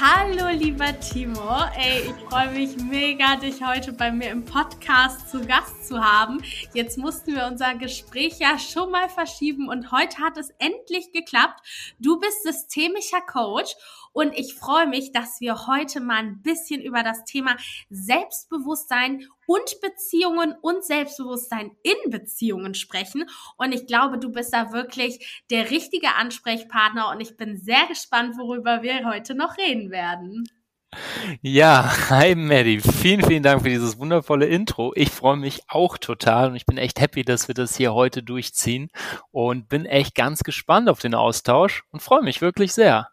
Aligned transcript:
Hallo, 0.00 0.56
lieber 0.56 1.00
Timo. 1.00 1.56
Ey, 1.76 2.02
ich 2.02 2.28
freue 2.28 2.52
mich 2.52 2.76
mega, 2.76 3.34
dich 3.34 3.66
heute 3.66 3.92
bei 3.92 4.12
mir 4.12 4.30
im 4.30 4.44
Podcast 4.44 5.28
zu 5.28 5.44
Gast 5.44 5.88
zu 5.88 5.98
haben. 6.00 6.40
Jetzt 6.72 6.98
mussten 6.98 7.34
wir 7.34 7.48
unser 7.48 7.74
Gespräch 7.74 8.38
ja 8.38 8.60
schon 8.60 8.92
mal 8.92 9.08
verschieben 9.08 9.68
und 9.68 9.90
heute 9.90 10.18
hat 10.18 10.36
es 10.36 10.50
endlich 10.60 11.10
geklappt. 11.10 11.66
Du 11.98 12.20
bist 12.20 12.44
systemischer 12.44 13.20
Coach 13.22 13.74
und 14.12 14.38
ich 14.38 14.54
freue 14.54 14.86
mich, 14.86 15.10
dass 15.10 15.40
wir 15.40 15.66
heute 15.66 15.98
mal 15.98 16.18
ein 16.18 16.42
bisschen 16.42 16.80
über 16.80 17.02
das 17.02 17.24
Thema 17.24 17.56
Selbstbewusstsein 17.90 19.26
und 19.48 19.80
Beziehungen 19.80 20.54
und 20.60 20.84
Selbstbewusstsein 20.84 21.70
in 21.82 22.10
Beziehungen 22.10 22.74
sprechen. 22.74 23.24
Und 23.56 23.72
ich 23.72 23.86
glaube, 23.86 24.18
du 24.18 24.30
bist 24.30 24.52
da 24.52 24.72
wirklich 24.72 25.42
der 25.50 25.70
richtige 25.70 26.14
Ansprechpartner 26.16 27.08
und 27.08 27.20
ich 27.20 27.36
bin 27.38 27.56
sehr 27.56 27.86
gespannt, 27.88 28.36
worüber 28.36 28.82
wir 28.82 29.08
heute 29.08 29.34
noch 29.34 29.56
reden 29.56 29.90
werden. 29.90 30.44
Ja, 31.40 32.10
hi 32.10 32.34
Maddie. 32.34 32.80
Vielen, 32.80 33.22
vielen 33.22 33.42
Dank 33.42 33.62
für 33.62 33.68
dieses 33.70 33.98
wundervolle 33.98 34.46
Intro. 34.46 34.92
Ich 34.94 35.10
freue 35.10 35.36
mich 35.36 35.62
auch 35.68 35.96
total 35.96 36.50
und 36.50 36.56
ich 36.56 36.66
bin 36.66 36.76
echt 36.76 37.00
happy, 37.00 37.24
dass 37.24 37.48
wir 37.48 37.54
das 37.54 37.76
hier 37.76 37.94
heute 37.94 38.22
durchziehen 38.22 38.90
und 39.30 39.68
bin 39.68 39.86
echt 39.86 40.14
ganz 40.14 40.42
gespannt 40.42 40.90
auf 40.90 41.00
den 41.00 41.14
Austausch 41.14 41.84
und 41.90 42.02
freue 42.02 42.22
mich 42.22 42.42
wirklich 42.42 42.74
sehr. 42.74 43.08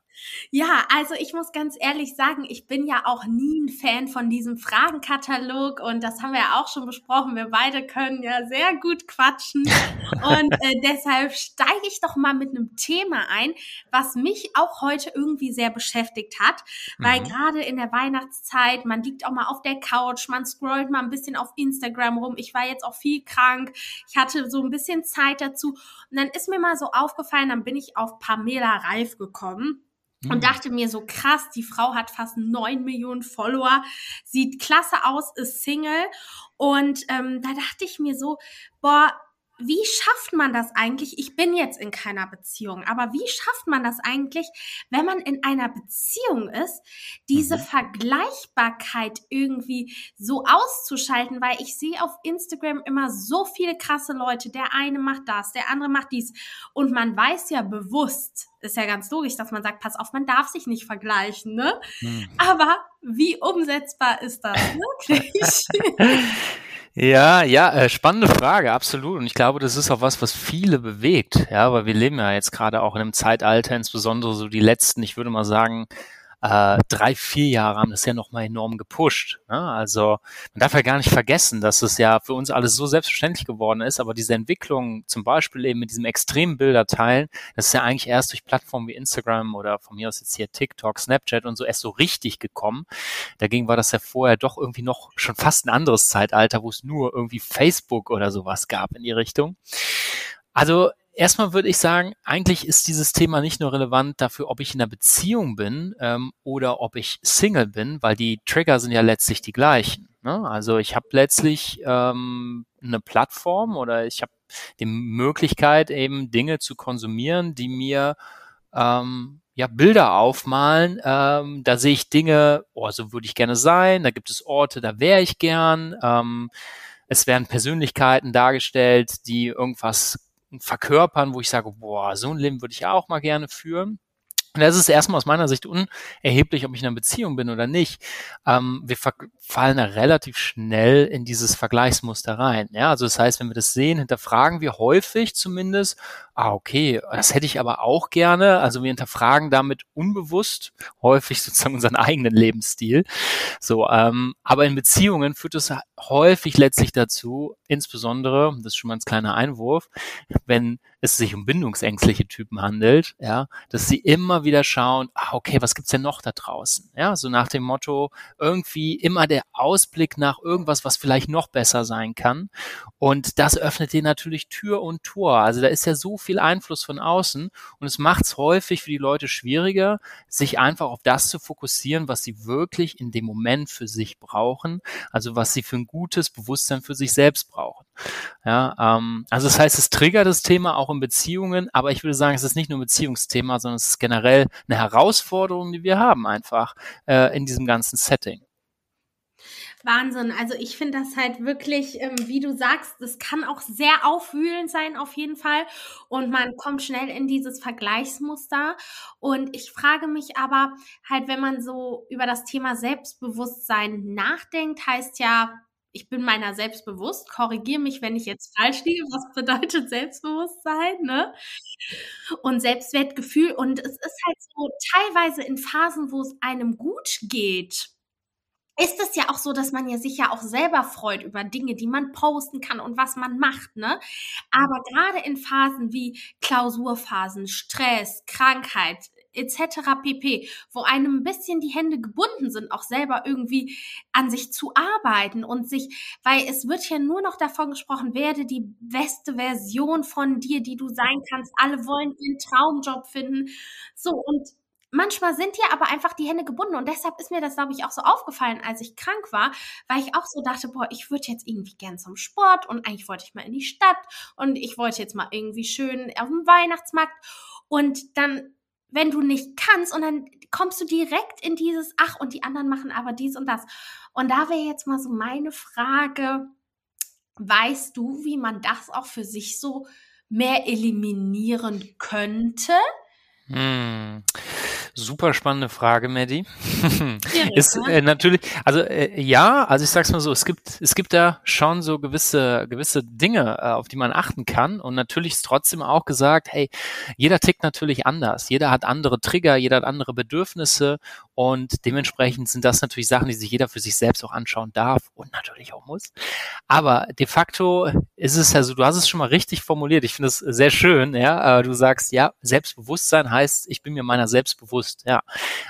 Ja, 0.52 0.86
also 0.94 1.16
ich 1.16 1.34
muss 1.34 1.52
ganz 1.52 1.76
ehrlich 1.80 2.16
sagen, 2.16 2.46
ich 2.48 2.68
bin 2.68 2.86
ja 2.88 3.04
auch 3.06 3.26
nie 3.26 3.62
ein 3.62 3.70
Fan 3.70 4.08
von 4.08 4.30
diesem 4.30 4.58
Fragenkatalog 4.58 5.80
und 5.80 6.04
das 6.04 6.22
haben 6.22 6.34
wir 6.34 6.40
ja 6.40 6.60
auch 6.60 6.68
schon 6.68 6.86
besprochen. 6.86 7.36
Wir 7.36 7.48
beide 7.50 7.86
können 7.86 8.24
ja 8.24 8.46
sehr 8.48 8.76
gut 8.78 9.08
quatschen 9.08 9.64
und 9.64 10.54
äh, 10.62 10.80
deshalb 10.84 11.34
steige 11.34 11.88
ich 11.88 12.00
doch 12.02 12.16
mal 12.16 12.34
mit 12.34 12.50
einem 12.50 12.76
Thema 12.76 13.26
ein, 13.30 13.54
was 13.92 14.16
mich 14.16 14.52
auch 14.56 14.82
heute 14.82 15.12
irgendwie 15.16 15.52
sehr 15.52 15.70
beschäftigt 15.70 16.40
hat, 16.40 16.64
weil 16.98 17.22
mhm. 17.22 17.26
gerade 17.26 17.62
in 17.62 17.78
der 17.78 17.92
Weihnachtszeit, 17.92 18.86
man 18.86 19.04
liegt 19.04 19.26
auch 19.26 19.32
mal 19.32 19.48
auf 19.48 19.62
der 19.62 19.80
Couch, 19.80 20.30
man 20.30 20.46
scrollt 20.46 20.90
mal 20.90 21.00
ein 21.00 21.10
bisschen 21.10 21.36
auf 21.36 21.50
Instagram 21.56 22.18
rum. 22.18 22.36
Ich 22.38 22.54
war 22.54 22.68
jetzt 22.68 22.84
auch 22.84 22.96
viel 22.96 23.24
krank, 23.24 23.74
ich 24.08 24.16
hatte 24.16 24.50
so 24.50 24.64
ein 24.64 24.70
bisschen 24.70 25.04
Zeit 25.04 25.42
dazu 25.42 25.70
und 26.12 26.18
dann 26.18 26.30
ist 26.30 26.50
mir 26.50 26.60
mal 26.60 26.78
so 26.78 26.92
aufgefallen, 26.92 27.50
dann 27.50 27.64
bin 27.64 27.76
ich 27.76 27.98
auf 27.98 28.20
Pamela 28.20 28.78
Reif 28.78 29.18
gekommen 29.18 29.82
und 30.30 30.38
mhm. 30.38 30.42
dachte 30.42 30.70
mir 30.70 30.90
so 30.90 31.04
krass, 31.06 31.50
die 31.56 31.64
Frau 31.64 31.94
hat 31.94 32.12
fast 32.12 32.38
neun 32.38 32.84
Millionen 32.84 33.24
Follower, 33.24 33.84
sieht 34.24 34.62
klasse 34.62 35.04
aus, 35.04 35.32
ist 35.36 35.64
Single 35.64 36.06
und 36.58 37.02
ähm, 37.10 37.42
da 37.42 37.50
dachte 37.50 37.86
ich 37.86 38.00
mir 38.00 38.16
so, 38.16 38.38
boah, 38.82 39.14
wie 39.58 39.84
schafft 39.86 40.34
man 40.34 40.54
das 40.54 40.72
eigentlich? 40.76 41.18
Ich 41.18 41.36
bin 41.36 41.56
jetzt 41.56 41.80
in 41.80 41.92
keiner 41.92 42.28
Beziehung, 42.28 42.84
aber 42.84 43.14
wie 43.14 43.28
schafft 43.28 43.68
man 43.68 43.84
das 43.84 43.98
eigentlich, 44.04 44.48
wenn 44.90 45.06
man 45.06 45.20
in 45.20 45.44
einer 45.44 45.70
Beziehung 45.70 46.50
ist, 46.50 46.82
diese 47.30 47.58
mhm. 47.58 47.62
Vergleichbarkeit 47.62 49.22
irgendwie 49.30 49.96
so 50.18 50.44
auszuschalten? 50.46 51.42
Weil 51.42 51.58
ich 51.60 51.78
sehe 51.78 52.02
auf 52.04 52.12
Instagram 52.24 52.82
immer 52.86 53.10
so 53.12 53.46
viele 53.46 53.78
krasse 53.78 54.14
Leute. 54.14 54.50
Der 54.50 54.74
eine 54.74 55.00
macht 55.00 55.24
das, 55.28 55.54
der 55.54 55.70
andere 55.70 55.90
macht 55.90 56.12
dies. 56.12 56.34
Und 56.74 56.92
man 56.92 57.16
weiß 57.16 57.50
ja 57.50 57.62
bewusst, 57.62 58.48
ist 58.62 58.78
ja 58.78 58.86
ganz 58.86 59.10
logisch, 59.12 59.36
dass 59.36 59.52
man 59.52 59.64
sagt, 59.64 59.82
pass 59.82 59.96
auf, 59.96 60.12
man 60.12 60.26
darf 60.26 60.48
sich 60.48 60.68
nicht 60.68 60.86
vergleichen, 60.86 61.56
ne? 61.56 61.80
Mhm. 62.02 62.30
Aber 62.38 62.78
wie 63.02 63.38
umsetzbar 63.40 64.22
ist 64.22 64.42
das 64.42 64.58
wirklich? 65.08 65.66
Ja, 66.98 67.44
ja, 67.44 67.74
äh, 67.74 67.90
spannende 67.90 68.28
Frage, 68.30 68.72
absolut. 68.72 69.18
Und 69.20 69.26
ich 69.26 69.34
glaube, 69.34 69.60
das 69.60 69.76
ist 69.76 69.92
auch 69.92 70.00
was, 70.00 70.22
was 70.22 70.32
viele 70.32 70.80
bewegt, 70.80 71.48
ja, 71.52 71.74
weil 71.74 71.86
wir 71.86 71.94
leben 71.94 72.18
ja 72.20 72.32
jetzt 72.32 72.52
gerade 72.52 72.82
auch 72.82 72.96
in 72.96 73.02
einem 73.02 73.12
Zeitalter, 73.12 73.76
insbesondere 73.76 74.34
so 74.34 74.48
die 74.48 74.62
letzten, 74.62 75.04
ich 75.04 75.18
würde 75.18 75.30
mal 75.30 75.44
sagen, 75.44 75.88
äh, 76.46 76.78
drei, 76.90 77.16
vier 77.16 77.48
Jahre 77.48 77.80
haben 77.80 77.90
das 77.90 78.06
ja 78.06 78.14
nochmal 78.14 78.46
enorm 78.46 78.78
gepusht. 78.78 79.40
Ne? 79.50 79.60
Also 79.60 80.20
man 80.54 80.60
darf 80.60 80.74
ja 80.74 80.82
gar 80.82 80.98
nicht 80.98 81.10
vergessen, 81.10 81.60
dass 81.60 81.82
es 81.82 81.98
ja 81.98 82.20
für 82.20 82.34
uns 82.34 82.52
alles 82.52 82.76
so 82.76 82.86
selbstverständlich 82.86 83.46
geworden 83.46 83.82
ist, 83.82 84.00
aber 84.00 84.14
diese 84.14 84.36
Entwicklung 84.36 85.04
zum 85.08 85.24
Beispiel 85.24 85.66
eben 85.66 85.80
mit 85.80 85.90
diesem 85.90 86.06
extremen 86.06 86.58
Bilder 86.58 86.86
teilen, 86.86 87.30
das 87.56 87.68
ist 87.68 87.74
ja 87.74 87.82
eigentlich 87.82 88.08
erst 88.08 88.32
durch 88.32 88.46
Plattformen 88.46 88.88
wie 88.88 88.94
Instagram 88.94 89.56
oder 89.56 89.80
von 89.80 89.96
mir 89.96 90.08
aus 90.08 90.20
jetzt 90.20 90.36
hier 90.36 90.52
TikTok, 90.52 91.00
Snapchat 91.00 91.46
und 91.46 91.56
so 91.56 91.66
erst 91.66 91.82
so 91.82 91.90
richtig 91.90 92.38
gekommen. 92.38 92.86
Dagegen 93.40 93.68
war 93.68 93.76
das 93.76 93.92
ja 93.92 93.98
vorher 93.98 94.38
doch 94.38 94.58
irgendwie 94.58 94.84
noch 94.84 95.12
schon 95.16 95.36
fast 95.36 95.66
ein 95.66 95.70
anderes 95.70 96.10
Zeitalter, 96.10 96.62
wo 96.62 96.70
es 96.70 96.84
nur 96.84 97.12
irgendwie 97.14 97.40
Facebook 97.40 98.12
oder 98.12 98.30
sowas 98.30 98.68
gab 98.68 98.96
in 98.96 99.02
die 99.02 99.12
Richtung. 99.12 99.56
Also 100.54 100.92
Erstmal 101.16 101.54
würde 101.54 101.70
ich 101.70 101.78
sagen, 101.78 102.14
eigentlich 102.26 102.68
ist 102.68 102.90
dieses 102.90 103.14
Thema 103.14 103.40
nicht 103.40 103.62
nur 103.62 103.72
relevant 103.72 104.20
dafür, 104.20 104.50
ob 104.50 104.60
ich 104.60 104.74
in 104.74 104.82
einer 104.82 104.90
Beziehung 104.90 105.56
bin 105.56 105.96
ähm, 106.00 106.34
oder 106.44 106.82
ob 106.82 106.98
ich 106.98 107.20
Single 107.22 107.68
bin, 107.68 108.02
weil 108.02 108.18
die 108.18 108.42
Trigger 108.46 108.80
sind 108.82 108.92
ja 108.92 109.00
letztlich 109.00 109.42
die 109.42 109.54
gleichen. 109.54 110.10
Ne? 110.24 110.46
Also 110.46 110.78
ich 110.78 110.94
habe 110.94 111.08
letztlich 111.12 111.80
ähm, 111.86 112.66
eine 112.84 113.00
Plattform 113.00 113.78
oder 113.78 114.06
ich 114.06 114.22
habe 114.22 114.32
die 114.80 114.86
Möglichkeit, 114.86 115.90
eben 115.90 116.32
Dinge 116.32 116.60
zu 116.60 116.76
konsumieren, 116.76 117.56
die 117.56 117.70
mir 117.70 118.18
ähm, 118.74 119.40
ja, 119.54 119.68
Bilder 119.68 120.14
aufmalen. 120.14 121.00
Ähm, 121.04 121.64
da 121.64 121.78
sehe 121.78 121.94
ich 121.94 122.10
Dinge, 122.10 122.66
oh, 122.74 122.92
so 122.92 123.14
würde 123.14 123.26
ich 123.26 123.36
gerne 123.36 123.56
sein. 123.56 124.04
Da 124.04 124.12
gibt 124.12 124.30
es 124.30 124.46
Orte, 124.46 124.82
da 124.82 125.00
wäre 125.00 125.22
ich 125.22 125.40
gern. 125.40 125.96
Ähm, 126.04 126.50
es 127.08 127.28
werden 127.28 127.48
Persönlichkeiten 127.48 128.34
dargestellt, 128.34 129.28
die 129.28 129.48
irgendwas 129.48 130.25
verkörpern, 130.60 131.34
wo 131.34 131.42
ich 131.42 131.50
sage, 131.50 131.72
boah, 131.72 132.16
so 132.16 132.32
ein 132.32 132.38
Leben 132.38 132.62
würde 132.62 132.74
ich 132.74 132.86
auch 132.86 133.08
mal 133.10 133.20
gerne 133.20 133.48
führen. 133.50 134.00
Und 134.56 134.62
das 134.62 134.78
ist 134.78 134.88
erstmal 134.88 135.18
aus 135.18 135.26
meiner 135.26 135.48
Sicht 135.50 135.66
unerheblich, 135.66 136.66
ob 136.66 136.74
ich 136.74 136.82
in 136.82 136.88
einer 136.88 136.96
Beziehung 136.96 137.36
bin 137.36 137.50
oder 137.50 137.68
nicht. 137.68 138.02
Ähm, 138.46 138.82
wir 138.86 138.96
fallen 139.40 139.78
da 139.78 139.84
relativ 139.84 140.38
schnell 140.38 141.06
in 141.06 141.26
dieses 141.26 141.56
Vergleichsmuster 141.56 142.40
rein. 142.40 142.70
Ja, 142.72 142.90
also 142.90 143.06
das 143.06 143.20
heißt, 143.20 143.40
wenn 143.42 143.50
wir 143.50 143.54
das 143.54 143.74
sehen, 143.74 143.98
hinterfragen 143.98 144.62
wir 144.62 144.78
häufig 144.78 145.36
zumindest, 145.36 146.00
ah, 146.36 146.54
okay, 146.54 147.02
das 147.12 147.34
hätte 147.34 147.46
ich 147.46 147.60
aber 147.60 147.82
auch 147.82 148.10
gerne. 148.10 148.60
Also 148.60 148.82
wir 148.82 148.88
hinterfragen 148.88 149.50
damit 149.50 149.84
unbewusst 149.94 150.72
häufig 151.02 151.42
sozusagen 151.42 151.76
unseren 151.76 151.98
eigenen 151.98 152.34
Lebensstil. 152.34 153.04
So, 153.60 153.90
ähm, 153.90 154.36
aber 154.44 154.66
in 154.66 154.76
Beziehungen 154.76 155.36
führt 155.36 155.56
es 155.56 155.74
häufig 156.00 156.58
letztlich 156.58 156.94
dazu, 156.94 157.56
insbesondere, 157.68 158.54
das 158.58 158.68
ist 158.68 158.78
schon 158.78 158.88
mal 158.88 158.96
ein 158.96 159.00
kleiner 159.00 159.36
Einwurf, 159.36 159.90
wenn 160.46 160.80
es 161.06 161.18
sich 161.18 161.34
um 161.34 161.46
bindungsängstliche 161.46 162.28
Typen 162.28 162.62
handelt, 162.62 163.16
ja, 163.20 163.48
dass 163.70 163.88
sie 163.88 163.98
immer 163.98 164.44
wieder 164.44 164.64
schauen, 164.64 165.10
ah, 165.14 165.34
okay, 165.34 165.62
was 165.62 165.76
gibt's 165.76 165.92
denn 165.92 166.02
noch 166.02 166.22
da 166.22 166.32
draußen? 166.32 166.92
Ja, 166.96 167.16
so 167.16 167.30
nach 167.30 167.48
dem 167.48 167.64
Motto, 167.64 168.12
irgendwie 168.40 168.96
immer 168.96 169.28
der 169.28 169.44
Ausblick 169.54 170.18
nach 170.18 170.40
irgendwas, 170.44 170.86
was 170.86 170.98
vielleicht 170.98 171.30
noch 171.30 171.48
besser 171.48 171.86
sein 171.86 172.16
kann. 172.16 172.50
Und 172.98 173.40
das 173.40 173.58
öffnet 173.58 173.94
dir 173.94 174.04
natürlich 174.04 174.50
Tür 174.50 174.82
und 174.82 175.04
Tor. 175.04 175.40
Also 175.40 175.62
da 175.62 175.68
ist 175.68 175.86
ja 175.86 175.96
so 175.96 176.18
viel 176.18 176.40
Einfluss 176.40 176.84
von 176.84 177.00
außen 177.00 177.50
und 177.80 177.88
es 177.88 177.98
macht 177.98 178.26
es 178.26 178.38
häufig 178.38 178.84
für 178.84 178.92
die 178.92 178.98
Leute 178.98 179.28
schwieriger, 179.28 180.00
sich 180.28 180.60
einfach 180.60 180.88
auf 180.88 181.02
das 181.04 181.30
zu 181.30 181.40
fokussieren, 181.40 182.08
was 182.08 182.24
sie 182.24 182.46
wirklich 182.46 183.00
in 183.00 183.12
dem 183.12 183.26
Moment 183.26 183.70
für 183.70 183.88
sich 183.88 184.20
brauchen, 184.20 184.82
also 185.12 185.36
was 185.36 185.54
sie 185.54 185.64
für 185.64 185.78
ein 185.78 185.88
gutes 185.88 186.30
Bewusstsein 186.30 186.82
für 186.82 186.96
sich 186.96 187.14
selbst 187.14 187.50
brauchen. 187.52 187.86
Ja, 188.44 188.76
ähm, 188.78 189.26
also 189.30 189.48
das 189.48 189.60
heißt, 189.60 189.78
es 189.78 189.90
triggert 189.90 190.28
das 190.28 190.42
Thema 190.42 190.76
auch 190.76 190.90
in 190.96 191.00
Beziehungen, 191.00 191.70
aber 191.74 191.92
ich 191.92 192.04
würde 192.04 192.14
sagen, 192.14 192.36
es 192.36 192.44
ist 192.44 192.56
nicht 192.56 192.70
nur 192.70 192.80
ein 192.80 192.82
Beziehungsthema, 192.82 193.60
sondern 193.60 193.78
es 193.78 193.90
ist 193.90 194.00
generell 194.00 194.48
eine 194.68 194.78
Herausforderung, 194.78 195.72
die 195.72 195.84
wir 195.84 196.00
haben 196.00 196.26
einfach 196.28 196.76
äh, 197.08 197.36
in 197.36 197.46
diesem 197.46 197.66
ganzen 197.66 197.98
Setting. 197.98 198.42
Wahnsinn. 199.86 200.32
Also 200.32 200.56
ich 200.56 200.78
finde 200.78 201.00
das 201.00 201.16
halt 201.16 201.40
wirklich, 201.46 202.02
ähm, 202.02 202.16
wie 202.28 202.40
du 202.40 202.58
sagst, 202.58 202.96
das 203.00 203.20
kann 203.20 203.44
auch 203.44 203.62
sehr 203.62 203.94
aufwühlend 204.04 204.70
sein 204.70 204.98
auf 204.98 205.14
jeden 205.14 205.36
Fall. 205.36 205.66
Und 206.10 206.32
man 206.32 206.56
kommt 206.58 206.82
schnell 206.82 207.08
in 207.10 207.28
dieses 207.28 207.62
Vergleichsmuster. 207.62 208.76
Und 209.20 209.56
ich 209.56 209.72
frage 209.72 210.08
mich 210.08 210.38
aber 210.38 210.76
halt, 211.08 211.28
wenn 211.28 211.40
man 211.40 211.62
so 211.62 212.06
über 212.10 212.26
das 212.26 212.44
Thema 212.46 212.76
Selbstbewusstsein 212.76 214.14
nachdenkt, 214.14 214.86
heißt 214.88 215.20
ja, 215.20 215.54
ich 215.96 216.10
bin 216.10 216.24
meiner 216.24 216.54
selbst 216.56 216.86
bewusst, 216.86 217.30
korrigiere 217.32 217.82
mich, 217.82 218.02
wenn 218.02 218.16
ich 218.16 218.26
jetzt 218.26 218.56
falsch 218.58 218.84
liege. 218.86 219.04
Was 219.06 219.34
bedeutet 219.36 219.90
Selbstbewusstsein, 219.90 221.02
ne? 221.04 221.34
Und 222.44 222.60
Selbstwertgefühl. 222.62 223.52
Und 223.52 223.80
es 223.80 223.92
ist 223.92 224.20
halt 224.26 224.38
so 224.42 224.70
teilweise 224.94 225.44
in 225.44 225.58
Phasen, 225.58 226.12
wo 226.12 226.22
es 226.22 226.36
einem 226.42 226.78
gut 226.78 227.20
geht, 227.24 227.90
ist 228.80 229.00
es 229.02 229.16
ja 229.16 229.30
auch 229.30 229.38
so, 229.38 229.54
dass 229.54 229.72
man 229.72 229.88
ja 229.90 229.98
sich 229.98 230.18
ja 230.18 230.32
auch 230.32 230.42
selber 230.42 230.84
freut 230.84 231.24
über 231.24 231.44
Dinge, 231.46 231.76
die 231.76 231.88
man 231.88 232.12
posten 232.12 232.62
kann 232.62 232.80
und 232.82 232.98
was 232.98 233.16
man 233.16 233.40
macht, 233.40 233.76
ne? 233.78 234.00
Aber 234.52 234.82
gerade 234.92 235.20
in 235.26 235.38
Phasen 235.38 235.94
wie 235.94 236.20
Klausurphasen, 236.42 237.48
Stress, 237.48 238.24
Krankheit 238.28 238.98
etc. 239.36 239.96
pp, 240.02 240.50
wo 240.72 240.82
einem 240.84 241.18
ein 241.18 241.24
bisschen 241.24 241.60
die 241.60 241.70
Hände 241.74 242.00
gebunden 242.00 242.52
sind, 242.52 242.72
auch 242.72 242.84
selber 242.84 243.24
irgendwie 243.26 243.78
an 244.12 244.30
sich 244.30 244.52
zu 244.54 244.72
arbeiten 244.76 245.44
und 245.44 245.70
sich, 245.70 246.18
weil 246.24 246.46
es 246.48 246.68
wird 246.68 246.88
ja 246.90 247.00
nur 247.00 247.22
noch 247.22 247.38
davon 247.38 247.72
gesprochen, 247.72 248.14
werde 248.14 248.46
die 248.46 248.64
beste 248.80 249.36
Version 249.36 250.04
von 250.04 250.40
dir, 250.40 250.62
die 250.62 250.76
du 250.76 250.88
sein 250.90 251.22
kannst. 251.30 251.54
Alle 251.58 251.86
wollen 251.86 252.16
ihren 252.20 252.38
Traumjob 252.40 253.08
finden. 253.08 253.50
So 253.96 254.12
und 254.12 254.50
manchmal 254.92 255.36
sind 255.36 255.56
dir 255.58 255.72
aber 255.74 255.88
einfach 255.90 256.14
die 256.14 256.28
Hände 256.28 256.44
gebunden 256.46 256.76
und 256.76 256.88
deshalb 256.88 257.20
ist 257.20 257.32
mir 257.32 257.42
das, 257.42 257.56
glaube 257.56 257.74
ich, 257.74 257.84
auch 257.84 257.92
so 257.92 258.02
aufgefallen, 258.02 258.62
als 258.64 258.82
ich 258.82 258.96
krank 258.96 259.32
war, 259.32 259.52
weil 259.88 260.00
ich 260.00 260.16
auch 260.16 260.26
so 260.26 260.42
dachte, 260.42 260.70
boah, 260.70 260.88
ich 260.90 261.12
würde 261.12 261.26
jetzt 261.28 261.48
irgendwie 261.48 261.76
gern 261.78 261.98
zum 262.00 262.16
Sport 262.16 262.68
und 262.68 262.88
eigentlich 262.88 263.08
wollte 263.08 263.26
ich 263.28 263.36
mal 263.36 263.46
in 263.46 263.52
die 263.54 263.62
Stadt 263.62 263.98
und 264.38 264.56
ich 264.56 264.78
wollte 264.78 265.02
jetzt 265.02 265.16
mal 265.16 265.28
irgendwie 265.32 265.66
schön 265.66 266.12
auf 266.18 266.28
dem 266.30 266.48
Weihnachtsmarkt 266.48 267.14
und 267.68 268.18
dann 268.18 268.55
wenn 268.90 269.12
du 269.12 269.22
nicht 269.22 269.58
kannst 269.58 269.94
und 269.94 270.02
dann 270.02 270.26
kommst 270.52 270.80
du 270.80 270.86
direkt 270.86 271.42
in 271.42 271.56
dieses 271.56 271.94
ach 271.98 272.20
und 272.20 272.34
die 272.34 272.44
anderen 272.44 272.70
machen 272.70 272.92
aber 272.92 273.14
dies 273.14 273.36
und 273.36 273.46
das. 273.48 273.62
Und 274.14 274.30
da 274.30 274.50
wäre 274.50 274.60
jetzt 274.60 274.88
mal 274.88 275.00
so 275.00 275.10
meine 275.10 275.52
Frage, 275.52 276.48
weißt 277.36 277.96
du, 277.98 278.24
wie 278.24 278.38
man 278.38 278.62
das 278.62 278.90
auch 278.90 279.06
für 279.06 279.26
sich 279.26 279.60
so 279.60 279.88
mehr 280.30 280.68
eliminieren 280.68 281.96
könnte? 281.98 282.74
Hm. 283.48 284.24
Super 284.98 285.34
spannende 285.34 285.68
Frage, 285.68 286.08
Maddie. 286.08 286.46
ist 287.56 287.78
äh, 287.90 288.02
natürlich, 288.02 288.40
also 288.64 288.80
äh, 288.80 289.20
ja, 289.20 289.66
also 289.66 289.84
ich 289.84 289.90
sag's 289.90 290.10
mal 290.14 290.22
so, 290.22 290.32
es 290.32 290.46
gibt, 290.46 290.78
es 290.80 290.96
gibt 290.96 291.12
da 291.12 291.42
schon 291.44 291.82
so 291.82 292.00
gewisse, 292.00 292.66
gewisse 292.70 293.04
Dinge, 293.04 293.58
äh, 293.60 293.72
auf 293.72 293.90
die 293.90 293.98
man 293.98 294.14
achten 294.14 294.46
kann. 294.46 294.80
Und 294.80 294.96
natürlich 294.96 295.34
ist 295.34 295.42
trotzdem 295.42 295.82
auch 295.82 296.06
gesagt, 296.06 296.48
hey, 296.50 296.70
jeder 297.18 297.40
tickt 297.40 297.62
natürlich 297.62 298.06
anders. 298.08 298.48
Jeder 298.48 298.72
hat 298.72 298.86
andere 298.86 299.20
Trigger, 299.20 299.58
jeder 299.58 299.76
hat 299.76 299.84
andere 299.84 300.14
Bedürfnisse 300.14 301.00
und 301.36 301.86
dementsprechend 301.86 302.48
sind 302.50 302.64
das 302.64 302.82
natürlich 302.82 303.08
Sachen, 303.08 303.28
die 303.28 303.34
sich 303.34 303.52
jeder 303.52 303.68
für 303.68 303.82
sich 303.82 303.96
selbst 303.96 304.24
auch 304.24 304.32
anschauen 304.32 304.72
darf 304.74 305.12
und 305.14 305.34
natürlich 305.34 305.74
auch 305.74 305.86
muss. 305.86 306.14
Aber 306.68 307.08
de 307.20 307.28
facto 307.28 307.92
ist 308.16 308.38
es 308.38 308.54
ja 308.54 308.64
so, 308.64 308.74
du 308.74 308.86
hast 308.86 308.96
es 308.96 309.10
schon 309.10 309.18
mal 309.18 309.28
richtig 309.28 309.62
formuliert. 309.62 310.06
Ich 310.06 310.14
finde 310.14 310.30
es 310.30 310.40
sehr 310.40 310.72
schön, 310.72 311.14
ja. 311.14 311.62
Du 311.62 311.74
sagst, 311.74 312.14
ja, 312.14 312.34
Selbstbewusstsein 312.42 313.30
heißt, 313.30 313.68
ich 313.70 313.82
bin 313.82 313.94
mir 313.94 314.04
meiner 314.04 314.30
selbst 314.30 314.58
bewusst, 314.60 315.04
ja. 315.06 315.24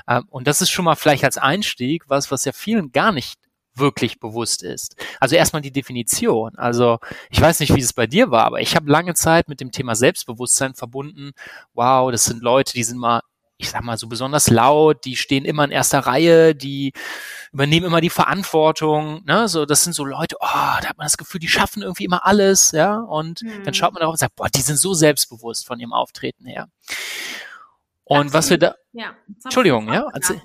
Ähm, 0.08 0.26
und 0.30 0.48
das 0.48 0.62
ist 0.62 0.70
schon 0.70 0.86
mal 0.86 0.96
vielleicht 0.96 1.24
als 1.24 1.38
Einstieg 1.38 2.04
was, 2.08 2.30
was 2.30 2.46
ja 2.46 2.52
vielen 2.52 2.92
gar 2.92 3.12
nicht 3.12 3.40
wirklich 3.74 4.20
bewusst 4.20 4.64
ist. 4.64 4.96
Also 5.20 5.36
erstmal 5.36 5.62
die 5.62 5.72
Definition. 5.72 6.56
Also 6.56 7.00
ich 7.30 7.42
weiß 7.42 7.60
nicht, 7.60 7.76
wie 7.76 7.82
es 7.82 7.94
bei 7.94 8.08
dir 8.08 8.32
war, 8.32 8.46
aber 8.46 8.62
ich 8.62 8.76
habe 8.76 8.90
lange 8.90 9.16
Zeit 9.16 9.50
mit 9.50 9.60
dem 9.60 9.72
Thema 9.72 9.96
Selbstbewusstsein 9.96 10.76
verbunden. 10.76 11.32
Wow, 11.74 12.12
das 12.12 12.26
sind 12.26 12.42
Leute, 12.42 12.74
die 12.74 12.84
sind 12.84 13.00
mal 13.00 13.22
ich 13.57 13.69
sag 13.69 13.84
mal 13.84 13.98
so 13.98 14.07
besonders 14.07 14.50
laut, 14.50 15.06
die 15.06 15.16
stehen 15.16 15.46
immer 15.46 15.63
in 15.63 15.72
erster 15.72 16.00
Reihe, 16.00 16.56
die 16.56 16.94
übernehmen 17.52 17.86
immer 17.86 18.02
die 18.02 18.10
Verantwortung, 18.10 19.24
ne, 19.25 19.48
so, 19.48 19.66
das 19.66 19.84
sind 19.84 19.94
so 19.94 20.04
Leute, 20.04 20.36
oh, 20.40 20.46
da 20.46 20.90
hat 20.90 20.98
man 20.98 21.06
das 21.06 21.18
Gefühl, 21.18 21.40
die 21.40 21.48
schaffen 21.48 21.81
irgendwie 21.81 22.04
immer 22.04 22.25
alles, 22.25 22.72
ja, 22.72 22.98
und 22.98 23.44
mhm. 23.44 23.63
dann 23.63 23.74
schaut 23.74 23.94
man 23.94 24.02
darauf 24.02 24.13
und 24.13 24.19
sagt, 24.19 24.36
boah, 24.36 24.50
die 24.50 24.62
sind 24.62 24.78
so 24.78 24.94
selbstbewusst 24.94 25.66
von 25.66 25.80
ihrem 25.80 25.94
Auftreten 25.94 26.46
her. 26.46 26.68
Und 28.04 28.18
Absolut. 28.18 28.34
was 28.34 28.50
wir 28.50 28.57
da, 28.57 28.75
ja, 28.92 29.16
Entschuldigung, 29.44 29.92
ja, 29.92 30.06
also, 30.07 30.40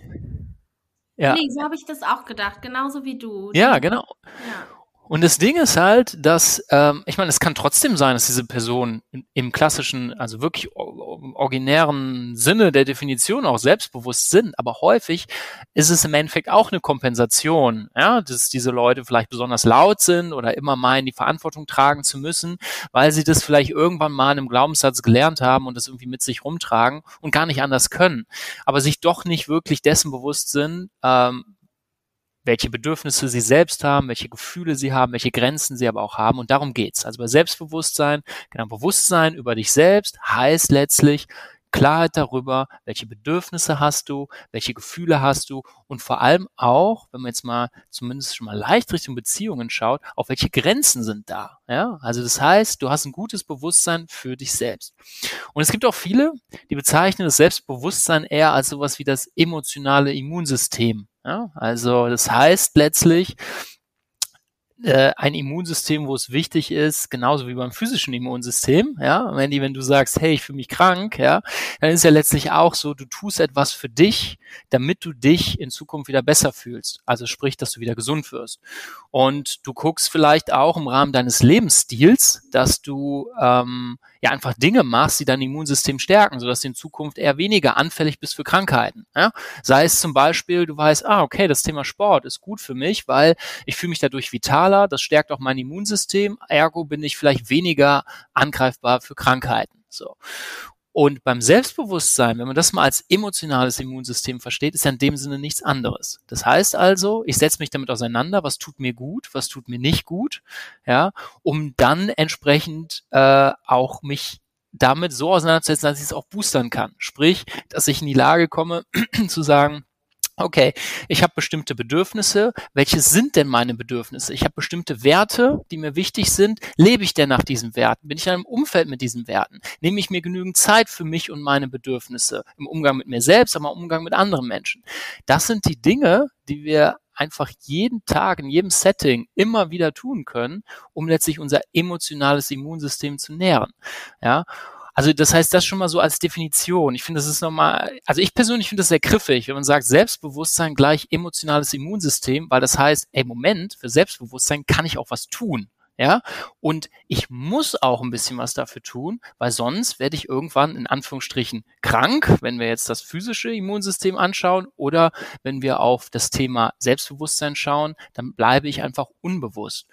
ja. 1.16 1.34
Nee, 1.34 1.50
so 1.50 1.62
habe 1.62 1.74
ich 1.74 1.84
das 1.84 2.02
auch 2.02 2.24
gedacht, 2.24 2.62
genauso 2.62 3.04
wie 3.04 3.18
du. 3.18 3.50
Ja, 3.52 3.78
genau. 3.78 4.06
Ja. 4.24 4.79
Und 5.10 5.22
das 5.22 5.38
Ding 5.38 5.56
ist 5.56 5.76
halt, 5.76 6.24
dass, 6.24 6.64
ähm, 6.70 7.02
ich 7.04 7.18
meine, 7.18 7.30
es 7.30 7.40
kann 7.40 7.56
trotzdem 7.56 7.96
sein, 7.96 8.14
dass 8.14 8.26
diese 8.26 8.44
Personen 8.44 9.02
im, 9.10 9.26
im 9.34 9.50
klassischen, 9.50 10.12
also 10.12 10.40
wirklich 10.40 10.68
originären 10.76 12.36
Sinne 12.36 12.70
der 12.70 12.84
Definition 12.84 13.44
auch 13.44 13.58
selbstbewusst 13.58 14.30
sind, 14.30 14.56
aber 14.56 14.76
häufig 14.80 15.26
ist 15.74 15.90
es 15.90 16.04
im 16.04 16.14
Endeffekt 16.14 16.48
auch 16.48 16.70
eine 16.70 16.80
Kompensation, 16.80 17.88
ja, 17.96 18.20
dass 18.20 18.50
diese 18.50 18.70
Leute 18.70 19.04
vielleicht 19.04 19.30
besonders 19.30 19.64
laut 19.64 20.00
sind 20.00 20.32
oder 20.32 20.56
immer 20.56 20.76
meinen, 20.76 21.06
die 21.06 21.12
Verantwortung 21.12 21.66
tragen 21.66 22.04
zu 22.04 22.18
müssen, 22.18 22.58
weil 22.92 23.10
sie 23.10 23.24
das 23.24 23.42
vielleicht 23.42 23.70
irgendwann 23.70 24.12
mal 24.12 24.30
in 24.30 24.38
einem 24.38 24.48
Glaubenssatz 24.48 25.02
gelernt 25.02 25.40
haben 25.40 25.66
und 25.66 25.76
das 25.76 25.88
irgendwie 25.88 26.06
mit 26.06 26.22
sich 26.22 26.44
rumtragen 26.44 27.02
und 27.20 27.32
gar 27.32 27.46
nicht 27.46 27.62
anders 27.62 27.90
können, 27.90 28.26
aber 28.64 28.80
sich 28.80 29.00
doch 29.00 29.24
nicht 29.24 29.48
wirklich 29.48 29.82
dessen 29.82 30.12
bewusst 30.12 30.52
sind, 30.52 30.88
ähm, 31.02 31.56
welche 32.44 32.70
Bedürfnisse 32.70 33.28
sie 33.28 33.40
selbst 33.40 33.84
haben, 33.84 34.08
welche 34.08 34.28
Gefühle 34.28 34.74
sie 34.74 34.92
haben, 34.92 35.12
welche 35.12 35.30
Grenzen 35.30 35.76
sie 35.76 35.88
aber 35.88 36.02
auch 36.02 36.18
haben. 36.18 36.38
Und 36.38 36.50
darum 36.50 36.74
geht's. 36.74 37.04
Also 37.04 37.18
bei 37.18 37.26
Selbstbewusstsein, 37.26 38.22
genau, 38.50 38.66
Bewusstsein 38.66 39.34
über 39.34 39.54
dich 39.54 39.72
selbst 39.72 40.18
heißt 40.26 40.70
letztlich 40.72 41.26
Klarheit 41.72 42.16
darüber, 42.16 42.66
welche 42.84 43.06
Bedürfnisse 43.06 43.78
hast 43.78 44.08
du, 44.08 44.26
welche 44.50 44.74
Gefühle 44.74 45.20
hast 45.20 45.50
du 45.50 45.62
und 45.86 46.02
vor 46.02 46.20
allem 46.20 46.48
auch, 46.56 47.06
wenn 47.12 47.20
man 47.20 47.30
jetzt 47.30 47.44
mal 47.44 47.68
zumindest 47.90 48.36
schon 48.36 48.46
mal 48.46 48.56
leicht 48.56 48.92
Richtung 48.92 49.14
Beziehungen 49.14 49.70
schaut, 49.70 50.00
auf 50.16 50.28
welche 50.28 50.50
Grenzen 50.50 51.04
sind 51.04 51.30
da. 51.30 51.58
Ja, 51.68 51.98
also 52.02 52.22
das 52.22 52.40
heißt, 52.40 52.82
du 52.82 52.90
hast 52.90 53.04
ein 53.04 53.12
gutes 53.12 53.44
Bewusstsein 53.44 54.06
für 54.08 54.36
dich 54.36 54.52
selbst. 54.52 54.94
Und 55.54 55.62
es 55.62 55.70
gibt 55.70 55.84
auch 55.84 55.94
viele, 55.94 56.32
die 56.70 56.74
bezeichnen 56.74 57.26
das 57.26 57.36
Selbstbewusstsein 57.36 58.24
eher 58.24 58.52
als 58.52 58.68
sowas 58.68 58.98
wie 58.98 59.04
das 59.04 59.30
emotionale 59.36 60.12
Immunsystem. 60.12 61.06
Ja, 61.24 61.50
also 61.54 62.08
das 62.08 62.30
heißt 62.30 62.76
letztlich, 62.76 63.36
äh, 64.82 65.12
ein 65.16 65.34
Immunsystem, 65.34 66.06
wo 66.06 66.14
es 66.14 66.30
wichtig 66.30 66.70
ist, 66.70 67.10
genauso 67.10 67.46
wie 67.46 67.54
beim 67.54 67.72
physischen 67.72 68.14
Immunsystem, 68.14 68.96
ja, 69.00 69.30
wenn 69.36 69.50
die, 69.50 69.60
wenn 69.60 69.74
du 69.74 69.82
sagst, 69.82 70.20
hey, 70.20 70.32
ich 70.32 70.42
fühle 70.42 70.56
mich 70.56 70.68
krank, 70.68 71.18
ja, 71.18 71.42
dann 71.80 71.90
ist 71.90 72.04
ja 72.04 72.10
letztlich 72.10 72.50
auch 72.50 72.74
so, 72.74 72.94
du 72.94 73.04
tust 73.04 73.40
etwas 73.40 73.72
für 73.72 73.88
dich, 73.88 74.38
damit 74.70 75.04
du 75.04 75.12
dich 75.12 75.60
in 75.60 75.70
Zukunft 75.70 76.08
wieder 76.08 76.22
besser 76.22 76.52
fühlst. 76.52 77.00
Also 77.04 77.26
sprich, 77.26 77.56
dass 77.56 77.72
du 77.72 77.80
wieder 77.80 77.94
gesund 77.94 78.32
wirst. 78.32 78.60
Und 79.10 79.66
du 79.66 79.74
guckst 79.74 80.10
vielleicht 80.10 80.52
auch 80.52 80.76
im 80.76 80.88
Rahmen 80.88 81.12
deines 81.12 81.42
Lebensstils, 81.42 82.48
dass 82.50 82.80
du 82.80 83.28
ähm, 83.40 83.98
ja 84.20 84.30
einfach 84.30 84.54
Dinge 84.54 84.82
machst, 84.82 85.20
die 85.20 85.24
dein 85.24 85.40
Immunsystem 85.40 85.98
stärken, 85.98 86.40
sodass 86.40 86.60
du 86.60 86.68
in 86.68 86.74
Zukunft 86.74 87.18
eher 87.18 87.36
weniger 87.38 87.76
anfällig 87.76 88.18
bist 88.18 88.34
für 88.34 88.44
Krankheiten. 88.44 89.06
Ja? 89.14 89.32
Sei 89.62 89.84
es 89.84 90.00
zum 90.00 90.12
Beispiel, 90.12 90.66
du 90.66 90.76
weißt, 90.76 91.06
ah, 91.06 91.22
okay, 91.22 91.48
das 91.48 91.62
Thema 91.62 91.84
Sport 91.84 92.24
ist 92.24 92.40
gut 92.40 92.60
für 92.60 92.74
mich, 92.74 93.08
weil 93.08 93.36
ich 93.66 93.76
fühle 93.76 93.90
mich 93.90 93.98
dadurch 93.98 94.32
vitaler, 94.32 94.88
das 94.88 95.00
stärkt 95.00 95.32
auch 95.32 95.38
mein 95.38 95.58
Immunsystem, 95.58 96.38
ergo 96.48 96.84
bin 96.84 97.02
ich 97.02 97.16
vielleicht 97.16 97.50
weniger 97.50 98.04
angreifbar 98.34 99.00
für 99.00 99.14
Krankheiten. 99.14 99.84
So. 99.88 100.16
Und 100.92 101.22
beim 101.22 101.40
Selbstbewusstsein, 101.40 102.38
wenn 102.38 102.46
man 102.46 102.56
das 102.56 102.72
mal 102.72 102.82
als 102.82 103.04
emotionales 103.08 103.78
Immunsystem 103.78 104.40
versteht, 104.40 104.74
ist 104.74 104.84
ja 104.84 104.90
in 104.90 104.98
dem 104.98 105.16
Sinne 105.16 105.38
nichts 105.38 105.62
anderes. 105.62 106.20
Das 106.26 106.44
heißt 106.44 106.74
also, 106.74 107.22
ich 107.26 107.36
setze 107.36 107.58
mich 107.60 107.70
damit 107.70 107.90
auseinander, 107.90 108.42
was 108.42 108.58
tut 108.58 108.80
mir 108.80 108.92
gut, 108.92 109.28
was 109.32 109.48
tut 109.48 109.68
mir 109.68 109.78
nicht 109.78 110.04
gut, 110.04 110.42
ja, 110.84 111.12
um 111.42 111.74
dann 111.76 112.08
entsprechend 112.08 113.04
äh, 113.10 113.52
auch 113.66 114.02
mich 114.02 114.40
damit 114.72 115.12
so 115.12 115.32
auseinanderzusetzen, 115.32 115.88
dass 115.88 115.98
ich 115.98 116.04
es 116.04 116.12
auch 116.12 116.26
boostern 116.26 116.70
kann. 116.70 116.94
Sprich, 116.98 117.44
dass 117.68 117.88
ich 117.88 118.00
in 118.00 118.06
die 118.06 118.14
Lage 118.14 118.48
komme 118.48 118.84
zu 119.28 119.42
sagen, 119.42 119.84
okay, 120.40 120.72
ich 121.08 121.22
habe 121.22 121.32
bestimmte 121.34 121.74
Bedürfnisse. 121.74 122.52
Welche 122.74 123.00
sind 123.00 123.36
denn 123.36 123.48
meine 123.48 123.74
Bedürfnisse? 123.74 124.34
Ich 124.34 124.42
habe 124.42 124.54
bestimmte 124.54 125.04
Werte, 125.04 125.60
die 125.70 125.76
mir 125.76 125.96
wichtig 125.96 126.30
sind. 126.32 126.60
Lebe 126.76 127.04
ich 127.04 127.14
denn 127.14 127.28
nach 127.28 127.42
diesen 127.42 127.76
Werten? 127.76 128.08
Bin 128.08 128.18
ich 128.18 128.26
in 128.26 128.32
einem 128.32 128.44
Umfeld 128.44 128.88
mit 128.88 129.00
diesen 129.00 129.26
Werten? 129.28 129.60
Nehme 129.80 130.00
ich 130.00 130.10
mir 130.10 130.22
genügend 130.22 130.56
Zeit 130.56 130.88
für 130.88 131.04
mich 131.04 131.30
und 131.30 131.42
meine 131.42 131.68
Bedürfnisse 131.68 132.44
im 132.56 132.66
Umgang 132.66 132.96
mit 132.96 133.06
mir 133.06 133.20
selbst, 133.20 133.56
aber 133.56 133.72
im 133.72 133.82
Umgang 133.82 134.02
mit 134.02 134.12
anderen 134.12 134.46
Menschen? 134.46 134.82
Das 135.26 135.46
sind 135.46 135.64
die 135.66 135.80
Dinge, 135.80 136.26
die 136.48 136.64
wir 136.64 136.96
einfach 137.14 137.50
jeden 137.60 138.02
Tag 138.06 138.38
in 138.38 138.48
jedem 138.48 138.70
Setting 138.70 139.26
immer 139.34 139.70
wieder 139.70 139.92
tun 139.92 140.24
können, 140.24 140.62
um 140.94 141.06
letztlich 141.06 141.38
unser 141.38 141.60
emotionales 141.74 142.50
Immunsystem 142.50 143.18
zu 143.18 143.34
nähren. 143.34 143.72
Ja. 144.22 144.44
Also 144.94 145.12
das 145.12 145.34
heißt, 145.34 145.52
das 145.54 145.64
schon 145.64 145.78
mal 145.78 145.88
so 145.88 146.00
als 146.00 146.18
Definition. 146.18 146.94
Ich 146.94 147.02
finde, 147.02 147.18
das 147.18 147.26
ist 147.26 147.40
nochmal, 147.40 147.98
also 148.06 148.20
ich 148.20 148.34
persönlich 148.34 148.68
finde 148.68 148.80
das 148.80 148.88
sehr 148.88 149.00
griffig, 149.00 149.48
wenn 149.48 149.54
man 149.54 149.64
sagt, 149.64 149.84
Selbstbewusstsein 149.84 150.74
gleich 150.74 151.08
emotionales 151.10 151.72
Immunsystem, 151.74 152.46
weil 152.50 152.60
das 152.60 152.78
heißt, 152.78 153.08
ey, 153.12 153.24
Moment, 153.24 153.74
für 153.74 153.88
Selbstbewusstsein 153.88 154.66
kann 154.66 154.86
ich 154.86 154.98
auch 154.98 155.10
was 155.10 155.28
tun. 155.28 155.68
Ja, 156.00 156.22
und 156.60 156.88
ich 157.08 157.28
muss 157.28 157.74
auch 157.82 158.00
ein 158.00 158.08
bisschen 158.10 158.38
was 158.38 158.54
dafür 158.54 158.80
tun, 158.80 159.20
weil 159.36 159.50
sonst 159.50 159.98
werde 159.98 160.16
ich 160.16 160.30
irgendwann 160.30 160.74
in 160.74 160.86
Anführungsstrichen 160.86 161.62
krank, 161.82 162.38
wenn 162.40 162.58
wir 162.58 162.68
jetzt 162.68 162.88
das 162.88 163.02
physische 163.02 163.52
Immunsystem 163.52 164.16
anschauen 164.16 164.66
oder 164.76 165.12
wenn 165.42 165.60
wir 165.60 165.80
auf 165.80 166.08
das 166.08 166.30
Thema 166.30 166.72
Selbstbewusstsein 166.78 167.54
schauen, 167.54 167.96
dann 168.14 168.32
bleibe 168.32 168.66
ich 168.66 168.82
einfach 168.82 169.08
unbewusst. 169.20 169.88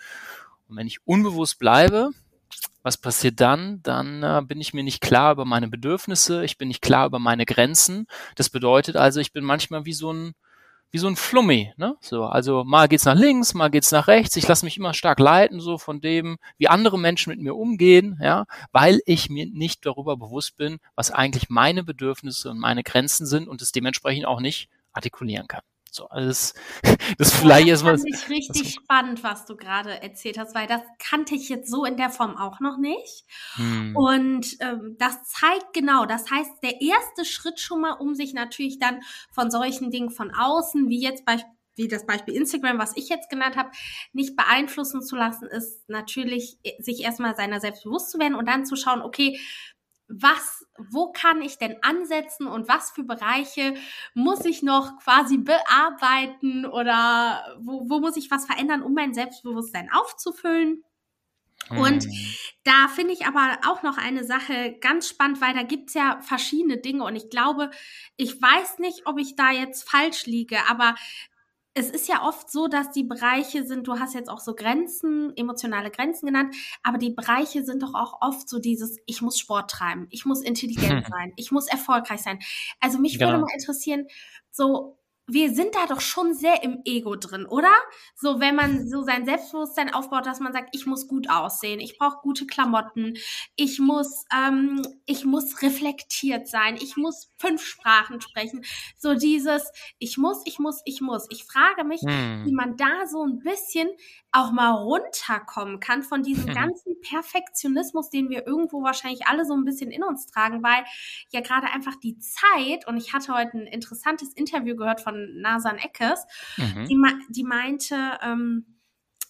Und 0.69 0.77
wenn 0.77 0.87
ich 0.87 1.05
unbewusst 1.05 1.59
bleibe, 1.59 2.11
was 2.83 2.97
passiert 2.97 3.41
dann? 3.41 3.81
Dann 3.83 4.23
äh, 4.23 4.41
bin 4.45 4.61
ich 4.61 4.73
mir 4.73 4.83
nicht 4.83 5.01
klar 5.01 5.33
über 5.33 5.45
meine 5.45 5.67
Bedürfnisse, 5.67 6.43
ich 6.45 6.57
bin 6.57 6.69
nicht 6.69 6.81
klar 6.81 7.05
über 7.05 7.19
meine 7.19 7.45
Grenzen. 7.45 8.07
Das 8.35 8.49
bedeutet 8.49 8.95
also, 8.95 9.19
ich 9.19 9.33
bin 9.33 9.43
manchmal 9.43 9.85
wie 9.85 9.93
so 9.93 10.11
ein 10.11 10.33
wie 10.91 10.99
so 10.99 11.07
ein 11.07 11.17
Flummi, 11.17 11.73
ne? 11.75 11.97
So, 11.99 12.23
also 12.23 12.63
mal 12.63 12.87
geht's 12.87 13.05
nach 13.05 13.15
links, 13.15 13.53
mal 13.53 13.69
geht's 13.69 13.91
nach 13.91 14.07
rechts. 14.07 14.35
Ich 14.37 14.47
lasse 14.47 14.65
mich 14.65 14.77
immer 14.77 14.93
stark 14.93 15.19
leiten, 15.19 15.59
so 15.59 15.77
von 15.77 15.99
dem, 15.99 16.37
wie 16.57 16.69
andere 16.69 16.97
Menschen 16.97 17.31
mit 17.31 17.41
mir 17.41 17.55
umgehen, 17.55 18.17
ja, 18.21 18.45
weil 18.71 19.01
ich 19.05 19.29
mir 19.29 19.47
nicht 19.47 19.85
darüber 19.85 20.15
bewusst 20.15 20.55
bin, 20.55 20.79
was 20.95 21.11
eigentlich 21.11 21.49
meine 21.49 21.83
Bedürfnisse 21.83 22.49
und 22.49 22.59
meine 22.59 22.83
Grenzen 22.83 23.25
sind 23.25 23.47
und 23.49 23.61
es 23.61 23.73
dementsprechend 23.73 24.25
auch 24.25 24.39
nicht 24.39 24.69
artikulieren 24.93 25.47
kann. 25.47 25.61
So, 25.97 26.07
alles, 26.09 26.53
das 27.17 27.33
vielleicht 27.33 27.69
ist 27.69 27.83
was. 27.83 28.03
Das 28.03 28.21
ist 28.21 28.29
richtig 28.29 28.75
spannend, 28.75 29.23
was 29.23 29.45
du 29.45 29.55
gerade 29.55 29.99
erzählt 29.99 30.37
hast, 30.37 30.53
weil 30.53 30.67
das 30.67 30.81
kannte 30.99 31.33
ich 31.33 31.49
jetzt 31.49 31.71
so 31.71 31.85
in 31.85 31.97
der 31.97 32.11
Form 32.11 32.37
auch 32.37 32.59
noch 32.59 32.77
nicht. 32.77 33.25
Hm. 33.55 33.95
Und 33.95 34.57
ähm, 34.59 34.95
das 34.99 35.23
zeigt 35.23 35.73
genau, 35.73 36.05
das 36.05 36.29
heißt, 36.29 36.61
der 36.61 36.81
erste 36.81 37.25
Schritt 37.25 37.59
schon 37.59 37.81
mal, 37.81 37.93
um 37.93 38.13
sich 38.13 38.35
natürlich 38.35 38.77
dann 38.77 39.01
von 39.33 39.49
solchen 39.49 39.89
Dingen 39.89 40.11
von 40.11 40.31
außen, 40.31 40.87
wie 40.87 41.01
jetzt 41.01 41.25
bei 41.25 41.43
wie 41.77 41.87
das 41.87 42.07
Beispiel 42.07 42.33
Instagram, 42.33 42.79
was 42.79 42.97
ich 42.97 43.07
jetzt 43.07 43.29
genannt 43.29 43.55
habe, 43.55 43.69
nicht 44.11 44.35
beeinflussen 44.35 45.03
zu 45.03 45.15
lassen, 45.15 45.47
ist 45.47 45.87
natürlich, 45.87 46.57
äh, 46.63 46.81
sich 46.81 47.03
erstmal 47.03 47.35
seiner 47.35 47.59
selbst 47.59 47.83
bewusst 47.83 48.11
zu 48.11 48.19
werden 48.19 48.35
und 48.35 48.47
dann 48.47 48.65
zu 48.65 48.75
schauen, 48.75 49.01
okay, 49.01 49.39
was, 50.07 50.56
wo 50.91 51.11
kann 51.11 51.41
ich 51.41 51.57
denn 51.57 51.77
ansetzen 51.81 52.47
und 52.47 52.67
was 52.67 52.91
für 52.91 53.03
Bereiche 53.03 53.75
muss 54.13 54.45
ich 54.45 54.63
noch 54.63 54.97
quasi 54.99 55.37
bearbeiten 55.37 56.65
oder 56.65 57.57
wo, 57.59 57.89
wo 57.89 57.99
muss 57.99 58.17
ich 58.17 58.31
was 58.31 58.45
verändern, 58.45 58.83
um 58.83 58.93
mein 58.93 59.13
Selbstbewusstsein 59.13 59.89
aufzufüllen? 59.91 60.83
Und 61.69 62.05
hm. 62.05 62.11
da 62.63 62.87
finde 62.87 63.13
ich 63.13 63.25
aber 63.25 63.57
auch 63.67 63.83
noch 63.83 63.97
eine 63.97 64.23
Sache 64.23 64.77
ganz 64.79 65.09
spannend, 65.09 65.41
weil 65.41 65.53
da 65.53 65.63
gibt's 65.63 65.93
ja 65.93 66.19
verschiedene 66.21 66.77
Dinge 66.77 67.03
und 67.03 67.15
ich 67.15 67.29
glaube, 67.29 67.71
ich 68.15 68.41
weiß 68.41 68.79
nicht, 68.79 69.05
ob 69.05 69.19
ich 69.19 69.35
da 69.35 69.51
jetzt 69.51 69.89
falsch 69.89 70.25
liege, 70.25 70.59
aber 70.69 70.95
es 71.77 71.91
ist 71.91 72.07
ja 72.07 72.23
oft 72.23 72.49
so, 72.49 72.67
dass 72.67 72.91
die 72.91 73.03
Bereiche 73.03 73.63
sind, 73.63 73.87
du 73.87 73.99
hast 73.99 74.15
jetzt 74.15 74.29
auch 74.29 74.39
so 74.39 74.55
Grenzen, 74.55 75.31
emotionale 75.37 75.91
Grenzen 75.91 76.25
genannt, 76.25 76.55
aber 76.81 76.97
die 76.97 77.11
Bereiche 77.11 77.63
sind 77.63 77.83
doch 77.83 77.93
auch 77.93 78.21
oft 78.21 78.49
so 78.49 78.57
dieses, 78.59 78.97
ich 79.05 79.21
muss 79.21 79.37
Sport 79.37 79.69
treiben, 79.69 80.07
ich 80.09 80.25
muss 80.25 80.41
intelligent 80.41 81.05
sein, 81.11 81.33
ich 81.35 81.51
muss 81.51 81.67
erfolgreich 81.67 82.21
sein. 82.21 82.39
Also 82.79 82.97
mich 82.97 83.19
genau. 83.19 83.31
würde 83.31 83.41
mal 83.41 83.53
interessieren, 83.53 84.07
so 84.49 84.97
wir 85.27 85.53
sind 85.53 85.75
da 85.75 85.85
doch 85.87 85.99
schon 85.99 86.33
sehr 86.33 86.63
im 86.63 86.81
Ego 86.85 87.15
drin, 87.15 87.45
oder? 87.45 87.73
So, 88.15 88.39
wenn 88.39 88.55
man 88.55 88.87
so 88.87 89.03
sein 89.03 89.25
Selbstbewusstsein 89.25 89.93
aufbaut, 89.93 90.25
dass 90.25 90.39
man 90.39 90.53
sagt, 90.53 90.69
ich 90.71 90.85
muss 90.85 91.07
gut 91.07 91.29
aussehen, 91.29 91.81
ich 91.81 91.97
brauche 91.97 92.21
gute 92.21 92.47
Klamotten, 92.47 93.17
ich 93.57 93.79
muss, 93.79 94.23
ähm, 94.33 94.81
ich 95.05 95.25
muss 95.25 95.61
reflektiert 95.61 96.47
sein, 96.47 96.77
ich 96.77 96.95
muss 96.95 97.29
fünf 97.37 97.61
Sprachen 97.61 98.21
sprechen. 98.21 98.63
So 98.97 99.15
dieses, 99.15 99.69
ich 99.99 100.17
muss, 100.17 100.41
ich 100.45 100.59
muss, 100.59 100.81
ich 100.85 101.01
muss. 101.01 101.27
Ich 101.29 101.43
frage 101.43 101.83
mich, 101.83 102.01
hm. 102.01 102.45
wie 102.45 102.53
man 102.53 102.77
da 102.77 103.05
so 103.05 103.23
ein 103.25 103.39
bisschen 103.39 103.89
auch 104.37 104.51
mal 104.51 104.71
runterkommen 104.71 105.79
kann 105.79 106.03
von 106.03 106.21
diesem 106.23 106.53
ganzen 106.53 106.99
Perfektionismus, 107.01 108.09
den 108.09 108.29
wir 108.29 108.45
irgendwo 108.45 108.83
wahrscheinlich 108.83 109.27
alle 109.27 109.45
so 109.45 109.55
ein 109.55 109.65
bisschen 109.65 109.91
in 109.91 110.03
uns 110.03 110.27
tragen, 110.27 110.61
weil 110.63 110.83
ja 111.31 111.41
gerade 111.41 111.67
einfach 111.67 111.95
die 111.95 112.17
Zeit, 112.19 112.87
und 112.87 112.97
ich 112.97 113.13
hatte 113.13 113.33
heute 113.33 113.57
ein 113.57 113.67
interessantes 113.67 114.33
Interview 114.33 114.75
gehört 114.75 115.01
von 115.01 115.41
Nasan 115.41 115.77
Eckes, 115.77 116.25
mhm. 116.57 116.85
die, 116.85 116.97
die 117.29 117.43
meinte, 117.43 118.19
ähm, 118.21 118.76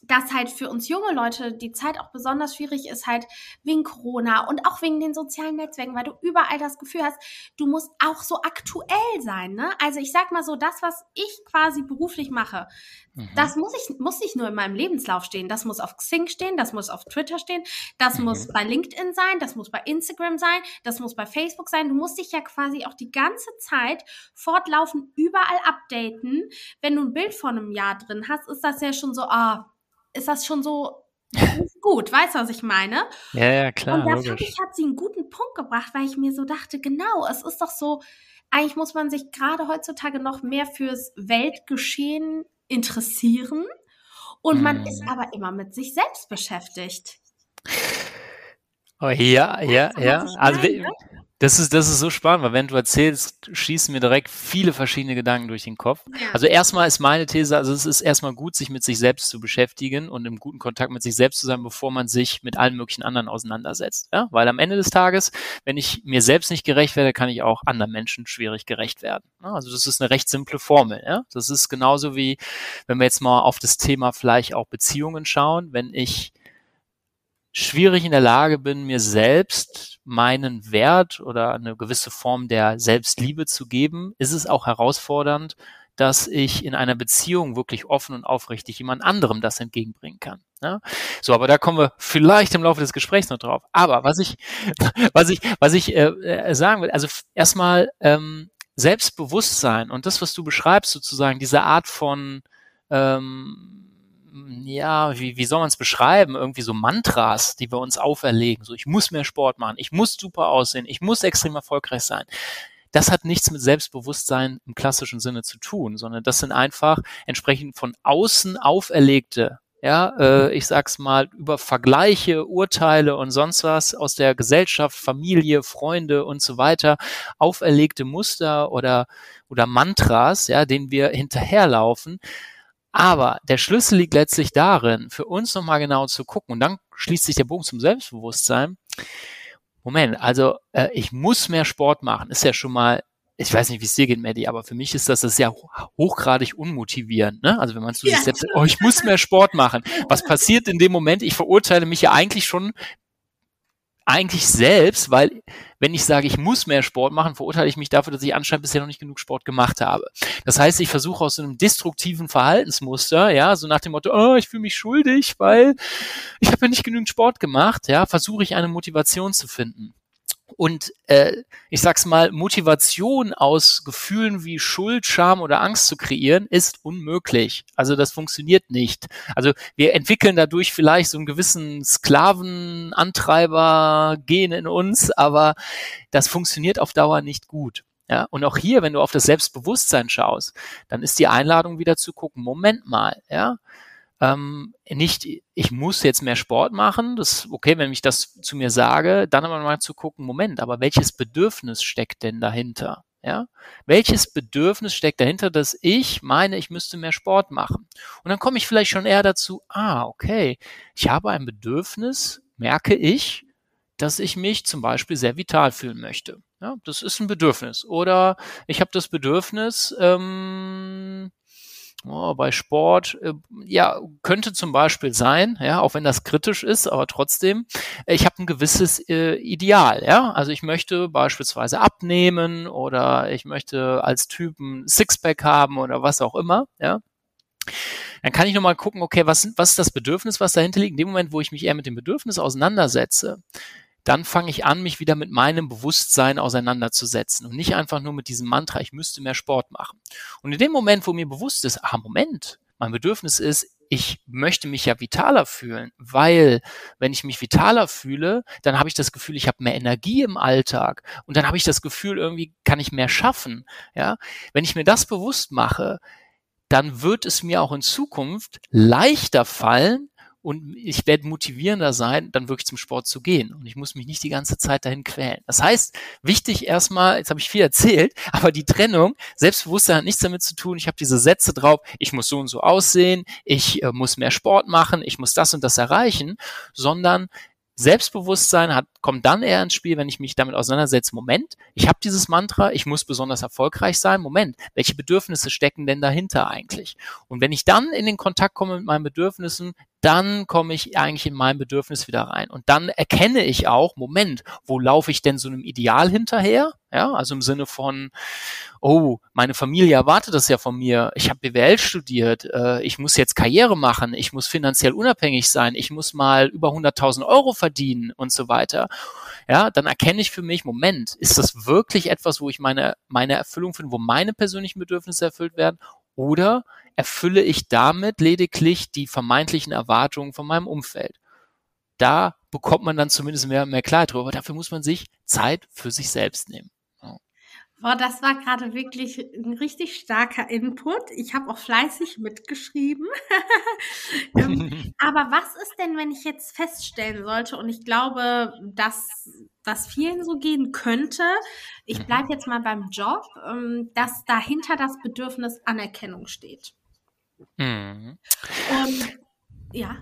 dass 0.08 0.34
halt 0.34 0.50
für 0.50 0.70
uns 0.70 0.88
junge 0.88 1.14
Leute 1.14 1.54
die 1.54 1.72
Zeit 1.72 2.00
auch 2.00 2.12
besonders 2.12 2.56
schwierig 2.56 2.88
ist, 2.90 3.08
halt 3.08 3.26
wegen 3.64 3.84
Corona 3.84 4.48
und 4.48 4.66
auch 4.66 4.82
wegen 4.82 5.00
den 5.00 5.14
sozialen 5.14 5.56
Netzwerken, 5.56 5.96
weil 5.96 6.04
du 6.04 6.14
überall 6.22 6.58
das 6.58 6.78
Gefühl 6.78 7.04
hast, 7.04 7.20
du 7.58 7.68
musst 7.68 7.92
auch 8.04 8.22
so 8.22 8.38
aktuell 8.44 9.22
sein. 9.22 9.54
Ne? 9.54 9.70
Also 9.82 10.00
ich 10.00 10.12
sag 10.12 10.32
mal 10.32 10.44
so, 10.44 10.56
das, 10.56 10.82
was 10.82 11.04
ich 11.14 11.42
quasi 11.46 11.82
beruflich 11.84 12.30
mache, 12.30 12.68
mhm. 13.14 13.30
das 13.36 13.56
muss 13.56 13.74
ich 13.76 14.00
muss 14.00 14.20
nicht 14.20 14.36
nur 14.36 14.48
in 14.48 14.56
meinem 14.56 14.76
Lebenslauf 14.76 15.24
stehen, 15.24 15.50
das 15.50 15.66
muss 15.66 15.80
auf 15.80 15.98
Xing 15.98 16.28
stehen, 16.28 16.58
das 16.58 16.74
muss 16.74 16.90
auf 16.90 17.04
Twitter 17.06 17.40
stehen, 17.40 17.64
das 17.98 18.18
mhm. 18.18 18.26
muss 18.26 18.48
bei 18.48 18.64
LinkedIn 18.64 19.14
sein, 19.14 19.40
das 19.40 19.56
muss 19.56 19.70
bei 19.70 19.82
Instagram 19.86 20.38
sein, 20.38 20.62
das 20.84 21.00
muss 21.00 21.16
bei 21.16 21.26
Facebook 21.26 21.70
sein. 21.70 21.90
Du 21.90 21.96
musst 21.96 22.18
dich 22.18 22.32
ja 22.32 22.42
quasi 22.42 22.86
auch 22.86 22.94
die 22.94 23.12
ganze 23.12 23.50
Zeit 23.60 24.04
fortlaufend 24.34 25.10
überall 25.16 25.60
updaten. 25.66 26.50
Wenn 26.82 26.96
du 26.96 27.02
ein 27.04 27.14
Bild 27.14 27.34
von 27.34 27.58
einem 27.58 27.72
Jahr 27.72 27.98
drin 27.98 28.26
hast, 28.30 28.48
ist 28.50 28.64
das 28.64 28.82
ja 28.82 28.94
schon 28.94 29.14
so, 29.14 29.24
ah, 29.24 29.74
ist 30.14 30.28
das 30.28 30.46
schon 30.46 30.64
so 30.64 31.04
gut, 31.82 32.12
weißt 32.12 32.36
du, 32.36 32.40
was 32.40 32.50
ich 32.50 32.64
meine? 32.64 33.04
Ja, 33.34 33.52
ja, 33.52 33.72
klar. 33.72 34.00
Und 34.00 34.06
da 34.10 34.22
fand 34.22 34.42
ich, 34.42 34.60
hat 34.60 34.76
sie 34.76 34.84
einen 34.84 34.96
guten 34.96 35.30
Punkt 35.30 35.56
gebracht, 35.56 35.94
weil 35.94 36.06
ich 36.06 36.18
mir 36.18 36.34
so 36.34 36.46
dachte, 36.46 36.80
genau, 36.80 37.28
es 37.30 37.44
ist 37.44 37.60
doch 37.60 37.70
so, 37.70 38.02
eigentlich 38.50 38.76
muss 38.76 38.94
man 38.94 39.10
sich 39.10 39.32
gerade 39.32 39.68
heutzutage 39.68 40.20
noch 40.20 40.42
mehr 40.42 40.66
fürs 40.66 41.12
Weltgeschehen 41.16 42.46
interessieren 42.68 43.66
und 44.42 44.62
man 44.62 44.86
ist 44.86 45.02
hm. 45.02 45.10
aber 45.10 45.34
immer 45.34 45.52
mit 45.52 45.74
sich 45.74 45.94
selbst 45.94 46.30
beschäftigt. 46.30 47.20
Oh, 49.00 49.10
ja, 49.10 49.62
ja, 49.62 49.92
ja. 50.00 50.26
Also, 50.38 50.62
meine? 50.62 50.92
Das 51.40 51.60
ist, 51.60 51.72
das 51.72 51.88
ist 51.88 52.00
so 52.00 52.10
spannend, 52.10 52.44
weil 52.44 52.54
wenn 52.54 52.68
du 52.68 52.76
erzählst, 52.76 53.48
schießen 53.52 53.92
mir 53.92 54.00
direkt 54.00 54.28
viele 54.28 54.74
verschiedene 54.74 55.14
Gedanken 55.14 55.48
durch 55.48 55.66
den 55.66 55.78
Kopf. 55.78 56.04
Ja. 56.20 56.30
Also 56.34 56.48
erstmal 56.48 56.88
ist 56.88 56.98
meine 56.98 57.28
These, 57.28 57.56
also 57.56 57.74
es 57.74 57.86
ist 57.86 58.02
erstmal 58.02 58.34
gut, 58.34 58.56
sich 58.56 58.72
mit 58.72 58.84
sich 58.84 58.98
selbst 58.98 59.30
zu 59.30 59.40
beschäftigen 59.40 60.10
und 60.10 60.26
im 60.26 60.38
guten 60.38 60.58
Kontakt 60.58 60.92
mit 60.92 61.04
sich 61.04 61.16
selbst 61.16 61.40
zu 61.40 61.46
sein, 61.46 61.62
bevor 61.62 61.92
man 61.92 62.08
sich 62.08 62.42
mit 62.42 62.58
allen 62.58 62.76
möglichen 62.76 63.04
anderen 63.04 63.28
auseinandersetzt. 63.28 64.10
Ja? 64.12 64.28
Weil 64.32 64.48
am 64.48 64.58
Ende 64.58 64.78
des 64.78 64.90
Tages, 64.90 65.32
wenn 65.64 65.78
ich 65.78 66.02
mir 66.04 66.24
selbst 66.24 66.50
nicht 66.50 66.66
gerecht 66.66 66.96
werde, 66.96 67.14
kann 67.14 67.30
ich 67.30 67.44
auch 67.44 67.62
anderen 67.68 67.92
Menschen 67.92 68.26
schwierig 68.26 68.66
gerecht 68.66 69.04
werden. 69.04 69.24
Also 69.40 69.70
das 69.70 69.86
ist 69.86 70.02
eine 70.02 70.10
recht 70.10 70.30
simple 70.30 70.58
Formel. 70.58 71.04
Ja? 71.06 71.22
Das 71.32 71.52
ist 71.52 71.70
genauso 71.70 72.16
wie, 72.16 72.38
wenn 72.88 72.98
wir 72.98 73.04
jetzt 73.04 73.22
mal 73.22 73.42
auf 73.42 73.60
das 73.60 73.78
Thema 73.78 74.12
vielleicht 74.12 74.56
auch 74.56 74.66
Beziehungen 74.66 75.24
schauen, 75.26 75.72
wenn 75.72 75.94
ich 75.94 76.34
schwierig 77.58 78.06
in 78.06 78.12
der 78.12 78.22
Lage 78.22 78.60
bin, 78.60 78.84
mir 78.84 79.00
selbst 79.00 80.00
meinen 80.04 80.72
Wert 80.72 81.20
oder 81.20 81.54
eine 81.54 81.76
gewisse 81.76 82.12
Form 82.12 82.48
der 82.48 82.80
Selbstliebe 82.80 83.48
zu 83.48 83.66
geben, 83.66 84.14
ist 84.20 84.32
es 84.32 84.46
auch 84.46 84.68
herausfordernd, 84.68 85.56
dass 85.96 86.28
ich 86.28 86.64
in 86.64 86.76
einer 86.76 86.94
Beziehung 86.94 87.56
wirklich 87.56 87.86
offen 87.86 88.14
und 88.14 88.26
aufrichtig 88.26 88.78
jemand 88.78 89.04
anderem 89.04 89.42
das 89.42 89.60
entgegenbringen 89.60 90.20
kann. 90.20 90.42
Ja? 90.62 90.80
So, 91.24 91.34
aber 91.34 91.48
da 91.48 91.58
kommen 91.58 91.80
wir 91.80 91.94
vielleicht 91.98 92.54
im 92.54 92.62
Laufe 92.62 92.80
des 92.80 92.94
Gesprächs 92.94 93.30
noch 93.30 93.40
drauf. 93.40 93.64
Aber 93.72 94.04
was 94.04 94.20
ich, 94.20 94.38
was 95.14 95.30
ich, 95.30 95.40
was 95.60 95.74
ich 95.74 95.96
äh, 95.96 96.10
äh 96.10 96.54
sagen 96.54 96.84
will, 96.84 96.92
also 96.92 97.08
erstmal 97.34 97.90
ähm, 98.00 98.52
Selbstbewusstsein 98.76 99.90
und 99.90 100.06
das, 100.06 100.22
was 100.22 100.34
du 100.34 100.44
beschreibst, 100.44 100.92
sozusagen 100.92 101.40
diese 101.40 101.64
Art 101.64 101.88
von 101.88 102.44
ähm, 102.92 103.87
ja, 104.64 105.18
wie, 105.20 105.38
wie 105.38 105.46
soll 105.46 105.60
man 105.60 105.68
es 105.68 105.78
beschreiben? 105.78 106.36
Irgendwie 106.36 106.62
so 106.62 106.74
Mantras, 106.74 107.56
die 107.56 107.72
wir 107.72 107.80
uns 107.80 107.98
auferlegen. 107.98 108.64
So, 108.64 108.74
ich 108.74 108.86
muss 108.86 109.12
mehr 109.12 109.24
Sport 109.24 109.58
machen, 109.60 109.76
ich 109.78 109.92
muss 109.92 110.18
super 110.20 110.48
aussehen, 110.48 110.86
ich 110.88 111.02
muss 111.02 111.24
extrem 111.24 111.56
erfolgreich 111.56 112.04
sein. 112.04 112.26
Das 112.92 113.12
hat 113.12 113.26
nichts 113.26 113.52
mit 113.52 113.62
Selbstbewusstsein 113.62 114.60
im 114.66 114.76
klassischen 114.76 115.20
Sinne 115.20 115.44
zu 115.44 115.58
tun, 115.60 115.98
sondern 115.98 116.24
das 116.24 116.40
sind 116.40 116.52
einfach 116.52 117.00
entsprechend 117.26 117.76
von 117.76 117.94
außen 118.04 118.58
auferlegte 118.58 119.60
ja, 119.82 120.14
äh, 120.20 120.54
ich 120.54 120.66
sag's 120.66 120.98
mal, 120.98 121.30
über 121.38 121.58
Vergleiche, 121.58 122.46
Urteile 122.48 123.16
und 123.16 123.32
sonst 123.32 123.64
was 123.64 123.94
aus 123.94 124.16
der 124.16 124.34
Gesellschaft, 124.34 124.98
Familie, 124.98 125.62
Freunde 125.64 126.26
und 126.26 126.42
so 126.42 126.58
weiter, 126.58 126.98
auferlegte 127.38 128.04
Muster 128.04 128.72
oder, 128.72 129.06
oder 129.50 129.68
Mantras, 129.68 130.48
ja, 130.48 130.66
denen 130.66 130.90
wir 130.92 131.10
hinterherlaufen, 131.10 132.20
aber 132.98 133.38
der 133.48 133.60
Schlüssel 133.60 134.00
liegt 134.00 134.16
letztlich 134.16 134.52
darin, 134.52 135.10
für 135.12 135.26
uns 135.26 135.54
nochmal 135.54 135.80
genau 135.80 136.08
zu 136.08 136.26
gucken, 136.26 136.54
und 136.54 136.60
dann 136.60 136.78
schließt 136.96 137.26
sich 137.26 137.36
der 137.36 137.44
Bogen 137.44 137.64
zum 137.64 137.80
Selbstbewusstsein. 137.80 138.78
Moment, 139.84 140.20
also 140.20 140.56
äh, 140.72 140.90
ich 140.94 141.12
muss 141.12 141.48
mehr 141.48 141.64
Sport 141.64 142.02
machen, 142.02 142.32
ist 142.32 142.44
ja 142.44 142.54
schon 142.54 142.72
mal, 142.72 143.04
ich 143.38 143.54
weiß 143.54 143.70
nicht, 143.70 143.82
wie 143.82 143.86
es 143.86 143.94
dir 143.94 144.08
geht, 144.08 144.20
Maddie, 144.20 144.48
aber 144.48 144.64
für 144.64 144.74
mich 144.74 144.96
ist 144.96 145.10
das, 145.10 145.22
das 145.22 145.34
ist 145.34 145.38
ja 145.38 145.54
hochgradig 145.96 146.56
unmotivierend. 146.58 147.44
Ne? 147.44 147.60
Also 147.60 147.76
wenn 147.76 147.84
man 147.84 147.94
zu 147.94 148.08
ja, 148.08 148.16
sich 148.16 148.24
selbst 148.24 148.42
sagt, 148.42 148.54
oh, 148.56 148.64
ich 148.64 148.80
muss 148.80 149.04
mehr 149.04 149.20
Sport 149.20 149.54
machen. 149.54 149.84
Was 150.10 150.24
passiert 150.24 150.68
in 150.68 150.80
dem 150.80 150.92
Moment? 150.92 151.22
Ich 151.22 151.36
verurteile 151.36 151.86
mich 151.86 152.02
ja 152.02 152.14
eigentlich 152.14 152.46
schon 152.46 152.74
eigentlich 154.08 154.48
selbst, 154.48 155.12
weil 155.12 155.44
wenn 155.80 155.94
ich 155.94 156.06
sage, 156.06 156.28
ich 156.28 156.38
muss 156.38 156.66
mehr 156.66 156.82
Sport 156.82 157.12
machen, 157.12 157.36
verurteile 157.36 157.68
ich 157.68 157.76
mich 157.76 157.90
dafür, 157.90 158.14
dass 158.14 158.24
ich 158.24 158.34
anscheinend 158.34 158.64
bisher 158.64 158.80
noch 158.80 158.88
nicht 158.88 159.02
genug 159.02 159.20
Sport 159.20 159.44
gemacht 159.44 159.82
habe. 159.82 160.06
Das 160.46 160.58
heißt, 160.58 160.80
ich 160.80 160.88
versuche 160.88 161.26
aus 161.26 161.36
so 161.36 161.44
einem 161.44 161.58
destruktiven 161.58 162.30
Verhaltensmuster, 162.30 163.30
ja, 163.32 163.56
so 163.58 163.68
nach 163.68 163.82
dem 163.82 163.92
Motto, 163.92 164.12
oh, 164.14 164.36
ich 164.36 164.48
fühle 164.48 164.62
mich 164.62 164.76
schuldig, 164.76 165.36
weil 165.40 165.76
ich 166.40 166.48
habe 166.48 166.60
ja 166.62 166.70
nicht 166.70 166.86
genügend 166.86 167.10
Sport 167.10 167.42
gemacht, 167.42 167.90
ja, 167.90 168.06
versuche 168.06 168.44
ich 168.44 168.56
eine 168.56 168.70
Motivation 168.70 169.34
zu 169.34 169.48
finden. 169.48 169.94
Und 170.56 170.94
äh, 171.08 171.44
ich 171.70 171.82
sag's 171.82 172.06
mal, 172.06 172.32
Motivation 172.32 173.34
aus 173.34 173.84
Gefühlen 173.84 174.46
wie 174.46 174.60
Schuld, 174.60 175.06
Scham 175.06 175.42
oder 175.42 175.62
Angst 175.62 175.88
zu 175.88 175.98
kreieren, 175.98 176.48
ist 176.50 176.80
unmöglich. 176.84 177.66
Also 177.76 177.96
das 177.96 178.12
funktioniert 178.12 178.70
nicht. 178.70 179.08
Also 179.36 179.54
wir 179.76 179.94
entwickeln 179.94 180.36
dadurch 180.36 180.74
vielleicht 180.74 181.10
so 181.10 181.18
einen 181.18 181.26
gewissen 181.26 181.84
Sklavenantreiber-Gen 181.84 184.52
in 184.54 184.68
uns, 184.68 185.12
aber 185.12 185.56
das 186.12 186.28
funktioniert 186.28 186.80
auf 186.80 186.94
Dauer 186.94 187.22
nicht 187.22 187.48
gut. 187.48 187.84
Ja, 188.10 188.26
und 188.30 188.46
auch 188.46 188.56
hier, 188.56 188.82
wenn 188.82 188.94
du 188.94 189.02
auf 189.02 189.12
das 189.12 189.24
Selbstbewusstsein 189.24 190.08
schaust, 190.08 190.54
dann 190.88 191.04
ist 191.04 191.20
die 191.20 191.28
Einladung 191.28 191.78
wieder 191.78 191.98
zu 191.98 192.14
gucken, 192.14 192.42
Moment 192.42 192.88
mal, 192.88 193.22
ja, 193.30 193.58
ähm, 194.20 194.74
nicht, 194.90 195.28
ich 195.54 195.72
muss 195.72 196.04
jetzt 196.04 196.22
mehr 196.22 196.36
Sport 196.36 196.74
machen, 196.74 197.16
das 197.16 197.48
okay, 197.52 197.78
wenn 197.78 197.92
ich 197.92 198.02
das 198.02 198.34
zu 198.42 198.56
mir 198.56 198.70
sage, 198.70 199.28
dann 199.28 199.46
aber 199.46 199.60
mal 199.60 199.80
zu 199.80 199.94
gucken, 199.94 200.26
Moment, 200.26 200.60
aber 200.60 200.80
welches 200.80 201.12
Bedürfnis 201.12 201.84
steckt 201.84 202.24
denn 202.24 202.40
dahinter? 202.40 203.04
Ja? 203.24 203.48
Welches 203.86 204.32
Bedürfnis 204.32 204.94
steckt 204.94 205.20
dahinter, 205.20 205.50
dass 205.50 205.78
ich 205.82 206.22
meine, 206.24 206.58
ich 206.58 206.70
müsste 206.70 206.98
mehr 206.98 207.12
Sport 207.12 207.52
machen? 207.52 207.88
Und 208.24 208.30
dann 208.30 208.40
komme 208.40 208.58
ich 208.58 208.68
vielleicht 208.68 208.92
schon 208.92 209.06
eher 209.06 209.24
dazu, 209.24 209.62
ah, 209.70 210.04
okay, 210.04 210.58
ich 210.96 211.10
habe 211.10 211.32
ein 211.32 211.46
Bedürfnis, 211.46 212.42
merke 212.58 212.96
ich, 212.96 213.46
dass 213.98 214.20
ich 214.20 214.38
mich 214.38 214.66
zum 214.66 214.82
Beispiel 214.82 215.18
sehr 215.18 215.38
vital 215.38 215.72
fühlen 215.72 216.00
möchte. 216.00 216.42
Ja, 216.62 216.76
das 216.86 217.04
ist 217.04 217.20
ein 217.20 217.28
Bedürfnis. 217.28 217.86
Oder 217.86 218.38
ich 218.66 218.82
habe 218.82 218.90
das 218.94 219.08
Bedürfnis, 219.10 219.96
ähm, 220.00 221.32
oh, 222.06 222.34
bei 222.36 222.52
Sport, 222.52 223.18
äh, 223.22 223.34
ja, 223.66 224.00
könnte 224.22 224.54
zum 224.54 224.72
Beispiel 224.72 225.14
sein, 225.14 225.58
ja, 225.62 225.80
auch 225.80 225.94
wenn 225.94 226.04
das 226.04 226.24
kritisch 226.24 226.64
ist, 226.64 226.88
aber 226.88 227.08
trotzdem, 227.08 227.66
ich 228.06 228.26
habe 228.26 228.36
ein 228.40 228.46
gewisses 228.46 229.00
äh, 229.10 229.36
Ideal, 229.36 230.04
ja. 230.06 230.32
Also 230.32 230.52
ich 230.52 230.64
möchte 230.64 231.10
beispielsweise 231.10 231.80
abnehmen 231.80 232.68
oder 232.68 233.32
ich 233.32 233.46
möchte 233.46 234.04
als 234.04 234.28
Typen 234.28 234.88
Sixpack 234.88 235.44
haben 235.44 235.78
oder 235.78 236.02
was 236.02 236.22
auch 236.22 236.36
immer, 236.36 236.68
ja. 236.80 237.00
Dann 238.24 238.32
kann 238.32 238.48
ich 238.48 238.54
nochmal 238.54 238.76
gucken, 238.76 239.02
okay, 239.02 239.26
was, 239.26 239.50
was 239.58 239.72
ist 239.72 239.80
das 239.80 239.92
Bedürfnis, 239.92 240.40
was 240.40 240.54
dahinter 240.54 240.80
liegt? 240.80 240.92
In 240.92 240.98
dem 240.98 241.08
Moment, 241.10 241.32
wo 241.32 241.42
ich 241.42 241.52
mich 241.52 241.64
eher 241.64 241.76
mit 241.76 241.86
dem 241.86 241.96
Bedürfnis 241.96 242.40
auseinandersetze, 242.40 243.42
dann 244.08 244.24
fange 244.24 244.50
ich 244.50 244.66
an, 244.66 244.82
mich 244.82 245.02
wieder 245.02 245.16
mit 245.16 245.32
meinem 245.32 245.68
Bewusstsein 245.68 246.40
auseinanderzusetzen 246.40 247.46
und 247.46 247.56
nicht 247.56 247.76
einfach 247.76 248.00
nur 248.00 248.14
mit 248.14 248.30
diesem 248.30 248.48
Mantra, 248.48 248.80
ich 248.80 248.94
müsste 248.94 249.22
mehr 249.22 249.34
Sport 249.34 249.72
machen. 249.72 250.00
Und 250.42 250.54
in 250.54 250.60
dem 250.60 250.72
Moment, 250.72 251.06
wo 251.08 251.14
mir 251.14 251.28
bewusst 251.28 251.66
ist, 251.66 251.84
ah, 251.84 251.98
Moment, 251.98 252.60
mein 252.80 252.94
Bedürfnis 252.94 253.40
ist, 253.40 253.68
ich 253.90 254.22
möchte 254.26 254.68
mich 254.68 254.86
ja 254.86 255.00
vitaler 255.00 255.46
fühlen, 255.46 255.92
weil 255.98 256.62
wenn 257.00 257.12
ich 257.12 257.24
mich 257.24 257.42
vitaler 257.42 257.88
fühle, 257.88 258.44
dann 258.62 258.80
habe 258.80 258.88
ich 258.88 258.96
das 258.96 259.12
Gefühl, 259.12 259.36
ich 259.36 259.48
habe 259.48 259.64
mehr 259.64 259.76
Energie 259.76 260.24
im 260.24 260.38
Alltag 260.38 261.04
und 261.26 261.36
dann 261.36 261.48
habe 261.48 261.58
ich 261.58 261.64
das 261.64 261.82
Gefühl, 261.82 262.18
irgendwie 262.18 262.54
kann 262.64 262.80
ich 262.80 262.92
mehr 262.92 263.10
schaffen. 263.10 263.66
Ja, 263.94 264.18
wenn 264.54 264.64
ich 264.64 264.76
mir 264.76 264.84
das 264.84 265.06
bewusst 265.06 265.52
mache, 265.52 266.00
dann 266.70 267.02
wird 267.02 267.26
es 267.26 267.44
mir 267.44 267.62
auch 267.62 267.72
in 267.72 267.82
Zukunft 267.82 268.60
leichter 268.70 269.46
fallen, 269.46 270.10
und 270.48 270.78
ich 270.78 271.06
werde 271.06 271.28
motivierender 271.28 271.92
sein, 271.92 272.32
dann 272.32 272.48
wirklich 272.48 272.68
zum 272.68 272.78
Sport 272.78 273.06
zu 273.06 273.20
gehen. 273.20 273.54
Und 273.54 273.66
ich 273.66 273.76
muss 273.76 273.96
mich 273.96 274.08
nicht 274.08 274.24
die 274.24 274.30
ganze 274.30 274.58
Zeit 274.58 274.86
dahin 274.86 275.04
quälen. 275.04 275.42
Das 275.46 275.62
heißt, 275.62 275.94
wichtig 276.22 276.68
erstmal, 276.68 277.18
jetzt 277.18 277.30
habe 277.32 277.42
ich 277.42 277.50
viel 277.50 277.60
erzählt, 277.60 278.14
aber 278.32 278.54
die 278.54 278.64
Trennung, 278.64 279.16
Selbstbewusstsein 279.36 279.98
hat 279.98 280.04
nichts 280.06 280.22
damit 280.22 280.42
zu 280.42 280.56
tun. 280.56 280.78
Ich 280.78 280.88
habe 280.88 280.96
diese 280.96 281.20
Sätze 281.20 281.54
drauf, 281.54 281.82
ich 282.00 282.14
muss 282.14 282.30
so 282.30 282.40
und 282.40 282.48
so 282.48 282.62
aussehen, 282.62 283.26
ich 283.44 283.84
äh, 283.84 283.92
muss 283.92 284.16
mehr 284.16 284.32
Sport 284.32 284.70
machen, 284.70 285.02
ich 285.04 285.20
muss 285.20 285.34
das 285.34 285.54
und 285.54 285.66
das 285.66 285.78
erreichen, 285.78 286.38
sondern 286.72 287.28
Selbstbewusstsein 287.76 288.74
hat, 288.74 288.86
kommt 289.08 289.26
dann 289.26 289.42
eher 289.42 289.64
ins 289.64 289.74
Spiel, 289.74 289.96
wenn 289.96 290.10
ich 290.10 290.20
mich 290.20 290.36
damit 290.36 290.54
auseinandersetze. 290.54 291.16
Moment, 291.16 291.54
ich 291.76 291.88
habe 291.88 291.98
dieses 292.04 292.28
Mantra, 292.28 292.74
ich 292.74 292.86
muss 292.86 293.06
besonders 293.06 293.42
erfolgreich 293.42 294.00
sein. 294.00 294.20
Moment, 294.20 294.58
welche 294.76 294.96
Bedürfnisse 294.96 295.50
stecken 295.50 295.88
denn 295.88 296.02
dahinter 296.02 296.52
eigentlich? 296.52 296.98
Und 297.30 297.40
wenn 297.40 297.54
ich 297.54 297.64
dann 297.64 297.94
in 297.94 298.06
den 298.06 298.18
Kontakt 298.18 298.54
komme 298.54 298.76
mit 298.76 298.84
meinen 298.84 299.04
Bedürfnissen, 299.04 299.76
dann 300.02 300.46
komme 300.46 300.74
ich 300.74 300.98
eigentlich 300.98 301.26
in 301.26 301.34
mein 301.34 301.58
Bedürfnis 301.58 302.08
wieder 302.08 302.24
rein. 302.24 302.50
Und 302.50 302.64
dann 302.68 302.90
erkenne 302.90 303.44
ich 303.44 303.68
auch, 303.68 303.96
Moment, 303.96 304.44
wo 304.66 304.80
laufe 304.80 305.10
ich 305.10 305.22
denn 305.22 305.38
so 305.38 305.48
einem 305.48 305.64
Ideal 305.64 306.10
hinterher? 306.10 306.74
Ja, 306.92 307.14
also 307.14 307.36
im 307.36 307.42
Sinne 307.42 307.66
von, 307.66 308.12
oh, 308.80 309.18
meine 309.34 309.54
Familie 309.54 309.96
erwartet 309.96 310.34
das 310.34 310.48
ja 310.48 310.58
von 310.58 310.78
mir. 310.78 311.12
Ich 311.16 311.30
habe 311.30 311.40
BWL 311.40 311.78
studiert, 311.78 312.46
äh, 312.46 312.82
ich 312.84 312.98
muss 313.00 313.18
jetzt 313.18 313.36
Karriere 313.36 313.76
machen, 313.76 314.14
ich 314.14 314.32
muss 314.32 314.48
finanziell 314.48 314.94
unabhängig 314.94 315.50
sein, 315.50 315.76
ich 315.76 315.90
muss 315.92 316.14
mal 316.14 316.48
über 316.48 316.70
100.000 316.70 317.26
Euro 317.26 317.52
verdienen 317.54 318.14
und 318.16 318.32
so 318.32 318.48
weiter. 318.48 318.88
Ja, 319.50 319.72
dann 319.72 319.86
erkenne 319.86 320.20
ich 320.22 320.32
für 320.32 320.42
mich, 320.42 320.66
Moment, 320.66 321.16
ist 321.16 321.38
das 321.38 321.66
wirklich 321.66 322.10
etwas, 322.10 322.42
wo 322.42 322.50
ich 322.50 322.60
meine, 322.60 322.96
meine 323.08 323.34
Erfüllung 323.34 323.74
finde, 323.74 323.92
wo 323.92 323.98
meine 323.98 324.34
persönlichen 324.34 324.80
Bedürfnisse 324.80 325.26
erfüllt 325.26 325.56
werden? 325.56 325.80
Oder 326.16 326.66
erfülle 326.96 327.42
ich 327.42 327.68
damit 327.70 328.20
lediglich 328.20 328.92
die 328.92 329.08
vermeintlichen 329.08 329.72
Erwartungen 329.72 330.34
von 330.34 330.48
meinem 330.48 330.68
Umfeld. 330.68 331.18
Da 331.98 332.36
bekommt 332.52 332.84
man 332.84 332.98
dann 332.98 333.10
zumindest 333.10 333.48
mehr, 333.48 333.66
mehr 333.66 333.82
Klarheit 333.82 334.12
drüber. 334.12 334.24
Aber 334.24 334.32
dafür 334.32 334.56
muss 334.56 334.72
man 334.72 334.84
sich 334.84 335.06
Zeit 335.26 335.68
für 335.72 335.92
sich 335.92 336.10
selbst 336.10 336.50
nehmen. 336.50 336.70
Boah, 337.80 337.96
das 337.96 338.24
war 338.24 338.36
gerade 338.36 338.74
wirklich 338.74 339.20
ein 339.20 339.54
richtig 339.54 339.98
starker 339.98 340.50
Input. 340.50 341.12
Ich 341.16 341.36
habe 341.36 341.50
auch 341.52 341.58
fleißig 341.58 342.18
mitgeschrieben. 342.18 343.08
Ähm, 344.36 344.94
aber 344.98 345.32
was 345.32 345.56
ist 345.62 345.76
denn, 345.80 345.98
wenn 345.98 346.12
ich 346.12 346.24
jetzt 346.24 346.56
feststellen 346.56 347.24
sollte, 347.24 347.58
und 347.58 347.70
ich 347.70 347.84
glaube, 347.84 348.54
dass 348.74 349.30
das 349.64 349.88
vielen 349.88 350.24
so 350.24 350.38
gehen 350.38 350.72
könnte, 350.72 351.24
ich 351.86 352.06
bleibe 352.06 352.26
mhm. 352.26 352.32
jetzt 352.32 352.48
mal 352.48 352.62
beim 352.62 352.88
Job, 352.90 353.24
ähm, 353.46 353.92
dass 353.94 354.26
dahinter 354.26 354.76
das 354.76 354.98
Bedürfnis 355.04 355.60
Anerkennung 355.66 356.28
steht. 356.28 356.74
Mhm. 357.58 358.18
Und 358.72 359.20
ja. 359.74 359.98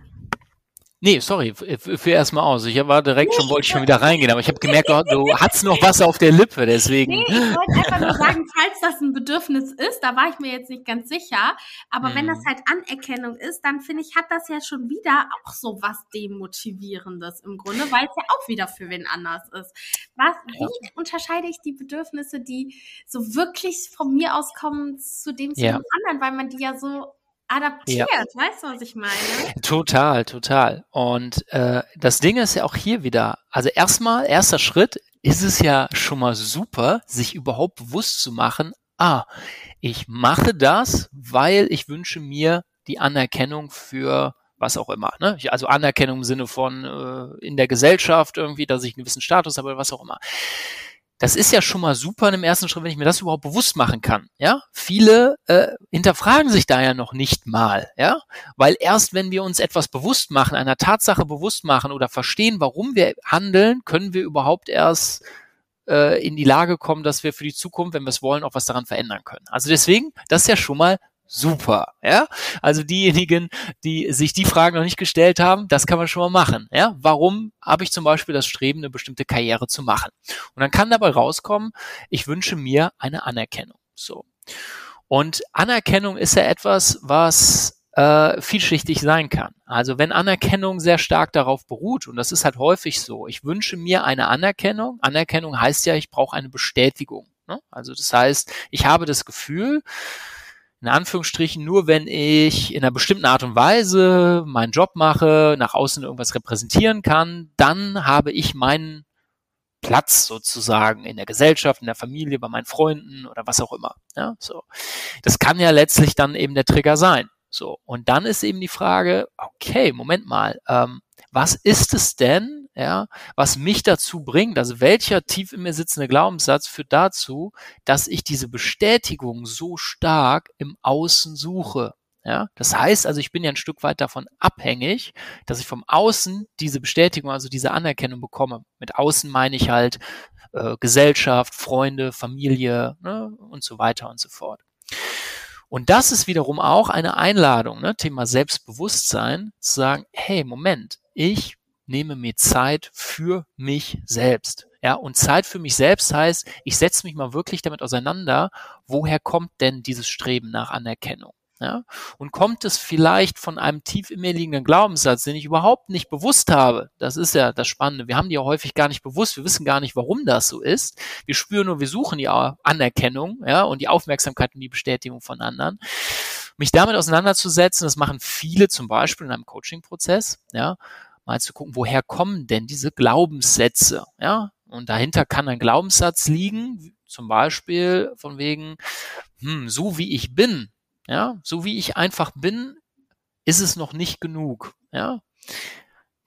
Nee, 1.06 1.20
sorry, 1.20 1.54
für 1.54 2.10
erstmal 2.10 2.44
aus. 2.44 2.66
Ich 2.66 2.76
war 2.88 3.04
direkt 3.04 3.36
schon, 3.36 3.48
wollte 3.48 3.62
ich 3.62 3.68
schon 3.68 3.84
wieder 3.84 4.02
reingehen, 4.02 4.32
aber 4.32 4.40
ich 4.40 4.48
habe 4.48 4.58
gemerkt, 4.58 4.90
du, 4.90 5.04
du 5.04 5.36
hast 5.36 5.64
noch 5.64 5.80
was 5.80 6.02
auf 6.02 6.18
der 6.18 6.32
Lippe, 6.32 6.66
deswegen. 6.66 7.12
Nee, 7.12 7.26
ich 7.28 7.56
wollte 7.56 7.74
einfach 7.76 8.00
nur 8.00 8.14
sagen, 8.16 8.48
falls 8.52 8.80
das 8.82 9.02
ein 9.02 9.14
Bedürfnis 9.14 9.72
ist, 9.72 10.00
da 10.00 10.16
war 10.16 10.30
ich 10.30 10.40
mir 10.40 10.52
jetzt 10.52 10.72
nicht 10.72 10.84
ganz 10.84 11.08
sicher, 11.08 11.56
aber 11.92 12.10
mhm. 12.10 12.16
wenn 12.16 12.28
das 12.28 12.40
mhm. 12.40 12.46
halt 12.48 12.60
Anerkennung 12.72 13.36
ist, 13.36 13.62
dann 13.62 13.82
finde 13.82 14.02
ich, 14.02 14.16
hat 14.16 14.26
das 14.32 14.50
ja 14.50 14.60
schon 14.62 14.90
wieder 14.90 15.30
auch 15.44 15.54
so 15.54 15.78
was 15.80 15.98
Demotivierendes 16.12 17.42
im 17.42 17.58
Grunde, 17.58 17.84
weil 17.92 18.06
es 18.06 18.16
ja 18.18 18.24
auch 18.30 18.48
wieder 18.48 18.68
für 18.68 18.90
wen 18.90 19.06
anders 19.06 19.44
ist. 19.54 19.76
Was, 20.16 20.36
ja. 20.54 20.68
wie 20.68 20.90
unterscheide 20.96 21.48
ich 21.48 21.60
die 21.64 21.74
Bedürfnisse, 21.74 22.40
die 22.40 22.82
so 23.06 23.36
wirklich 23.36 23.92
von 23.96 24.12
mir 24.12 24.34
aus 24.34 24.56
kommen, 24.56 24.98
zu 24.98 25.36
dem 25.36 25.54
zu 25.54 25.66
ja. 25.66 25.74
dem 25.74 25.84
anderen, 25.98 26.20
weil 26.20 26.32
man 26.36 26.50
die 26.50 26.64
ja 26.64 26.76
so 26.76 27.14
adaptiert. 27.48 28.10
Ja. 28.12 28.24
Weißt 28.34 28.64
du, 28.64 28.68
was 28.68 28.82
ich 28.82 28.96
meine? 28.96 29.12
Total, 29.62 30.26
total. 30.26 30.86
Und 30.92 31.46
äh, 31.52 31.84
das 31.96 32.20
Ding 32.20 32.38
ist 32.38 32.56
ja 32.56 32.64
auch 32.64 32.76
hier 32.76 33.04
wieder, 33.04 33.40
also 33.50 33.70
erstmal, 33.70 34.26
erster 34.28 34.60
Schritt, 34.60 35.00
ist 35.22 35.42
es 35.42 35.60
ja 35.60 35.88
schon 35.92 36.20
mal 36.20 36.36
super, 36.36 37.02
sich 37.08 37.34
überhaupt 37.34 37.76
bewusst 37.78 38.22
zu 38.22 38.32
machen, 38.32 38.74
ah, 38.98 39.26
ich 39.80 40.08
mache 40.08 40.54
das, 40.54 41.10
weil 41.12 41.68
ich 41.70 41.90
wünsche 41.90 42.20
mir 42.20 42.64
die 42.88 43.00
Anerkennung 43.00 43.72
für 43.72 44.36
was 44.58 44.78
auch 44.78 44.90
immer. 44.90 45.14
Ne? 45.20 45.38
Also 45.50 45.68
Anerkennung 45.68 46.20
im 46.20 46.24
Sinne 46.24 46.48
von 46.48 46.86
äh, 46.86 47.46
in 47.46 47.58
der 47.58 47.68
Gesellschaft 47.68 48.38
irgendwie, 48.38 48.66
dass 48.66 48.84
ich 48.84 48.96
einen 48.96 49.04
gewissen 49.04 49.22
Status 49.22 49.58
habe 49.58 49.70
oder 49.70 49.78
was 49.78 49.92
auch 49.92 50.02
immer 50.02 50.18
das 51.18 51.36
ist 51.36 51.52
ja 51.52 51.62
schon 51.62 51.82
mal 51.82 51.96
super 51.96 52.34
im 52.34 52.44
ersten 52.44 52.68
Schritt, 52.68 52.84
wenn 52.84 52.92
ich 52.92 52.98
mir 52.98 53.06
das 53.06 53.22
überhaupt 53.22 53.44
bewusst 53.44 53.78
machen 53.78 54.02
kann. 54.02 54.28
Ja, 54.38 54.62
viele 54.72 55.36
äh, 55.48 55.68
hinterfragen 55.92 56.52
sich 56.52 56.66
da 56.66 56.82
ja 56.82 56.94
noch 56.94 57.14
nicht 57.14 57.48
mal, 57.48 57.90
ja, 57.96 58.20
weil 58.58 58.76
erst 58.80 59.14
wenn 59.14 59.32
wir 59.32 59.44
uns 59.44 59.60
etwas 59.60 59.88
bewusst 59.88 60.32
machen, 60.32 60.56
einer 60.56 60.76
Tatsache 60.76 61.26
bewusst 61.26 61.64
machen 61.64 61.92
oder 61.92 62.10
verstehen, 62.10 62.60
warum 62.60 62.96
wir 62.96 63.14
handeln, 63.24 63.82
können 63.86 64.14
wir 64.14 64.24
überhaupt 64.24 64.68
erst 64.68 65.24
äh, 65.88 66.22
in 66.26 66.36
die 66.36 66.44
Lage 66.44 66.78
kommen, 66.78 67.04
dass 67.04 67.24
wir 67.24 67.32
für 67.32 67.46
die 67.46 67.54
Zukunft, 67.54 67.94
wenn 67.94 68.04
wir 68.04 68.10
es 68.10 68.22
wollen, 68.22 68.44
auch 68.44 68.54
was 68.54 68.66
daran 68.66 68.86
verändern 68.86 69.22
können. 69.24 69.46
Also 69.50 69.70
deswegen, 69.70 70.12
das 70.28 70.42
ist 70.44 70.48
ja 70.50 70.58
schon 70.58 70.78
mal 70.78 70.98
super, 71.28 71.94
ja. 72.04 72.28
Also 72.62 72.84
diejenigen, 72.84 73.50
die 73.84 74.12
sich 74.12 74.34
die 74.34 74.46
Fragen 74.46 74.76
noch 74.76 74.84
nicht 74.84 74.98
gestellt 74.98 75.40
haben, 75.40 75.68
das 75.68 75.86
kann 75.86 75.98
man 75.98 76.08
schon 76.08 76.22
mal 76.22 76.30
machen, 76.30 76.68
ja. 76.72 76.96
Warum 76.98 77.52
habe 77.62 77.84
ich 77.84 77.92
zum 77.92 78.04
Beispiel 78.04 78.34
das 78.34 78.46
Streben, 78.46 78.80
eine 78.80 78.90
bestimmte 78.90 79.26
Karriere 79.26 79.68
zu 79.68 79.84
machen? 79.84 80.12
Und 80.56 80.62
dann 80.62 80.72
kann 80.72 80.90
dabei 80.90 81.10
rauskommen, 81.10 81.72
ich 82.10 82.28
wünsche 82.28 82.56
mir 82.56 82.92
eine 82.98 83.26
Anerkennung, 83.26 83.80
so. 83.94 84.26
Und 85.08 85.44
Anerkennung 85.54 86.18
ist 86.18 86.36
ja 86.36 86.44
etwas, 86.44 87.00
was 87.02 87.76
äh, 87.96 88.42
vielschichtig 88.42 89.00
sein 89.00 89.30
kann. 89.30 89.54
Also 89.66 89.98
wenn 89.98 90.12
Anerkennung 90.12 90.80
sehr 90.80 90.98
stark 90.98 91.32
darauf 91.32 91.66
beruht, 91.66 92.08
und 92.08 92.16
das 92.18 92.32
ist 92.32 92.44
halt 92.44 92.58
häufig 92.58 93.02
so, 93.02 93.28
ich 93.28 93.44
wünsche 93.44 93.78
mir 93.78 94.04
eine 94.04 94.28
Anerkennung. 94.28 95.00
Anerkennung 95.02 95.60
heißt 95.60 95.86
ja, 95.86 95.96
ich 95.96 96.10
brauche 96.10 96.36
eine 96.36 96.50
Bestätigung. 96.50 97.28
Ne? 97.48 97.60
Also 97.72 97.94
das 97.94 98.12
heißt, 98.12 98.52
ich 98.72 98.86
habe 98.86 99.06
das 99.06 99.24
Gefühl, 99.26 99.82
in 100.86 100.92
Anführungsstrichen 100.92 101.66
nur, 101.66 101.88
wenn 101.88 102.06
ich 102.06 102.72
in 102.76 102.84
einer 102.84 102.92
bestimmten 102.92 103.26
Art 103.26 103.42
und 103.42 103.56
Weise 103.56 104.44
meinen 104.46 104.70
Job 104.70 104.92
mache, 104.94 105.56
nach 105.58 105.74
außen 105.74 106.04
irgendwas 106.04 106.36
repräsentieren 106.36 107.02
kann, 107.02 107.52
dann 107.58 108.06
habe 108.06 108.32
ich 108.32 108.54
meinen 108.54 109.04
Platz 109.82 110.28
sozusagen 110.28 111.04
in 111.04 111.18
der 111.18 111.26
Gesellschaft, 111.26 111.82
in 111.82 111.88
der 111.88 111.96
Familie, 111.96 112.38
bei 112.38 112.50
meinen 112.50 112.66
Freunden 112.66 113.26
oder 113.26 113.42
was 113.48 113.62
auch 113.62 113.74
immer. 113.74 113.96
Ja, 114.16 114.36
so. 114.38 114.62
Das 115.24 115.40
kann 115.40 115.60
ja 115.60 115.72
letztlich 115.72 116.14
dann 116.14 116.36
eben 116.36 116.54
der 116.54 116.66
Trigger 116.66 116.98
sein. 116.98 117.30
So. 117.50 117.80
Und 117.84 118.08
dann 118.08 118.28
ist 118.28 118.44
eben 118.44 118.62
die 118.62 118.68
Frage, 118.68 119.28
okay, 119.38 119.92
Moment 119.92 120.28
mal, 120.28 120.60
ähm, 120.68 121.02
was 121.32 121.56
ist 121.56 121.96
es 121.96 122.16
denn, 122.16 122.65
ja, 122.76 123.08
was 123.36 123.58
mich 123.58 123.84
dazu 123.84 124.24
bringt, 124.24 124.58
also 124.58 124.82
welcher 124.82 125.22
tief 125.24 125.54
in 125.54 125.62
mir 125.62 125.74
sitzende 125.74 126.08
Glaubenssatz 126.08 126.68
führt 126.68 126.92
dazu, 126.92 127.52
dass 127.86 128.08
ich 128.08 128.24
diese 128.24 128.50
Bestätigung 128.50 129.46
so 129.46 129.78
stark 129.78 130.50
im 130.58 130.76
Außen 130.82 131.36
suche. 131.36 131.94
Ja, 132.26 132.48
das 132.56 132.76
heißt 132.76 133.06
also, 133.06 133.20
ich 133.20 133.32
bin 133.32 133.44
ja 133.44 133.52
ein 133.52 133.56
Stück 133.56 133.84
weit 133.84 134.02
davon 134.02 134.26
abhängig, 134.40 135.14
dass 135.46 135.60
ich 135.60 135.68
vom 135.68 135.84
Außen 135.88 136.48
diese 136.60 136.82
Bestätigung, 136.82 137.30
also 137.30 137.50
diese 137.50 137.72
Anerkennung 137.72 138.20
bekomme. 138.20 138.64
Mit 138.80 138.96
Außen 138.96 139.30
meine 139.30 139.56
ich 139.56 139.70
halt 139.70 140.00
äh, 140.54 140.76
Gesellschaft, 140.80 141.54
Freunde, 141.54 142.12
Familie 142.12 142.98
ne, 143.02 143.30
und 143.50 143.64
so 143.64 143.78
weiter 143.78 144.10
und 144.10 144.20
so 144.20 144.30
fort. 144.30 144.62
Und 145.70 145.90
das 145.90 146.12
ist 146.12 146.26
wiederum 146.26 146.60
auch 146.60 146.90
eine 146.90 147.16
Einladung, 147.16 147.82
ne, 147.82 147.96
Thema 147.96 148.26
Selbstbewusstsein, 148.26 149.52
zu 149.60 149.76
sagen, 149.76 150.06
hey, 150.12 150.44
Moment, 150.44 150.98
ich 151.14 151.58
nehme 151.88 152.16
mir 152.16 152.36
Zeit 152.36 152.90
für 152.94 153.46
mich 153.58 154.00
selbst. 154.06 154.68
Ja, 154.82 154.94
und 154.94 155.18
Zeit 155.18 155.46
für 155.46 155.60
mich 155.60 155.76
selbst 155.76 156.14
heißt, 156.14 156.48
ich 156.64 156.78
setze 156.78 157.08
mich 157.08 157.16
mal 157.16 157.34
wirklich 157.34 157.62
damit 157.62 157.82
auseinander, 157.82 158.52
woher 158.86 159.20
kommt 159.20 159.52
denn 159.60 159.82
dieses 159.82 160.08
Streben 160.08 160.52
nach 160.52 160.70
Anerkennung? 160.70 161.34
Ja? 161.60 161.84
Und 162.18 162.32
kommt 162.32 162.66
es 162.66 162.78
vielleicht 162.78 163.40
von 163.40 163.58
einem 163.58 163.84
tief 163.84 164.12
in 164.12 164.20
mir 164.20 164.34
liegenden 164.34 164.64
Glaubenssatz, 164.64 165.24
den 165.24 165.36
ich 165.36 165.46
überhaupt 165.46 165.90
nicht 165.90 166.10
bewusst 166.10 166.52
habe? 166.52 166.92
Das 166.98 167.18
ist 167.18 167.34
ja 167.34 167.52
das 167.52 167.68
Spannende. 167.68 168.08
Wir 168.08 168.18
haben 168.18 168.30
die 168.30 168.36
ja 168.36 168.42
häufig 168.42 168.74
gar 168.74 168.88
nicht 168.88 169.02
bewusst. 169.02 169.38
Wir 169.38 169.44
wissen 169.44 169.66
gar 169.66 169.80
nicht, 169.80 169.96
warum 169.96 170.26
das 170.26 170.48
so 170.48 170.62
ist. 170.62 171.00
Wir 171.26 171.34
spüren 171.34 171.68
nur, 171.68 171.80
wir 171.80 171.88
suchen 171.88 172.18
die 172.18 172.28
Anerkennung, 172.28 173.40
ja, 173.46 173.64
und 173.64 173.82
die 173.82 173.88
Aufmerksamkeit 173.88 174.54
und 174.54 174.62
die 174.62 174.70
Bestätigung 174.70 175.22
von 175.22 175.42
anderen. 175.42 175.80
Mich 176.58 176.72
damit 176.72 176.96
auseinanderzusetzen, 176.96 177.86
das 177.86 177.96
machen 177.96 178.20
viele 178.22 178.68
zum 178.68 178.88
Beispiel 178.88 179.26
in 179.28 179.34
einem 179.34 179.46
Coaching-Prozess, 179.46 180.40
ja, 180.54 180.78
mal 181.26 181.40
zu 181.40 181.54
gucken, 181.54 181.76
woher 181.76 182.04
kommen 182.04 182.48
denn 182.48 182.68
diese 182.68 182.92
Glaubenssätze, 182.92 184.06
ja? 184.20 184.52
Und 184.68 184.90
dahinter 184.90 185.26
kann 185.26 185.48
ein 185.48 185.60
Glaubenssatz 185.60 186.28
liegen, 186.28 186.96
zum 187.06 187.28
Beispiel 187.28 188.12
von 188.18 188.38
wegen, 188.38 188.76
hm, 189.40 189.70
so 189.70 189.98
wie 189.98 190.14
ich 190.16 190.36
bin, 190.36 190.70
ja, 191.08 191.40
so 191.44 191.64
wie 191.64 191.78
ich 191.78 191.98
einfach 191.98 192.32
bin, 192.36 192.76
ist 193.46 193.60
es 193.60 193.76
noch 193.76 193.94
nicht 193.94 194.20
genug. 194.20 194.74
Ja, 194.92 195.22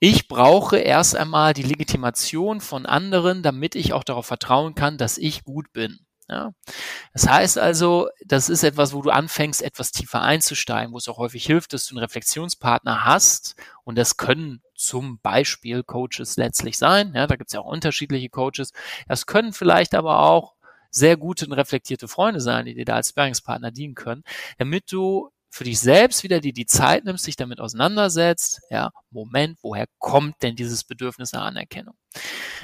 ich 0.01 0.29
brauche 0.29 0.77
erst 0.77 1.15
einmal 1.15 1.53
die 1.53 1.63
Legitimation 1.63 2.61
von 2.61 2.85
anderen, 2.85 3.43
damit 3.43 3.75
ich 3.75 3.91
auch 3.93 4.05
darauf 4.05 4.25
vertrauen 4.25 4.73
kann, 4.73 4.97
dass 4.97 5.17
ich 5.17 5.43
gut 5.43 5.73
bin. 5.73 5.99
Ja? 6.29 6.51
Das 7.13 7.27
heißt 7.27 7.57
also, 7.57 8.09
das 8.25 8.49
ist 8.49 8.63
etwas, 8.63 8.93
wo 8.93 9.01
du 9.01 9.09
anfängst, 9.09 9.61
etwas 9.61 9.91
tiefer 9.91 10.21
einzusteigen, 10.21 10.93
wo 10.93 10.97
es 10.97 11.07
auch 11.07 11.17
häufig 11.17 11.45
hilft, 11.45 11.73
dass 11.73 11.87
du 11.87 11.95
einen 11.95 12.03
Reflexionspartner 12.03 13.05
hast. 13.05 13.55
Und 13.83 13.97
das 13.97 14.17
können 14.17 14.61
zum 14.75 15.19
Beispiel 15.19 15.83
Coaches 15.83 16.37
letztlich 16.37 16.77
sein. 16.77 17.13
Ja, 17.15 17.27
da 17.27 17.35
gibt 17.35 17.49
es 17.49 17.53
ja 17.53 17.61
auch 17.61 17.65
unterschiedliche 17.65 18.29
Coaches. 18.29 18.71
Das 19.07 19.25
können 19.25 19.53
vielleicht 19.53 19.95
aber 19.95 20.19
auch 20.19 20.55
sehr 20.91 21.17
gute 21.17 21.45
und 21.45 21.53
reflektierte 21.53 22.07
Freunde 22.07 22.41
sein, 22.41 22.65
die 22.65 22.73
dir 22.73 22.85
da 22.85 22.95
als 22.95 23.09
Sparringspartner 23.09 23.71
dienen 23.71 23.95
können, 23.95 24.23
damit 24.57 24.91
du 24.91 25.31
für 25.49 25.63
dich 25.63 25.79
selbst 25.79 26.23
wieder 26.23 26.39
die, 26.39 26.53
die 26.53 26.65
Zeit 26.65 27.05
nimmst, 27.05 27.25
dich 27.25 27.35
damit 27.35 27.59
auseinandersetzt, 27.59 28.61
ja, 28.69 28.91
Moment, 29.09 29.57
woher 29.61 29.85
kommt 29.97 30.41
denn 30.43 30.55
dieses 30.55 30.83
Bedürfnis 30.83 31.33
nach 31.33 31.43
Anerkennung? 31.43 31.95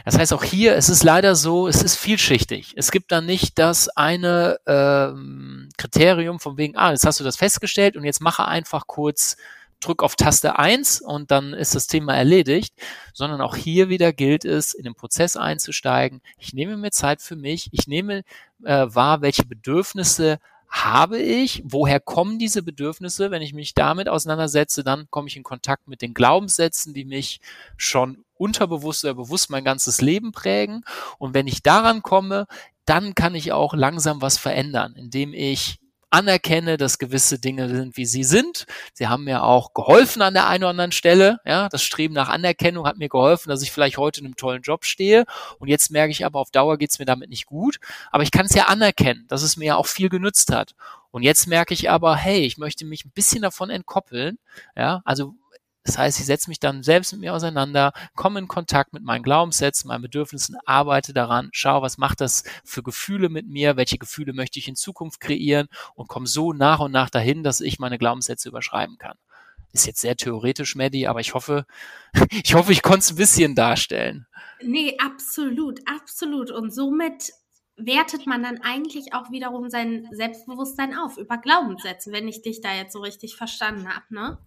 Das 0.06 0.18
heißt 0.18 0.34
auch 0.34 0.44
hier, 0.44 0.76
es 0.76 0.90
ist 0.90 1.04
leider 1.04 1.36
so, 1.36 1.68
es 1.68 1.82
ist 1.82 1.96
vielschichtig. 1.96 2.74
Es 2.76 2.92
gibt 2.92 3.12
da 3.12 3.22
nicht 3.22 3.58
das 3.58 3.90
eine 3.90 4.60
ähm, 4.68 5.70
Kriterium 5.78 6.40
von 6.40 6.58
wegen, 6.58 6.78
ah, 6.78 6.92
jetzt 6.92 7.06
hast 7.06 7.20
du 7.20 7.24
das 7.24 7.38
festgestellt 7.38 7.98
und 7.98 8.04
jetzt 8.04 8.22
mache 8.22 8.46
einfach 8.46 8.86
kurz 8.88 9.36
drück 9.82 10.04
auf 10.04 10.16
Taste 10.16 10.58
1 10.58 11.02
und 11.02 11.32
dann 11.32 11.54
ist 11.54 11.76
das 11.76 11.88
Thema 11.88 12.16
erledigt, 12.16 12.74
sondern 13.14 13.42
auch 13.42 13.56
hier 13.56 13.90
wieder 13.90 14.14
gilt 14.14 14.46
es, 14.46 14.74
in 14.74 14.84
den 14.84 14.96
Prozess 14.96 15.38
einzusteigen. 15.38 16.22
Ich 16.38 16.54
nehme 16.54 16.78
mir 16.78 16.92
Zeit 16.92 17.22
für 17.22 17.36
mich, 17.36 17.70
ich 17.72 17.88
nehme 17.88 18.24
äh, 18.64 18.88
wahr, 18.88 19.22
welche 19.22 19.46
Bedürfnisse 19.46 20.40
habe 20.70 21.20
ich, 21.20 21.64
woher 21.66 22.00
kommen 22.00 22.40
diese 22.40 22.64
Bedürfnisse? 22.64 23.32
Wenn 23.32 23.42
ich 23.42 23.54
mich 23.54 23.74
damit 23.74 24.10
auseinandersetze, 24.10 24.84
dann 24.84 25.08
komme 25.10 25.28
ich 25.28 25.38
in 25.38 25.44
Kontakt 25.44 25.88
mit 25.88 26.02
den 26.02 26.14
Glaubenssätzen, 26.14 26.94
die 26.94 27.06
mich 27.06 27.40
schon 27.78 28.24
unterbewusst 28.36 29.04
oder 29.04 29.14
bewusst 29.14 29.50
mein 29.50 29.64
ganzes 29.64 30.02
Leben 30.02 30.32
prägen. 30.32 30.84
Und 31.18 31.34
wenn 31.34 31.48
ich 31.48 31.64
daran 31.64 32.02
komme, 32.02 32.48
dann 32.86 33.16
kann 33.16 33.36
ich 33.36 33.52
auch 33.52 33.74
langsam 33.74 34.22
was 34.22 34.38
verändern, 34.38 34.94
indem 34.96 35.34
ich 35.34 35.80
anerkenne, 36.16 36.78
dass 36.78 36.98
gewisse 36.98 37.40
Dinge 37.40 37.68
sind, 37.68 37.98
wie 37.98 38.06
sie 38.06 38.24
sind. 38.24 38.66
Sie 38.94 39.08
haben 39.08 39.26
mir 39.26 39.44
auch 39.44 39.74
geholfen 39.74 40.22
an 40.22 40.34
der 40.34 40.48
einen 40.48 40.64
oder 40.64 40.72
anderen 40.72 40.94
Stelle. 40.94 41.40
Ja, 41.46 41.68
das 41.68 41.84
Streben 41.84 42.14
nach 42.14 42.30
Anerkennung 42.30 42.88
hat 42.88 42.98
mir 42.98 43.10
geholfen, 43.10 43.50
dass 43.50 43.62
ich 43.62 43.72
vielleicht 43.72 43.98
heute 43.98 44.22
in 44.22 44.28
einem 44.28 44.38
tollen 44.38 44.62
Job 44.62 44.86
stehe. 44.86 45.26
Und 45.60 45.68
jetzt 45.68 45.92
merke 45.92 46.12
ich 46.12 46.26
aber, 46.26 46.40
auf 46.40 46.52
Dauer 46.52 46.78
geht 46.78 46.92
es 46.92 47.00
mir 47.00 47.06
damit 47.06 47.30
nicht 47.30 47.46
gut. 47.46 47.80
Aber 48.12 48.24
ich 48.24 48.32
kann 48.32 48.46
es 48.46 48.56
ja 48.56 48.66
anerkennen, 48.66 49.26
dass 49.28 49.44
es 49.44 49.58
mir 49.58 49.66
ja 49.66 49.76
auch 49.76 49.88
viel 49.88 50.08
genützt 50.08 50.54
hat. 50.54 50.74
Und 51.12 51.24
jetzt 51.24 51.48
merke 51.48 51.74
ich 51.74 51.90
aber, 51.90 52.16
hey, 52.16 52.40
ich 52.40 52.58
möchte 52.58 52.86
mich 52.86 53.06
ein 53.06 53.12
bisschen 53.12 53.42
davon 53.42 53.70
entkoppeln. 53.70 54.38
Ja, 54.76 55.02
also 55.06 55.36
das 55.86 56.00
heißt, 56.00 56.20
ich 56.20 56.26
setze 56.26 56.50
mich 56.50 56.60
dann 56.60 56.82
selbst 56.82 57.12
mit 57.14 57.22
mir 57.22 57.34
auseinander, 57.36 57.94
komme 58.16 58.40
in 58.40 58.48
Kontakt 58.48 58.92
mit 58.92 59.04
meinen 59.04 59.22
Glaubenssätzen, 59.22 59.88
meinen 59.88 60.02
Bedürfnissen, 60.02 60.58
arbeite 60.66 61.14
daran, 61.14 61.50
schaue, 61.52 61.84
was 61.84 62.00
macht 62.00 62.22
das 62.22 62.44
für 62.64 62.82
Gefühle 62.82 63.30
mit 63.30 63.48
mir, 63.48 63.78
welche 63.78 64.00
Gefühle 64.00 64.34
möchte 64.34 64.58
ich 64.58 64.68
in 64.68 64.76
Zukunft 64.76 65.20
kreieren 65.20 65.68
und 65.94 66.10
komme 66.10 66.26
so 66.26 66.54
nach 66.54 66.80
und 66.80 66.92
nach 66.92 67.12
dahin, 67.12 67.44
dass 67.44 67.62
ich 67.62 67.78
meine 67.78 68.00
Glaubenssätze 68.00 68.50
überschreiben 68.50 68.98
kann. 68.98 69.16
Ist 69.74 69.86
jetzt 69.86 70.02
sehr 70.02 70.16
theoretisch, 70.16 70.76
Maddie, 70.76 71.08
aber 71.08 71.20
ich 71.20 71.36
hoffe, 71.36 71.68
ich 72.32 72.56
hoffe, 72.56 72.72
ich 72.72 72.82
konnte 72.82 73.00
es 73.00 73.12
ein 73.12 73.18
bisschen 73.18 73.54
darstellen. 73.54 74.26
Nee, 74.64 74.98
absolut, 74.98 75.82
absolut. 75.86 76.50
Und 76.50 76.74
somit 76.74 77.32
wertet 77.78 78.26
man 78.26 78.42
dann 78.42 78.60
eigentlich 78.62 79.14
auch 79.14 79.30
wiederum 79.30 79.70
sein 79.70 80.08
Selbstbewusstsein 80.12 80.98
auf 80.98 81.18
über 81.18 81.38
Glaubenssätze, 81.38 82.12
wenn 82.12 82.28
ich 82.28 82.42
dich 82.42 82.62
da 82.62 82.74
jetzt 82.74 82.94
so 82.94 83.02
richtig 83.02 83.36
verstanden 83.36 83.88
habe, 83.88 84.06
ne? 84.10 84.40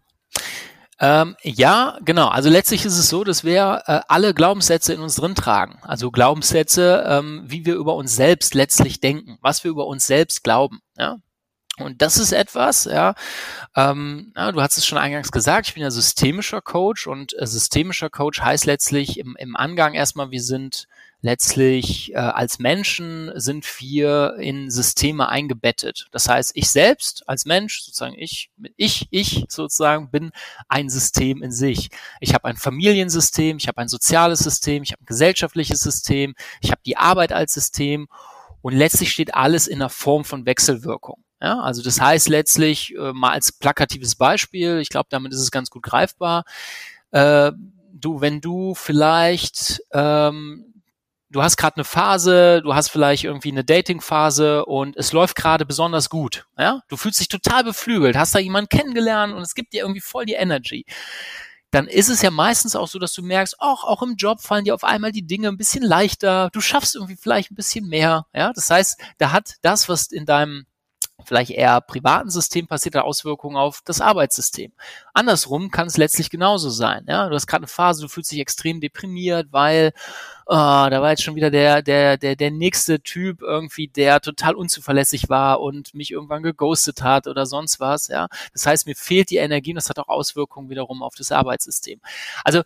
Ähm, 1.00 1.36
ja, 1.42 1.98
genau. 2.04 2.28
Also 2.28 2.50
letztlich 2.50 2.84
ist 2.84 2.98
es 2.98 3.08
so, 3.08 3.22
dass 3.22 3.44
wir 3.44 3.82
äh, 3.86 4.00
alle 4.08 4.34
Glaubenssätze 4.34 4.92
in 4.92 5.00
uns 5.00 5.14
drin 5.14 5.34
tragen. 5.34 5.78
Also 5.82 6.10
Glaubenssätze, 6.10 7.04
ähm, 7.06 7.44
wie 7.46 7.64
wir 7.64 7.76
über 7.76 7.94
uns 7.94 8.16
selbst 8.16 8.54
letztlich 8.54 9.00
denken, 9.00 9.38
was 9.40 9.62
wir 9.62 9.70
über 9.70 9.86
uns 9.86 10.06
selbst 10.06 10.42
glauben. 10.42 10.80
Ja? 10.96 11.18
Und 11.78 12.02
das 12.02 12.18
ist 12.18 12.32
etwas, 12.32 12.84
ja, 12.84 13.14
ähm, 13.76 14.32
ja, 14.36 14.50
du 14.50 14.60
hast 14.60 14.76
es 14.76 14.86
schon 14.86 14.98
eingangs 14.98 15.30
gesagt, 15.30 15.68
ich 15.68 15.74
bin 15.74 15.82
ja 15.82 15.90
systemischer 15.90 16.60
Coach 16.60 17.06
und 17.06 17.40
äh, 17.40 17.46
systemischer 17.46 18.10
Coach 18.10 18.40
heißt 18.40 18.66
letztlich 18.66 19.18
im, 19.18 19.36
im 19.38 19.56
Angang 19.56 19.94
erstmal, 19.94 20.32
wir 20.32 20.42
sind 20.42 20.88
letztlich 21.20 22.12
äh, 22.12 22.16
als 22.16 22.58
Menschen 22.58 23.32
sind 23.34 23.66
wir 23.80 24.36
in 24.38 24.70
Systeme 24.70 25.28
eingebettet. 25.28 26.06
Das 26.12 26.28
heißt, 26.28 26.52
ich 26.54 26.70
selbst 26.70 27.28
als 27.28 27.44
Mensch, 27.44 27.82
sozusagen 27.82 28.14
ich, 28.16 28.50
ich, 28.76 29.08
ich 29.10 29.44
sozusagen 29.48 30.10
bin 30.10 30.30
ein 30.68 30.88
System 30.88 31.42
in 31.42 31.50
sich. 31.50 31.88
Ich 32.20 32.34
habe 32.34 32.46
ein 32.46 32.56
Familiensystem, 32.56 33.56
ich 33.56 33.66
habe 33.66 33.78
ein 33.78 33.88
soziales 33.88 34.40
System, 34.40 34.82
ich 34.82 34.92
habe 34.92 35.02
ein 35.02 35.06
gesellschaftliches 35.06 35.80
System, 35.80 36.34
ich 36.60 36.70
habe 36.70 36.80
die 36.86 36.96
Arbeit 36.96 37.32
als 37.32 37.52
System 37.52 38.08
und 38.62 38.74
letztlich 38.74 39.12
steht 39.12 39.34
alles 39.34 39.66
in 39.66 39.80
einer 39.80 39.90
Form 39.90 40.24
von 40.24 40.46
Wechselwirkung. 40.46 41.24
Ja, 41.40 41.60
also 41.60 41.82
das 41.82 42.00
heißt 42.00 42.28
letztlich 42.28 42.94
äh, 42.96 43.12
mal 43.12 43.30
als 43.30 43.52
plakatives 43.52 44.16
Beispiel, 44.16 44.78
ich 44.78 44.88
glaube, 44.88 45.06
damit 45.10 45.32
ist 45.32 45.40
es 45.40 45.52
ganz 45.52 45.70
gut 45.70 45.84
greifbar. 45.84 46.44
Äh, 47.12 47.52
du, 47.92 48.20
wenn 48.20 48.40
du 48.40 48.74
vielleicht 48.74 49.82
ähm, 49.92 50.77
du 51.30 51.42
hast 51.42 51.56
gerade 51.56 51.76
eine 51.76 51.84
Phase, 51.84 52.62
du 52.62 52.74
hast 52.74 52.88
vielleicht 52.88 53.24
irgendwie 53.24 53.50
eine 53.50 53.64
Dating-Phase 53.64 54.64
und 54.64 54.96
es 54.96 55.12
läuft 55.12 55.36
gerade 55.36 55.66
besonders 55.66 56.08
gut. 56.10 56.46
Ja? 56.58 56.82
Du 56.88 56.96
fühlst 56.96 57.20
dich 57.20 57.28
total 57.28 57.64
beflügelt, 57.64 58.16
hast 58.16 58.34
da 58.34 58.38
jemanden 58.38 58.68
kennengelernt 58.68 59.34
und 59.34 59.42
es 59.42 59.54
gibt 59.54 59.72
dir 59.72 59.82
irgendwie 59.82 60.00
voll 60.00 60.26
die 60.26 60.34
Energy. 60.34 60.84
Dann 61.70 61.86
ist 61.86 62.08
es 62.08 62.22
ja 62.22 62.30
meistens 62.30 62.74
auch 62.76 62.88
so, 62.88 62.98
dass 62.98 63.12
du 63.12 63.22
merkst, 63.22 63.60
auch, 63.60 63.84
auch 63.84 64.02
im 64.02 64.14
Job 64.16 64.40
fallen 64.40 64.64
dir 64.64 64.74
auf 64.74 64.84
einmal 64.84 65.12
die 65.12 65.26
Dinge 65.26 65.48
ein 65.48 65.58
bisschen 65.58 65.82
leichter, 65.82 66.48
du 66.52 66.62
schaffst 66.62 66.94
irgendwie 66.94 67.16
vielleicht 67.16 67.50
ein 67.50 67.56
bisschen 67.56 67.86
mehr. 67.88 68.26
Ja? 68.32 68.52
Das 68.54 68.70
heißt, 68.70 68.98
da 69.18 69.32
hat 69.32 69.56
das, 69.60 69.88
was 69.88 70.06
in 70.06 70.24
deinem 70.24 70.66
vielleicht 71.28 71.50
eher 71.50 71.80
privaten 71.80 72.30
System 72.30 72.66
passiert 72.66 72.94
hat 72.94 73.04
Auswirkungen 73.04 73.56
auf 73.56 73.82
das 73.84 74.00
Arbeitssystem. 74.00 74.72
Andersrum 75.12 75.70
kann 75.70 75.86
es 75.86 75.98
letztlich 75.98 76.30
genauso 76.30 76.70
sein. 76.70 77.04
Ja? 77.06 77.28
Du 77.28 77.34
hast 77.34 77.46
gerade 77.46 77.62
eine 77.62 77.68
Phase, 77.68 78.02
du 78.02 78.08
fühlst 78.08 78.32
dich 78.32 78.40
extrem 78.40 78.80
deprimiert, 78.80 79.48
weil 79.52 79.92
oh, 80.46 80.54
da 80.54 81.02
war 81.02 81.10
jetzt 81.10 81.22
schon 81.22 81.36
wieder 81.36 81.50
der, 81.50 81.82
der, 81.82 82.16
der, 82.16 82.34
der 82.34 82.50
nächste 82.50 83.00
Typ 83.00 83.42
irgendwie, 83.42 83.88
der 83.88 84.20
total 84.20 84.54
unzuverlässig 84.54 85.28
war 85.28 85.60
und 85.60 85.94
mich 85.94 86.10
irgendwann 86.10 86.42
geghostet 86.42 87.02
hat 87.02 87.26
oder 87.26 87.44
sonst 87.44 87.78
was. 87.78 88.08
Ja? 88.08 88.28
Das 88.54 88.66
heißt, 88.66 88.86
mir 88.86 88.96
fehlt 88.96 89.30
die 89.30 89.36
Energie 89.36 89.72
und 89.72 89.76
das 89.76 89.90
hat 89.90 89.98
auch 89.98 90.08
Auswirkungen 90.08 90.70
wiederum 90.70 91.02
auf 91.02 91.14
das 91.14 91.30
Arbeitssystem. 91.30 92.00
Also 92.42 92.62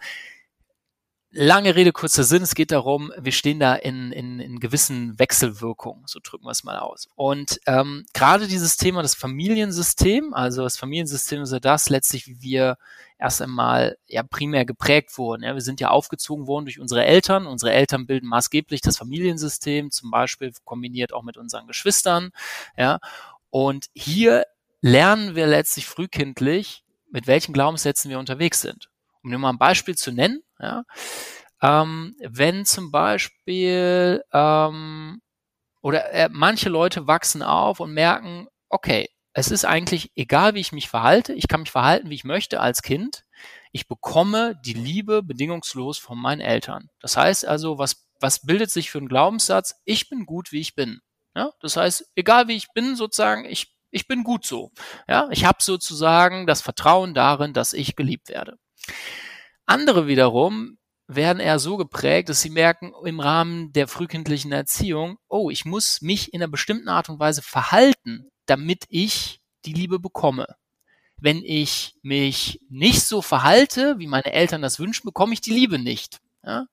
lange 1.33 1.75
Rede, 1.75 1.93
kurzer 1.93 2.25
Sinn. 2.25 2.43
Es 2.43 2.55
geht 2.55 2.71
darum, 2.71 3.13
wir 3.19 3.33
stehen 3.33 3.59
da 3.59 3.75
in, 3.75 4.13
in, 4.13 4.39
in 4.39 4.61
gewissen 4.61 5.19
Wechselwirkungen, 5.19 6.05
so 6.07 6.21
drücken 6.23 6.45
wir 6.45 6.51
es 6.51 6.63
mal 6.63 6.79
aus. 6.79 7.09
Und 7.15 7.59
ähm, 7.67 8.05
gerade 8.13 8.47
dieses 8.47 8.77
Thema, 8.77 9.03
das 9.03 9.15
Familiensystem, 9.15 10.35
also 10.35 10.63
das 10.63 10.77
Familiensystem 10.77 11.43
ist 11.43 11.53
ja 11.53 11.61
das 11.61 11.89
letztlich, 11.89 12.27
wie 12.27 12.41
wir 12.43 12.77
erst 13.19 13.41
einmal 13.41 13.97
ja 14.07 14.23
primär 14.23 14.65
geprägt 14.65 15.17
wurden. 15.17 15.43
Ja, 15.43 15.55
wir 15.55 15.63
sind 15.63 15.81
ja 15.81 15.89
aufgezogen 15.89 16.47
worden 16.47 16.67
durch 16.67 16.79
unsere 16.79 17.05
Eltern. 17.05 17.47
Unsere 17.47 17.73
Eltern 17.73 18.07
bilden 18.07 18.29
maßgeblich 18.29 18.83
das 18.83 18.99
Familiensystem, 18.99 19.91
zum 19.91 20.11
Beispiel 20.11 20.53
kombiniert 20.65 21.13
auch 21.13 21.23
mit 21.23 21.37
unseren 21.37 21.67
Geschwistern. 21.67 22.31
Ja, 22.77 22.99
und 23.51 23.87
hier 23.95 24.45
lernen 24.81 25.35
wir 25.35 25.47
letztlich 25.47 25.87
frühkindlich, 25.87 26.85
mit 27.11 27.27
welchen 27.27 27.53
Glaubenssätzen 27.53 28.11
wir 28.11 28.19
unterwegs 28.19 28.61
sind. 28.61 28.91
Um 29.23 29.31
nur 29.31 29.39
mal 29.39 29.51
ein 29.51 29.59
Beispiel 29.59 29.95
zu 29.95 30.11
nennen, 30.11 30.43
ja, 30.63 30.85
ähm, 31.61 32.17
wenn 32.21 32.65
zum 32.65 32.91
Beispiel 32.91 34.25
ähm, 34.33 35.21
oder 35.83 36.11
äh, 36.13 36.29
manche 36.31 36.69
Leute 36.69 37.07
wachsen 37.07 37.43
auf 37.43 37.81
und 37.81 37.93
merken, 37.93 38.49
okay, 38.69 39.09
es 39.35 39.51
ist 39.51 39.65
eigentlich 39.65 40.13
egal, 40.15 40.55
wie 40.55 40.61
ich 40.61 40.73
mich 40.73 40.89
verhalte, 40.89 41.33
ich 41.33 41.49
kann 41.49 41.61
mich 41.61 41.71
verhalten, 41.71 42.11
wie 42.11 42.15
ich 42.15 42.25
möchte 42.25 42.61
als 42.61 42.83
Kind. 42.83 43.25
Ich 43.73 43.89
bekomme 43.89 44.61
die 44.65 44.75
Liebe 44.75 45.23
bedingungslos 45.23 45.99
von 45.99 46.19
meinen 46.19 46.41
Eltern. 46.41 46.91
Das 47.01 47.17
heißt 47.17 47.47
also, 47.47 47.79
was, 47.79 48.07
was 48.21 48.45
bildet 48.45 48.71
sich 48.71 48.91
für 48.91 48.99
einen 48.99 49.09
Glaubenssatz? 49.09 49.81
Ich 49.85 50.11
bin 50.11 50.27
gut, 50.27 50.53
wie 50.53 50.61
ich 50.61 50.75
bin. 50.75 51.01
Ja? 51.35 51.51
Das 51.61 51.77
heißt, 51.77 52.13
egal 52.15 52.49
wie 52.49 52.57
ich 52.57 52.69
bin, 52.75 52.95
sozusagen, 52.95 53.47
ich, 53.47 53.75
ich 53.91 54.07
bin 54.07 54.23
gut 54.23 54.45
so. 54.45 54.71
Ja? 55.09 55.29
Ich 55.31 55.47
habe 55.47 55.63
sozusagen 55.63 56.47
das 56.47 56.61
Vertrauen 56.61 57.15
darin, 57.15 57.55
dass 57.55 57.73
ich 57.73 57.97
geliebt 57.97 58.29
werde. 58.29 58.59
Andere 59.67 60.07
wiederum 60.07 60.79
werden 61.07 61.41
eher 61.41 61.59
so 61.59 61.77
geprägt, 61.77 62.29
dass 62.29 62.41
sie 62.41 62.51
merken 62.51 62.93
im 63.05 63.21
Rahmen 63.21 63.73
der 63.73 63.89
frühkindlichen 63.89 64.53
Erziehung, 64.53 65.19
oh, 65.29 65.51
ich 65.51 65.65
muss 65.65 66.01
mich 66.01 66.33
in 66.33 66.43
einer 66.43 66.51
bestimmten 66.51 66.89
Art 66.89 67.09
und 67.09 67.19
Weise 67.19 67.43
verhalten, 67.43 68.31
damit 68.47 68.85
ich 68.89 69.41
die 69.65 69.73
Liebe 69.73 69.99
bekomme. 69.99 70.47
Wenn 71.17 71.43
ich 71.45 71.95
mich 72.03 72.61
nicht 72.69 73.03
so 73.03 73.23
verhalte, 73.23 73.99
wie 73.99 74.09
meine 74.09 74.33
Eltern 74.33 74.63
das 74.63 74.81
wünschen, 74.81 75.07
bekomme 75.07 75.35
ich 75.35 75.41
die 75.41 75.53
Liebe 75.53 75.79
nicht. 75.79 76.21
Ja? 76.45 76.67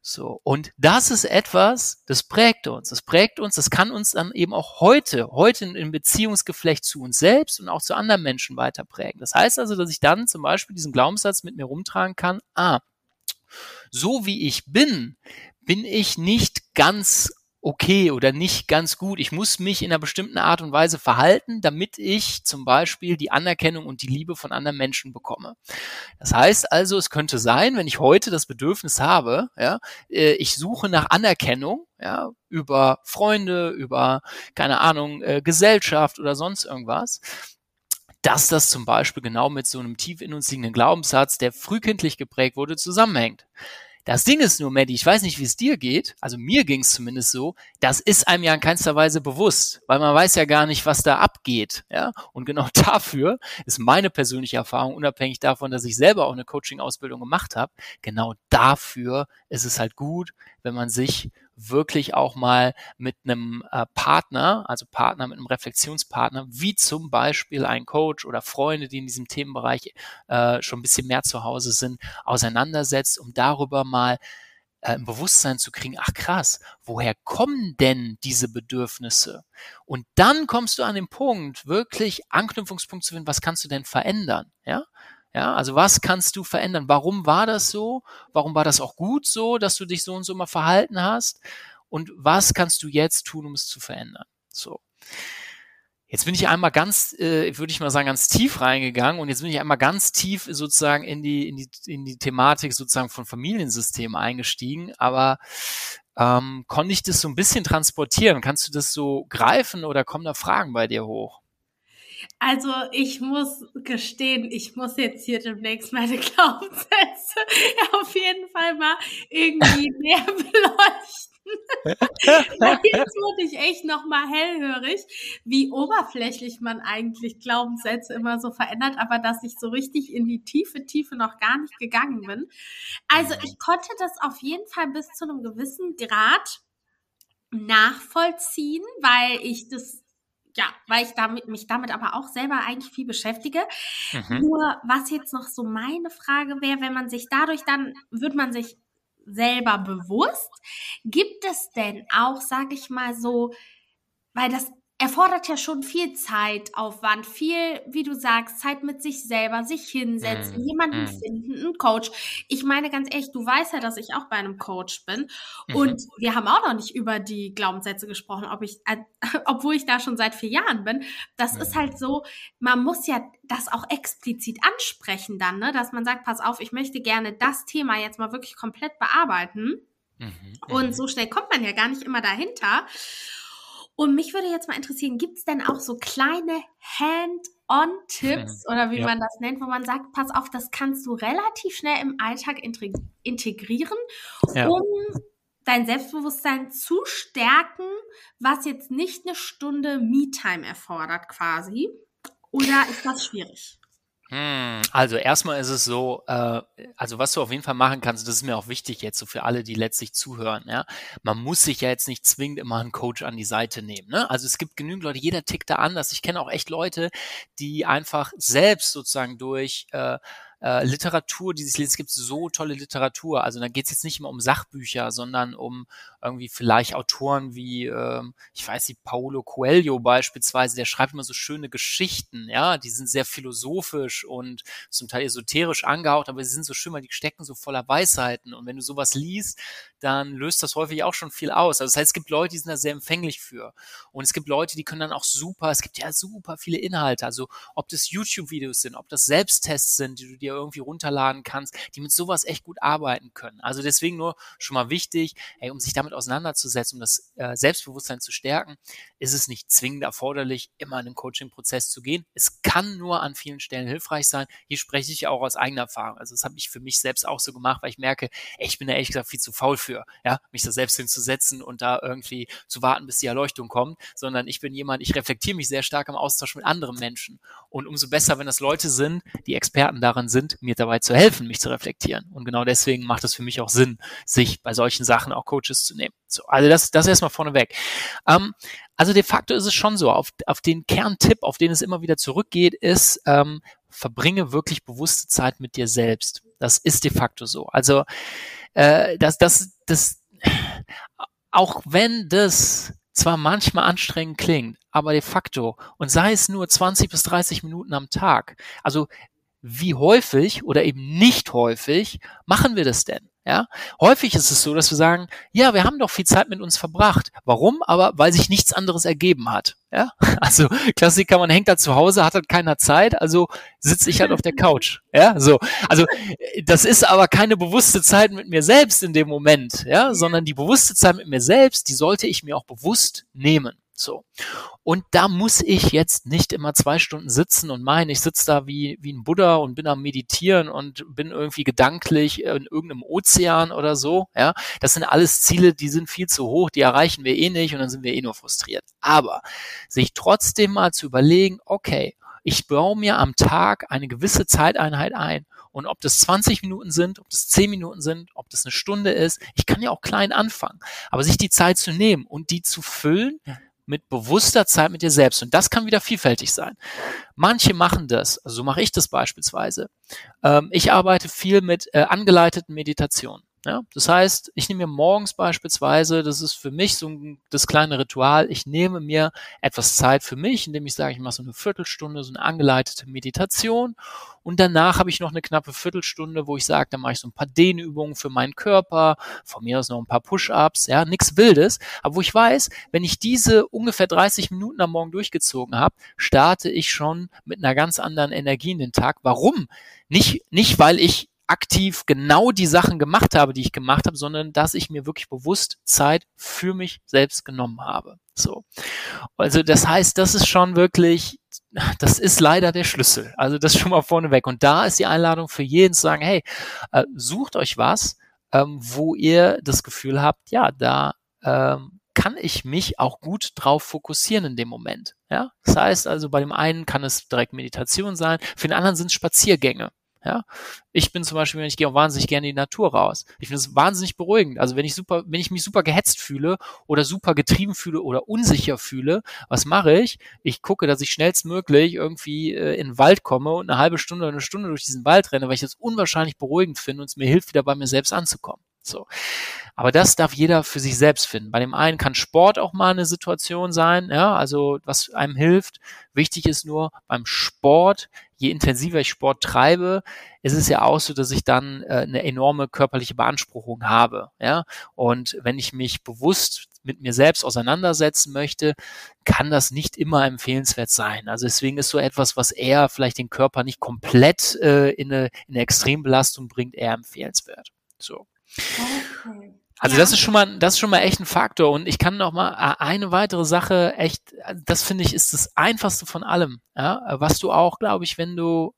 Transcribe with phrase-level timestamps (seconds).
[0.00, 0.40] So.
[0.44, 2.88] Und das ist etwas, das prägt uns.
[2.90, 7.18] Das prägt uns, das kann uns dann eben auch heute, heute im Beziehungsgeflecht zu uns
[7.18, 9.20] selbst und auch zu anderen Menschen weiter prägen.
[9.20, 12.80] Das heißt also, dass ich dann zum Beispiel diesen Glaubenssatz mit mir rumtragen kann, ah,
[13.90, 15.16] so wie ich bin,
[15.60, 17.32] bin ich nicht ganz
[17.62, 19.20] okay oder nicht ganz gut.
[19.20, 23.30] Ich muss mich in einer bestimmten Art und Weise verhalten, damit ich zum Beispiel die
[23.30, 25.54] Anerkennung und die Liebe von anderen Menschen bekomme.
[26.18, 29.78] Das heißt also, es könnte sein, wenn ich heute das Bedürfnis habe, ja,
[30.10, 34.22] äh, ich suche nach Anerkennung, ja, über Freunde, über,
[34.54, 37.20] keine Ahnung, äh, Gesellschaft oder sonst irgendwas,
[38.22, 42.16] dass das zum Beispiel genau mit so einem tief in uns liegenden Glaubenssatz, der frühkindlich
[42.16, 43.46] geprägt wurde, zusammenhängt.
[44.04, 46.80] Das Ding ist nur, Maddie, ich weiß nicht, wie es dir geht, also mir ging
[46.80, 50.44] es zumindest so, das ist einem ja in keinster Weise bewusst, weil man weiß ja
[50.44, 51.84] gar nicht, was da abgeht.
[51.88, 52.12] Ja?
[52.32, 57.20] Und genau dafür ist meine persönliche Erfahrung, unabhängig davon, dass ich selber auch eine Coaching-Ausbildung
[57.20, 60.32] gemacht habe, genau dafür ist es halt gut,
[60.64, 61.30] wenn man sich
[61.70, 67.64] wirklich auch mal mit einem äh, Partner, also Partner mit einem Reflexionspartner, wie zum Beispiel
[67.64, 69.94] ein Coach oder Freunde, die in diesem Themenbereich
[70.28, 74.18] äh, schon ein bisschen mehr zu Hause sind, auseinandersetzt, um darüber mal
[74.82, 79.44] äh, ein Bewusstsein zu kriegen, ach krass, woher kommen denn diese Bedürfnisse?
[79.86, 83.84] Und dann kommst du an den Punkt, wirklich Anknüpfungspunkt zu finden, was kannst du denn
[83.84, 84.50] verändern?
[84.64, 84.84] Ja?
[85.34, 86.88] Ja, also was kannst du verändern?
[86.88, 88.02] Warum war das so?
[88.32, 91.40] Warum war das auch gut so, dass du dich so und so mal verhalten hast?
[91.88, 94.24] Und was kannst du jetzt tun, um es zu verändern?
[94.48, 94.80] So.
[96.12, 99.40] Jetzt bin ich einmal ganz, äh, würde ich mal sagen, ganz tief reingegangen und jetzt
[99.40, 103.24] bin ich einmal ganz tief sozusagen in die, in die, in die Thematik sozusagen von
[103.24, 104.92] Familiensystemen eingestiegen.
[104.98, 105.38] Aber
[106.16, 108.42] ähm, konnte ich das so ein bisschen transportieren?
[108.42, 111.41] Kannst du das so greifen oder kommen da Fragen bei dir hoch?
[112.38, 117.40] Also ich muss gestehen, ich muss jetzt hier demnächst meine Glaubenssätze
[117.92, 118.96] auf jeden Fall mal
[119.30, 121.32] irgendwie näher beleuchten.
[121.84, 125.00] jetzt wurde ich echt nochmal hellhörig,
[125.44, 130.44] wie oberflächlich man eigentlich Glaubenssätze immer so verändert, aber dass ich so richtig in die
[130.44, 132.48] tiefe Tiefe noch gar nicht gegangen bin.
[133.08, 136.62] Also ich konnte das auf jeden Fall bis zu einem gewissen Grad
[137.50, 140.01] nachvollziehen, weil ich das
[140.56, 143.60] ja, weil ich damit, mich damit aber auch selber eigentlich viel beschäftige.
[144.12, 144.40] Mhm.
[144.40, 148.52] Nur was jetzt noch so meine Frage wäre, wenn man sich dadurch dann, wird man
[148.52, 148.76] sich
[149.24, 150.50] selber bewusst,
[151.04, 153.52] gibt es denn auch, sage ich mal so,
[154.34, 154.70] weil das
[155.02, 160.62] erfordert ja schon viel Zeitaufwand, viel, wie du sagst, Zeit mit sich selber, sich hinsetzen,
[160.62, 161.08] mm, jemanden mm.
[161.08, 162.44] finden, einen Coach.
[162.46, 165.28] Ich meine ganz ehrlich, du weißt ja, dass ich auch bei einem Coach bin
[165.66, 165.74] mhm.
[165.74, 168.98] und wir haben auch noch nicht über die Glaubenssätze gesprochen, ob ich, äh,
[169.44, 171.02] obwohl ich da schon seit vier Jahren bin.
[171.36, 172.22] Das ist halt so,
[172.60, 176.70] man muss ja das auch explizit ansprechen dann, ne, dass man sagt, pass auf, ich
[176.70, 179.80] möchte gerne das Thema jetzt mal wirklich komplett bearbeiten.
[180.18, 180.58] Mhm.
[180.68, 180.92] Und mhm.
[180.92, 182.86] so schnell kommt man ja gar nicht immer dahinter.
[184.02, 186.60] Und mich würde jetzt mal interessieren, gibt es denn auch so kleine
[186.98, 189.06] Hand-on-Tipps oder wie ja.
[189.06, 192.64] man das nennt, wo man sagt, pass auf, das kannst du relativ schnell im Alltag
[193.22, 193.96] integrieren,
[194.54, 194.66] ja.
[194.66, 194.82] um
[195.64, 197.86] dein Selbstbewusstsein zu stärken,
[198.40, 201.88] was jetzt nicht eine Stunde Me-Time erfordert quasi?
[202.50, 203.78] Oder ist das schwierig?
[204.32, 206.62] Hm, also erstmal ist es so, äh,
[206.96, 209.26] also was du auf jeden Fall machen kannst, das ist mir auch wichtig jetzt so
[209.26, 210.86] für alle, die letztlich zuhören, ja.
[211.22, 214.30] Man muss sich ja jetzt nicht zwingend immer einen Coach an die Seite nehmen, ne?
[214.30, 216.12] Also es gibt genügend Leute, jeder tickt da anders.
[216.12, 217.10] Ich kenne auch echt Leute,
[217.58, 220.16] die einfach selbst sozusagen durch äh,
[220.62, 221.90] äh, Literatur, die sich lesen.
[221.90, 223.44] Es gibt so tolle Literatur.
[223.44, 225.86] Also da geht es jetzt nicht immer um Sachbücher, sondern um
[226.22, 231.34] irgendwie vielleicht Autoren wie, ähm, ich weiß nicht, Paulo Coelho beispielsweise, der schreibt immer so
[231.34, 236.64] schöne Geschichten, ja, die sind sehr philosophisch und zum Teil esoterisch angehaucht, aber sie sind
[236.64, 238.54] so schön, weil die stecken so voller Weisheiten.
[238.54, 239.58] Und wenn du sowas liest,
[240.00, 241.80] dann löst das häufig auch schon viel aus.
[241.80, 243.74] Also das heißt, es gibt Leute, die sind da sehr empfänglich für.
[244.12, 247.26] Und es gibt Leute, die können dann auch super, es gibt ja super viele Inhalte.
[247.26, 251.76] Also ob das YouTube-Videos sind, ob das Selbsttests sind, die du dir irgendwie runterladen kannst,
[251.94, 253.60] die mit sowas echt gut arbeiten können.
[253.60, 258.20] Also deswegen nur schon mal wichtig, ey, um sich damit auseinanderzusetzen, um das äh, Selbstbewusstsein
[258.20, 258.76] zu stärken,
[259.18, 262.24] ist es nicht zwingend erforderlich, immer in den Coaching-Prozess zu gehen.
[262.34, 264.46] Es kann nur an vielen Stellen hilfreich sein.
[264.68, 266.18] Hier spreche ich auch aus eigener Erfahrung.
[266.18, 268.78] Also das habe ich für mich selbst auch so gemacht, weil ich merke, ey, ich
[268.78, 272.00] bin da ehrlich gesagt viel zu faul für, ja, mich da selbst hinzusetzen und da
[272.02, 275.82] irgendwie zu warten, bis die Erleuchtung kommt, sondern ich bin jemand, ich reflektiere mich sehr
[275.82, 277.40] stark im Austausch mit anderen Menschen.
[277.70, 281.46] Und umso besser, wenn das Leute sind, die Experten darin sind, mir dabei zu helfen,
[281.46, 282.30] mich zu reflektieren.
[282.32, 285.84] Und genau deswegen macht es für mich auch Sinn, sich bei solchen Sachen auch Coaches
[285.84, 286.01] zu nehmen.
[286.26, 287.74] So, also das, das erstmal vorneweg.
[288.26, 288.54] Ähm,
[288.96, 292.02] also de facto ist es schon so, auf, auf den Kerntipp, auf den es immer
[292.02, 296.42] wieder zurückgeht, ist, ähm, verbringe wirklich bewusste Zeit mit dir selbst.
[296.58, 297.66] Das ist de facto so.
[297.66, 298.04] Also
[298.74, 300.22] äh, das, das, das,
[301.50, 307.10] auch wenn das zwar manchmal anstrengend klingt, aber de facto, und sei es nur 20
[307.10, 309.08] bis 30 Minuten am Tag, also
[309.60, 313.28] wie häufig oder eben nicht häufig machen wir das denn?
[313.44, 313.66] Ja,
[314.00, 316.76] häufig ist es so, dass wir sagen, ja, wir haben doch viel Zeit mit uns
[316.76, 317.32] verbracht.
[317.44, 317.82] Warum?
[317.86, 319.76] Aber weil sich nichts anderes ergeben hat.
[319.90, 323.48] Ja, also Klassiker, man hängt da zu Hause, hat halt keiner Zeit, also
[323.80, 325.00] sitze ich halt auf der Couch.
[325.12, 325.58] Ja, so.
[325.88, 326.06] Also
[326.64, 330.54] das ist aber keine bewusste Zeit mit mir selbst in dem Moment, ja, sondern die
[330.54, 333.72] bewusste Zeit mit mir selbst, die sollte ich mir auch bewusst nehmen.
[333.94, 334.24] So.
[334.82, 338.66] Und da muss ich jetzt nicht immer zwei Stunden sitzen und meinen, ich sitze da
[338.66, 343.70] wie, wie ein Buddha und bin am Meditieren und bin irgendwie gedanklich in irgendeinem Ozean
[343.70, 344.26] oder so.
[344.34, 347.74] Ja, das sind alles Ziele, die sind viel zu hoch, die erreichen wir eh nicht
[347.74, 348.84] und dann sind wir eh nur frustriert.
[349.00, 349.42] Aber
[349.88, 355.46] sich trotzdem mal zu überlegen, okay, ich baue mir am Tag eine gewisse Zeiteinheit ein.
[355.70, 359.10] Und ob das 20 Minuten sind, ob das 10 Minuten sind, ob das eine Stunde
[359.10, 360.80] ist, ich kann ja auch klein anfangen.
[361.10, 363.40] Aber sich die Zeit zu nehmen und die zu füllen
[363.86, 365.42] mit bewusster Zeit mit dir selbst.
[365.42, 366.76] Und das kann wieder vielfältig sein.
[367.34, 369.88] Manche machen das, also so mache ich das beispielsweise.
[370.42, 373.42] Ähm, ich arbeite viel mit äh, angeleiteten Meditationen.
[373.64, 377.68] Ja, das heißt, ich nehme mir morgens beispielsweise, das ist für mich so ein, das
[377.68, 381.44] kleine Ritual, ich nehme mir etwas Zeit für mich, indem ich sage, ich mache so
[381.44, 383.94] eine Viertelstunde, so eine angeleitete Meditation
[384.42, 387.28] und danach habe ich noch eine knappe Viertelstunde, wo ich sage, dann mache ich so
[387.28, 391.36] ein paar Dehnübungen für meinen Körper, von mir aus noch ein paar Push-Ups, ja, nichts
[391.36, 395.94] Wildes, aber wo ich weiß, wenn ich diese ungefähr 30 Minuten am Morgen durchgezogen habe,
[396.16, 399.18] starte ich schon mit einer ganz anderen Energie in den Tag.
[399.22, 399.68] Warum?
[400.08, 404.54] Nicht, nicht weil ich aktiv genau die Sachen gemacht habe, die ich gemacht habe, sondern
[404.54, 408.16] dass ich mir wirklich bewusst Zeit für mich selbst genommen habe.
[408.34, 408.64] So.
[409.36, 411.38] Also das heißt, das ist schon wirklich,
[411.98, 413.34] das ist leider der Schlüssel.
[413.36, 414.46] Also das schon mal vorneweg.
[414.46, 416.42] Und da ist die Einladung für jeden zu sagen, hey,
[416.90, 418.16] äh, sucht euch was,
[418.52, 421.12] ähm, wo ihr das Gefühl habt, ja, da
[421.44, 425.14] ähm, kann ich mich auch gut drauf fokussieren in dem Moment.
[425.30, 428.96] Ja, das heißt also, bei dem einen kann es direkt Meditation sein, für den anderen
[428.96, 429.90] sind es Spaziergänge.
[430.24, 430.44] Ja,
[430.92, 433.24] ich bin zum Beispiel, ich gehe auch wahnsinnig gerne in die Natur raus.
[433.40, 434.60] Ich finde es wahnsinnig beruhigend.
[434.60, 438.28] Also wenn ich super, wenn ich mich super gehetzt fühle oder super getrieben fühle oder
[438.28, 440.18] unsicher fühle, was mache ich?
[440.44, 444.24] Ich gucke, dass ich schnellstmöglich irgendwie äh, in den Wald komme und eine halbe Stunde
[444.24, 447.16] oder eine Stunde durch diesen Wald renne, weil ich das unwahrscheinlich beruhigend finde und es
[447.16, 448.62] mir hilft, wieder bei mir selbst anzukommen.
[448.82, 449.06] So.
[449.74, 451.50] Aber das darf jeder für sich selbst finden.
[451.50, 455.80] Bei dem einen kann Sport auch mal eine Situation sein, ja, also was einem hilft.
[456.12, 460.02] Wichtig ist nur beim Sport, je intensiver ich Sport treibe,
[460.42, 464.64] ist es ja auch so, dass ich dann äh, eine enorme körperliche Beanspruchung habe, ja.
[464.94, 468.74] Und wenn ich mich bewusst mit mir selbst auseinandersetzen möchte,
[469.24, 471.28] kann das nicht immer empfehlenswert sein.
[471.28, 475.26] Also deswegen ist so etwas, was eher vielleicht den Körper nicht komplett äh, in, eine,
[475.46, 477.68] in eine Extrembelastung bringt, eher empfehlenswert.
[477.98, 478.26] So.
[478.56, 479.54] Okay.
[479.78, 480.00] Also ja.
[480.00, 481.72] das ist schon mal, das ist schon mal echt ein Faktor.
[481.72, 484.32] Und ich kann noch mal äh, eine weitere Sache echt,
[484.64, 486.60] das finde ich ist das einfachste von allem.
[486.76, 488.74] Ja, was du auch, glaube ich, wenn du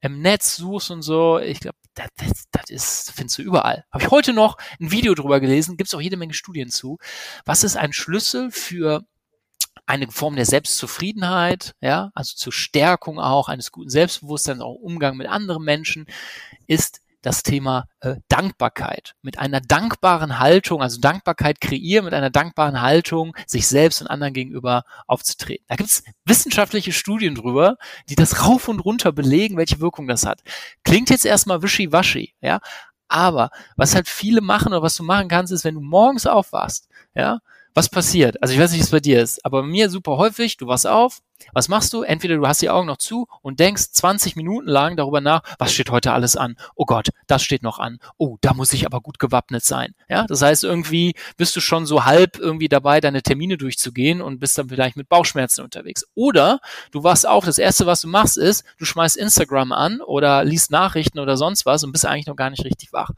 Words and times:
im 0.00 0.20
Netz 0.20 0.56
suchst 0.56 0.90
und 0.90 1.02
so, 1.02 1.38
ich 1.38 1.60
glaube, 1.60 1.78
das, 1.94 2.08
das, 2.16 2.44
das 2.50 2.70
ist, 2.70 3.12
findest 3.14 3.38
du 3.38 3.42
überall. 3.42 3.84
Habe 3.92 4.02
ich 4.02 4.10
heute 4.10 4.32
noch 4.32 4.56
ein 4.80 4.90
Video 4.90 5.14
drüber 5.14 5.38
gelesen, 5.38 5.76
gibt 5.76 5.88
es 5.88 5.94
auch 5.94 6.00
jede 6.00 6.16
Menge 6.16 6.34
Studien 6.34 6.70
zu. 6.70 6.98
Was 7.44 7.62
ist 7.62 7.76
ein 7.76 7.92
Schlüssel 7.92 8.50
für 8.50 9.04
eine 9.86 10.10
Form 10.10 10.36
der 10.36 10.44
Selbstzufriedenheit, 10.44 11.74
ja, 11.80 12.10
also 12.14 12.34
zur 12.36 12.52
Stärkung 12.52 13.18
auch 13.18 13.48
eines 13.48 13.72
guten 13.72 13.90
Selbstbewusstseins, 13.90 14.60
auch 14.60 14.74
Umgang 14.74 15.16
mit 15.16 15.28
anderen 15.28 15.64
Menschen, 15.64 16.06
ist 16.66 17.00
das 17.28 17.42
Thema 17.42 17.86
äh, 18.00 18.16
Dankbarkeit. 18.28 19.14
Mit 19.20 19.38
einer 19.38 19.60
dankbaren 19.60 20.38
Haltung, 20.38 20.80
also 20.80 20.98
Dankbarkeit 20.98 21.60
kreieren, 21.60 22.06
mit 22.06 22.14
einer 22.14 22.30
dankbaren 22.30 22.80
Haltung, 22.80 23.36
sich 23.46 23.66
selbst 23.68 24.00
und 24.00 24.06
anderen 24.06 24.32
gegenüber 24.32 24.84
aufzutreten. 25.06 25.66
Da 25.68 25.76
gibt 25.76 25.90
es 25.90 26.02
wissenschaftliche 26.24 26.92
Studien 26.92 27.34
drüber, 27.34 27.76
die 28.08 28.14
das 28.14 28.46
rauf 28.46 28.68
und 28.68 28.80
runter 28.80 29.12
belegen, 29.12 29.58
welche 29.58 29.78
Wirkung 29.78 30.08
das 30.08 30.24
hat. 30.24 30.40
Klingt 30.84 31.10
jetzt 31.10 31.26
erstmal 31.26 31.62
wischiwaschi, 31.62 32.34
ja, 32.40 32.60
aber 33.08 33.50
was 33.76 33.94
halt 33.94 34.08
viele 34.08 34.40
machen 34.40 34.72
oder 34.72 34.82
was 34.82 34.96
du 34.96 35.02
machen 35.02 35.28
kannst, 35.28 35.52
ist, 35.52 35.64
wenn 35.64 35.74
du 35.74 35.82
morgens 35.82 36.26
aufwachst, 36.26 36.88
ja, 37.14 37.40
was 37.78 37.88
passiert? 37.88 38.42
Also 38.42 38.54
ich 38.54 38.60
weiß 38.60 38.72
nicht, 38.72 38.80
wie 38.80 38.84
es 38.84 38.90
bei 38.90 38.98
dir 38.98 39.22
ist, 39.22 39.44
aber 39.44 39.62
bei 39.62 39.68
mir 39.68 39.88
super 39.88 40.16
häufig, 40.16 40.56
du 40.56 40.66
wachst 40.66 40.84
auf, 40.84 41.20
was 41.52 41.68
machst 41.68 41.92
du? 41.92 42.02
Entweder 42.02 42.34
du 42.34 42.44
hast 42.44 42.60
die 42.60 42.70
Augen 42.70 42.88
noch 42.88 42.96
zu 42.96 43.28
und 43.40 43.60
denkst 43.60 43.92
20 43.92 44.34
Minuten 44.34 44.66
lang 44.66 44.96
darüber 44.96 45.20
nach, 45.20 45.42
was 45.60 45.72
steht 45.72 45.92
heute 45.92 46.10
alles 46.10 46.34
an? 46.36 46.56
Oh 46.74 46.86
Gott, 46.86 47.10
das 47.28 47.44
steht 47.44 47.62
noch 47.62 47.78
an. 47.78 48.00
Oh, 48.16 48.36
da 48.40 48.52
muss 48.52 48.72
ich 48.72 48.84
aber 48.84 49.00
gut 49.00 49.20
gewappnet 49.20 49.64
sein. 49.64 49.94
Ja, 50.08 50.26
das 50.26 50.42
heißt, 50.42 50.64
irgendwie 50.64 51.14
bist 51.36 51.54
du 51.54 51.60
schon 51.60 51.86
so 51.86 52.04
halb 52.04 52.36
irgendwie 52.40 52.68
dabei, 52.68 53.00
deine 53.00 53.22
Termine 53.22 53.56
durchzugehen 53.56 54.20
und 54.20 54.40
bist 54.40 54.58
dann 54.58 54.68
vielleicht 54.68 54.96
mit 54.96 55.08
Bauchschmerzen 55.08 55.62
unterwegs. 55.62 56.04
Oder 56.16 56.58
du 56.90 57.04
wachst 57.04 57.28
auf, 57.28 57.44
das 57.44 57.58
erste, 57.58 57.86
was 57.86 58.00
du 58.00 58.08
machst, 58.08 58.36
ist, 58.38 58.64
du 58.76 58.84
schmeißt 58.84 59.16
Instagram 59.16 59.70
an 59.70 60.00
oder 60.00 60.42
liest 60.42 60.72
Nachrichten 60.72 61.20
oder 61.20 61.36
sonst 61.36 61.64
was 61.64 61.84
und 61.84 61.92
bist 61.92 62.06
eigentlich 62.06 62.26
noch 62.26 62.34
gar 62.34 62.50
nicht 62.50 62.64
richtig 62.64 62.92
wach. 62.92 63.10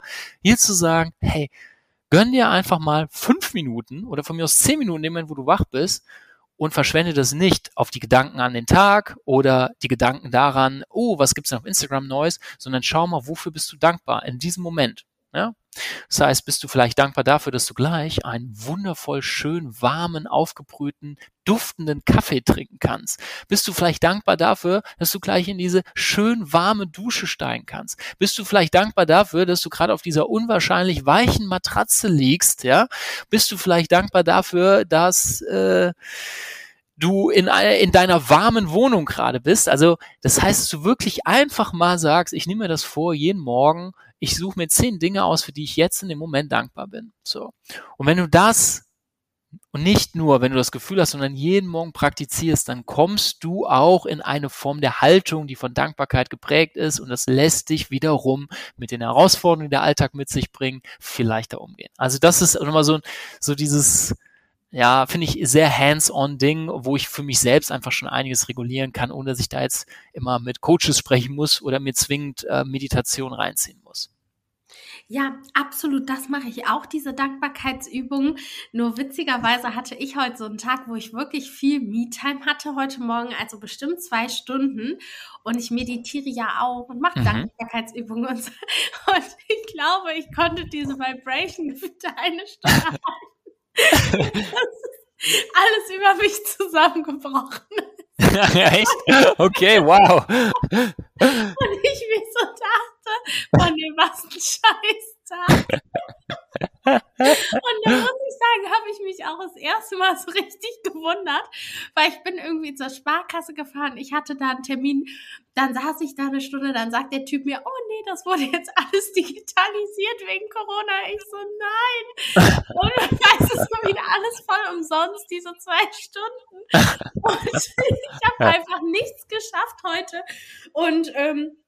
Hier 0.43 0.57
zu 0.57 0.73
sagen, 0.73 1.13
hey, 1.19 1.49
Gönn 2.11 2.33
dir 2.33 2.49
einfach 2.49 2.77
mal 2.77 3.07
fünf 3.09 3.53
Minuten 3.53 4.03
oder 4.03 4.23
von 4.23 4.35
mir 4.35 4.43
aus 4.43 4.59
zehn 4.59 4.77
Minuten, 4.77 4.97
in 4.97 5.03
dem 5.03 5.13
Moment, 5.13 5.29
wo 5.29 5.35
du 5.35 5.45
wach 5.47 5.63
bist, 5.65 6.05
und 6.57 6.75
verschwende 6.75 7.13
das 7.13 7.33
nicht 7.33 7.71
auf 7.75 7.89
die 7.89 7.99
Gedanken 7.99 8.39
an 8.39 8.53
den 8.53 8.67
Tag 8.67 9.17
oder 9.25 9.71
die 9.81 9.87
Gedanken 9.87 10.29
daran, 10.29 10.83
oh, 10.89 11.17
was 11.17 11.33
gibt's 11.33 11.49
denn 11.49 11.57
auf 11.57 11.65
Instagram 11.65 12.05
Neues, 12.07 12.39
sondern 12.59 12.83
schau 12.83 13.07
mal, 13.07 13.25
wofür 13.25 13.51
bist 13.51 13.71
du 13.71 13.77
dankbar 13.77 14.25
in 14.25 14.37
diesem 14.37 14.61
Moment. 14.61 15.05
Ja? 15.33 15.55
Das 16.09 16.19
heißt, 16.19 16.45
bist 16.45 16.63
du 16.63 16.67
vielleicht 16.67 16.99
dankbar 16.99 17.23
dafür, 17.23 17.51
dass 17.51 17.65
du 17.65 17.73
gleich 17.73 18.25
einen 18.25 18.51
wundervoll 18.53 19.21
schön 19.21 19.81
warmen, 19.81 20.27
aufgebrühten, 20.27 21.17
duftenden 21.45 22.03
Kaffee 22.05 22.41
trinken 22.41 22.77
kannst? 22.79 23.19
Bist 23.47 23.67
du 23.67 23.73
vielleicht 23.73 24.03
dankbar 24.03 24.37
dafür, 24.37 24.83
dass 24.99 25.11
du 25.11 25.19
gleich 25.19 25.47
in 25.47 25.57
diese 25.57 25.83
schön 25.93 26.51
warme 26.51 26.87
Dusche 26.87 27.25
steigen 27.27 27.65
kannst? 27.65 27.97
Bist 28.19 28.37
du 28.37 28.45
vielleicht 28.45 28.73
dankbar 28.75 29.05
dafür, 29.05 29.45
dass 29.45 29.61
du 29.61 29.69
gerade 29.69 29.93
auf 29.93 30.01
dieser 30.01 30.29
unwahrscheinlich 30.29 31.05
weichen 31.05 31.45
Matratze 31.47 32.07
liegst? 32.09 32.63
Ja? 32.63 32.87
Bist 33.29 33.51
du 33.51 33.57
vielleicht 33.57 33.91
dankbar 33.91 34.23
dafür, 34.23 34.83
dass 34.85 35.41
äh, 35.41 35.93
du 37.01 37.29
in, 37.29 37.47
in 37.47 37.91
deiner 37.91 38.29
warmen 38.29 38.69
Wohnung 38.69 39.05
gerade 39.05 39.39
bist. 39.39 39.67
Also 39.67 39.97
das 40.21 40.41
heißt, 40.41 40.61
dass 40.61 40.69
du 40.69 40.83
wirklich 40.83 41.27
einfach 41.27 41.73
mal 41.73 41.99
sagst, 41.99 42.33
ich 42.33 42.47
nehme 42.47 42.63
mir 42.63 42.67
das 42.69 42.83
vor, 42.83 43.13
jeden 43.13 43.41
Morgen, 43.41 43.91
ich 44.19 44.37
suche 44.37 44.57
mir 44.59 44.67
zehn 44.67 44.99
Dinge 44.99 45.23
aus, 45.23 45.43
für 45.43 45.51
die 45.51 45.63
ich 45.63 45.75
jetzt 45.75 46.03
in 46.03 46.09
dem 46.09 46.19
Moment 46.19 46.51
dankbar 46.51 46.87
bin. 46.87 47.11
So. 47.23 47.51
Und 47.97 48.07
wenn 48.07 48.17
du 48.17 48.27
das 48.29 48.87
und 49.71 49.83
nicht 49.83 50.15
nur, 50.15 50.41
wenn 50.41 50.51
du 50.51 50.57
das 50.57 50.71
Gefühl 50.71 51.01
hast, 51.01 51.11
sondern 51.11 51.35
jeden 51.35 51.67
Morgen 51.67 51.91
praktizierst, 51.91 52.69
dann 52.69 52.85
kommst 52.85 53.43
du 53.43 53.65
auch 53.65 54.05
in 54.05 54.21
eine 54.21 54.49
Form 54.49 54.79
der 54.79 55.01
Haltung, 55.01 55.47
die 55.47 55.55
von 55.55 55.73
Dankbarkeit 55.73 56.29
geprägt 56.29 56.77
ist 56.77 56.99
und 56.99 57.09
das 57.09 57.25
lässt 57.27 57.69
dich 57.69 57.89
wiederum 57.89 58.47
mit 58.77 58.91
den 58.91 59.01
Herausforderungen, 59.01 59.69
die 59.69 59.75
der 59.75 59.81
Alltag 59.81 60.13
mit 60.13 60.29
sich 60.29 60.51
bringt, 60.51 60.85
viel 60.99 61.27
leichter 61.27 61.61
umgehen. 61.61 61.91
Also 61.97 62.17
das 62.17 62.41
ist 62.41 62.55
nochmal 62.61 62.83
so, 62.83 62.99
so 63.39 63.55
dieses, 63.55 64.15
ja, 64.71 65.05
finde 65.05 65.27
ich 65.27 65.37
sehr 65.49 65.77
hands-on 65.77 66.37
Ding, 66.37 66.69
wo 66.73 66.95
ich 66.95 67.09
für 67.09 67.23
mich 67.23 67.39
selbst 67.39 67.71
einfach 67.71 67.91
schon 67.91 68.07
einiges 68.07 68.47
regulieren 68.47 68.93
kann, 68.93 69.11
ohne 69.11 69.31
dass 69.31 69.39
ich 69.39 69.49
da 69.49 69.61
jetzt 69.61 69.85
immer 70.13 70.39
mit 70.39 70.61
Coaches 70.61 70.97
sprechen 70.97 71.35
muss 71.35 71.61
oder 71.61 71.79
mir 71.79 71.93
zwingend 71.93 72.45
äh, 72.49 72.63
Meditation 72.63 73.33
reinziehen 73.33 73.81
muss. 73.83 74.09
Ja, 75.07 75.35
absolut. 75.53 76.09
Das 76.09 76.29
mache 76.29 76.47
ich 76.47 76.67
auch, 76.67 76.85
diese 76.85 77.13
Dankbarkeitsübungen. 77.13 78.37
Nur 78.71 78.97
witzigerweise 78.97 79.75
hatte 79.75 79.93
ich 79.95 80.15
heute 80.15 80.37
so 80.37 80.45
einen 80.45 80.57
Tag, 80.57 80.87
wo 80.87 80.95
ich 80.95 81.11
wirklich 81.11 81.51
viel 81.51 81.81
Me-Time 81.81 82.45
hatte 82.45 82.75
heute 82.75 83.01
Morgen, 83.01 83.33
also 83.37 83.59
bestimmt 83.59 84.01
zwei 84.01 84.29
Stunden. 84.29 84.99
Und 85.43 85.57
ich 85.57 85.69
meditiere 85.69 86.29
ja 86.29 86.61
auch 86.61 86.87
und 86.87 87.01
mache 87.01 87.19
mhm. 87.19 87.25
Dankbarkeitsübungen 87.25 88.25
und, 88.25 88.37
und 89.07 89.37
ich 89.49 89.73
glaube, 89.73 90.13
ich 90.17 90.33
konnte 90.33 90.65
diese 90.65 90.97
Vibration 90.97 91.75
für 91.75 92.17
eine 92.17 92.47
Stunde 92.47 92.85
halten. 92.85 93.40
Alles 95.53 95.89
über 95.95 96.15
mich 96.15 96.45
zusammengebrochen. 96.45 97.61
Echt? 98.19 98.87
Okay, 99.37 99.83
wow. 99.83 100.25
Und 100.29 101.79
ich 101.83 102.07
mir 102.09 102.23
so 102.33 102.45
dachte, 102.45 103.11
von 103.57 103.75
dem 103.75 103.95
was 103.97 104.23
ein 104.23 104.39
Scheißtag. 105.31 105.81
Und 106.85 107.77
da 107.85 107.91
muss 107.91 108.21
ich 108.27 108.37
sagen, 108.39 108.73
habe 108.73 108.89
ich 108.91 108.99
mich 109.01 109.25
auch 109.25 109.39
das 109.39 109.55
erste 109.55 109.97
Mal 109.97 110.17
so 110.17 110.31
richtig 110.31 110.81
gewundert, 110.83 111.43
weil 111.95 112.09
ich 112.09 112.23
bin 112.23 112.37
irgendwie 112.37 112.73
zur 112.73 112.89
Sparkasse 112.89 113.53
gefahren. 113.53 113.97
Ich 113.97 114.13
hatte 114.13 114.35
da 114.35 114.49
einen 114.49 114.63
Termin, 114.63 115.05
dann 115.53 115.73
saß 115.73 116.01
ich 116.01 116.15
da 116.15 116.27
eine 116.27 116.41
Stunde, 116.41 116.73
dann 116.73 116.91
sagt 116.91 117.13
der 117.13 117.25
Typ 117.25 117.45
mir, 117.45 117.61
oh 117.63 117.87
nee, 117.89 118.03
das 118.05 118.25
wurde 118.25 118.43
jetzt 118.43 118.71
alles 118.75 119.13
digitalisiert 119.13 120.21
wegen 120.25 120.49
Corona. 120.49 121.13
Ich 121.13 121.21
so, 121.29 121.37
nein. 121.37 122.65
Und 122.81 122.91
dann 122.97 123.19
heißt 123.19 123.53
es 123.53 123.67
nur 123.69 123.89
wieder 123.89 124.03
alles 124.09 124.43
voll 124.45 124.75
umsonst, 124.75 125.29
diese 125.29 125.53
zwei 125.59 125.81
Stunden. 125.93 126.65
Und 127.21 127.45
ich 127.53 128.19
habe 128.25 128.57
einfach 128.57 128.81
nichts 128.81 129.27
geschafft 129.27 129.81
heute. 129.85 130.23
Und 130.73 131.11
ähm, 131.13 131.61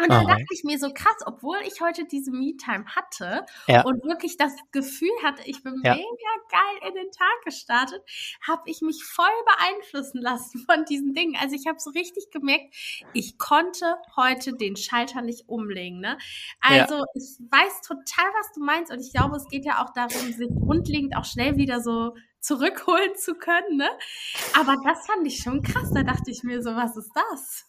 und 0.00 0.08
dann 0.08 0.26
dachte 0.26 0.46
ich 0.50 0.64
mir 0.64 0.78
so 0.78 0.92
krass, 0.92 1.16
obwohl 1.26 1.58
ich 1.66 1.80
heute 1.80 2.04
diese 2.04 2.30
Me-Time 2.30 2.84
hatte 2.86 3.44
ja. 3.66 3.82
und 3.82 4.02
wirklich 4.04 4.36
das 4.36 4.52
Gefühl 4.72 5.10
hatte, 5.22 5.42
ich 5.44 5.62
bin 5.62 5.80
ja. 5.84 5.94
mega 5.94 6.04
geil 6.50 6.88
in 6.88 6.94
den 6.94 7.10
Tag 7.10 7.44
gestartet, 7.44 8.02
habe 8.46 8.62
ich 8.66 8.80
mich 8.80 9.04
voll 9.04 9.26
beeinflussen 9.46 10.20
lassen 10.20 10.58
von 10.66 10.84
diesen 10.84 11.14
Dingen. 11.14 11.36
Also 11.40 11.54
ich 11.54 11.66
habe 11.66 11.78
so 11.78 11.90
richtig 11.90 12.30
gemerkt, 12.30 12.74
ich 13.12 13.38
konnte 13.38 13.96
heute 14.16 14.54
den 14.54 14.76
Schalter 14.76 15.22
nicht 15.22 15.48
umlegen. 15.48 16.00
Ne? 16.00 16.18
Also 16.60 16.96
ja. 16.96 17.04
ich 17.14 17.38
weiß 17.50 17.82
total, 17.82 18.26
was 18.38 18.52
du 18.52 18.64
meinst 18.64 18.92
und 18.92 19.00
ich 19.00 19.12
glaube, 19.12 19.36
es 19.36 19.48
geht 19.48 19.64
ja 19.64 19.84
auch 19.84 19.92
darum, 19.92 20.32
sich 20.32 20.48
grundlegend 20.48 21.16
auch 21.16 21.24
schnell 21.24 21.56
wieder 21.56 21.80
so 21.80 22.14
zurückholen 22.40 23.14
zu 23.16 23.34
können. 23.34 23.76
Ne? 23.76 23.88
Aber 24.58 24.76
das 24.84 25.06
fand 25.06 25.26
ich 25.26 25.38
schon 25.42 25.62
krass. 25.62 25.90
Da 25.92 26.02
dachte 26.02 26.30
ich 26.30 26.42
mir 26.42 26.62
so, 26.62 26.74
was 26.74 26.96
ist 26.96 27.10
das? 27.14 27.64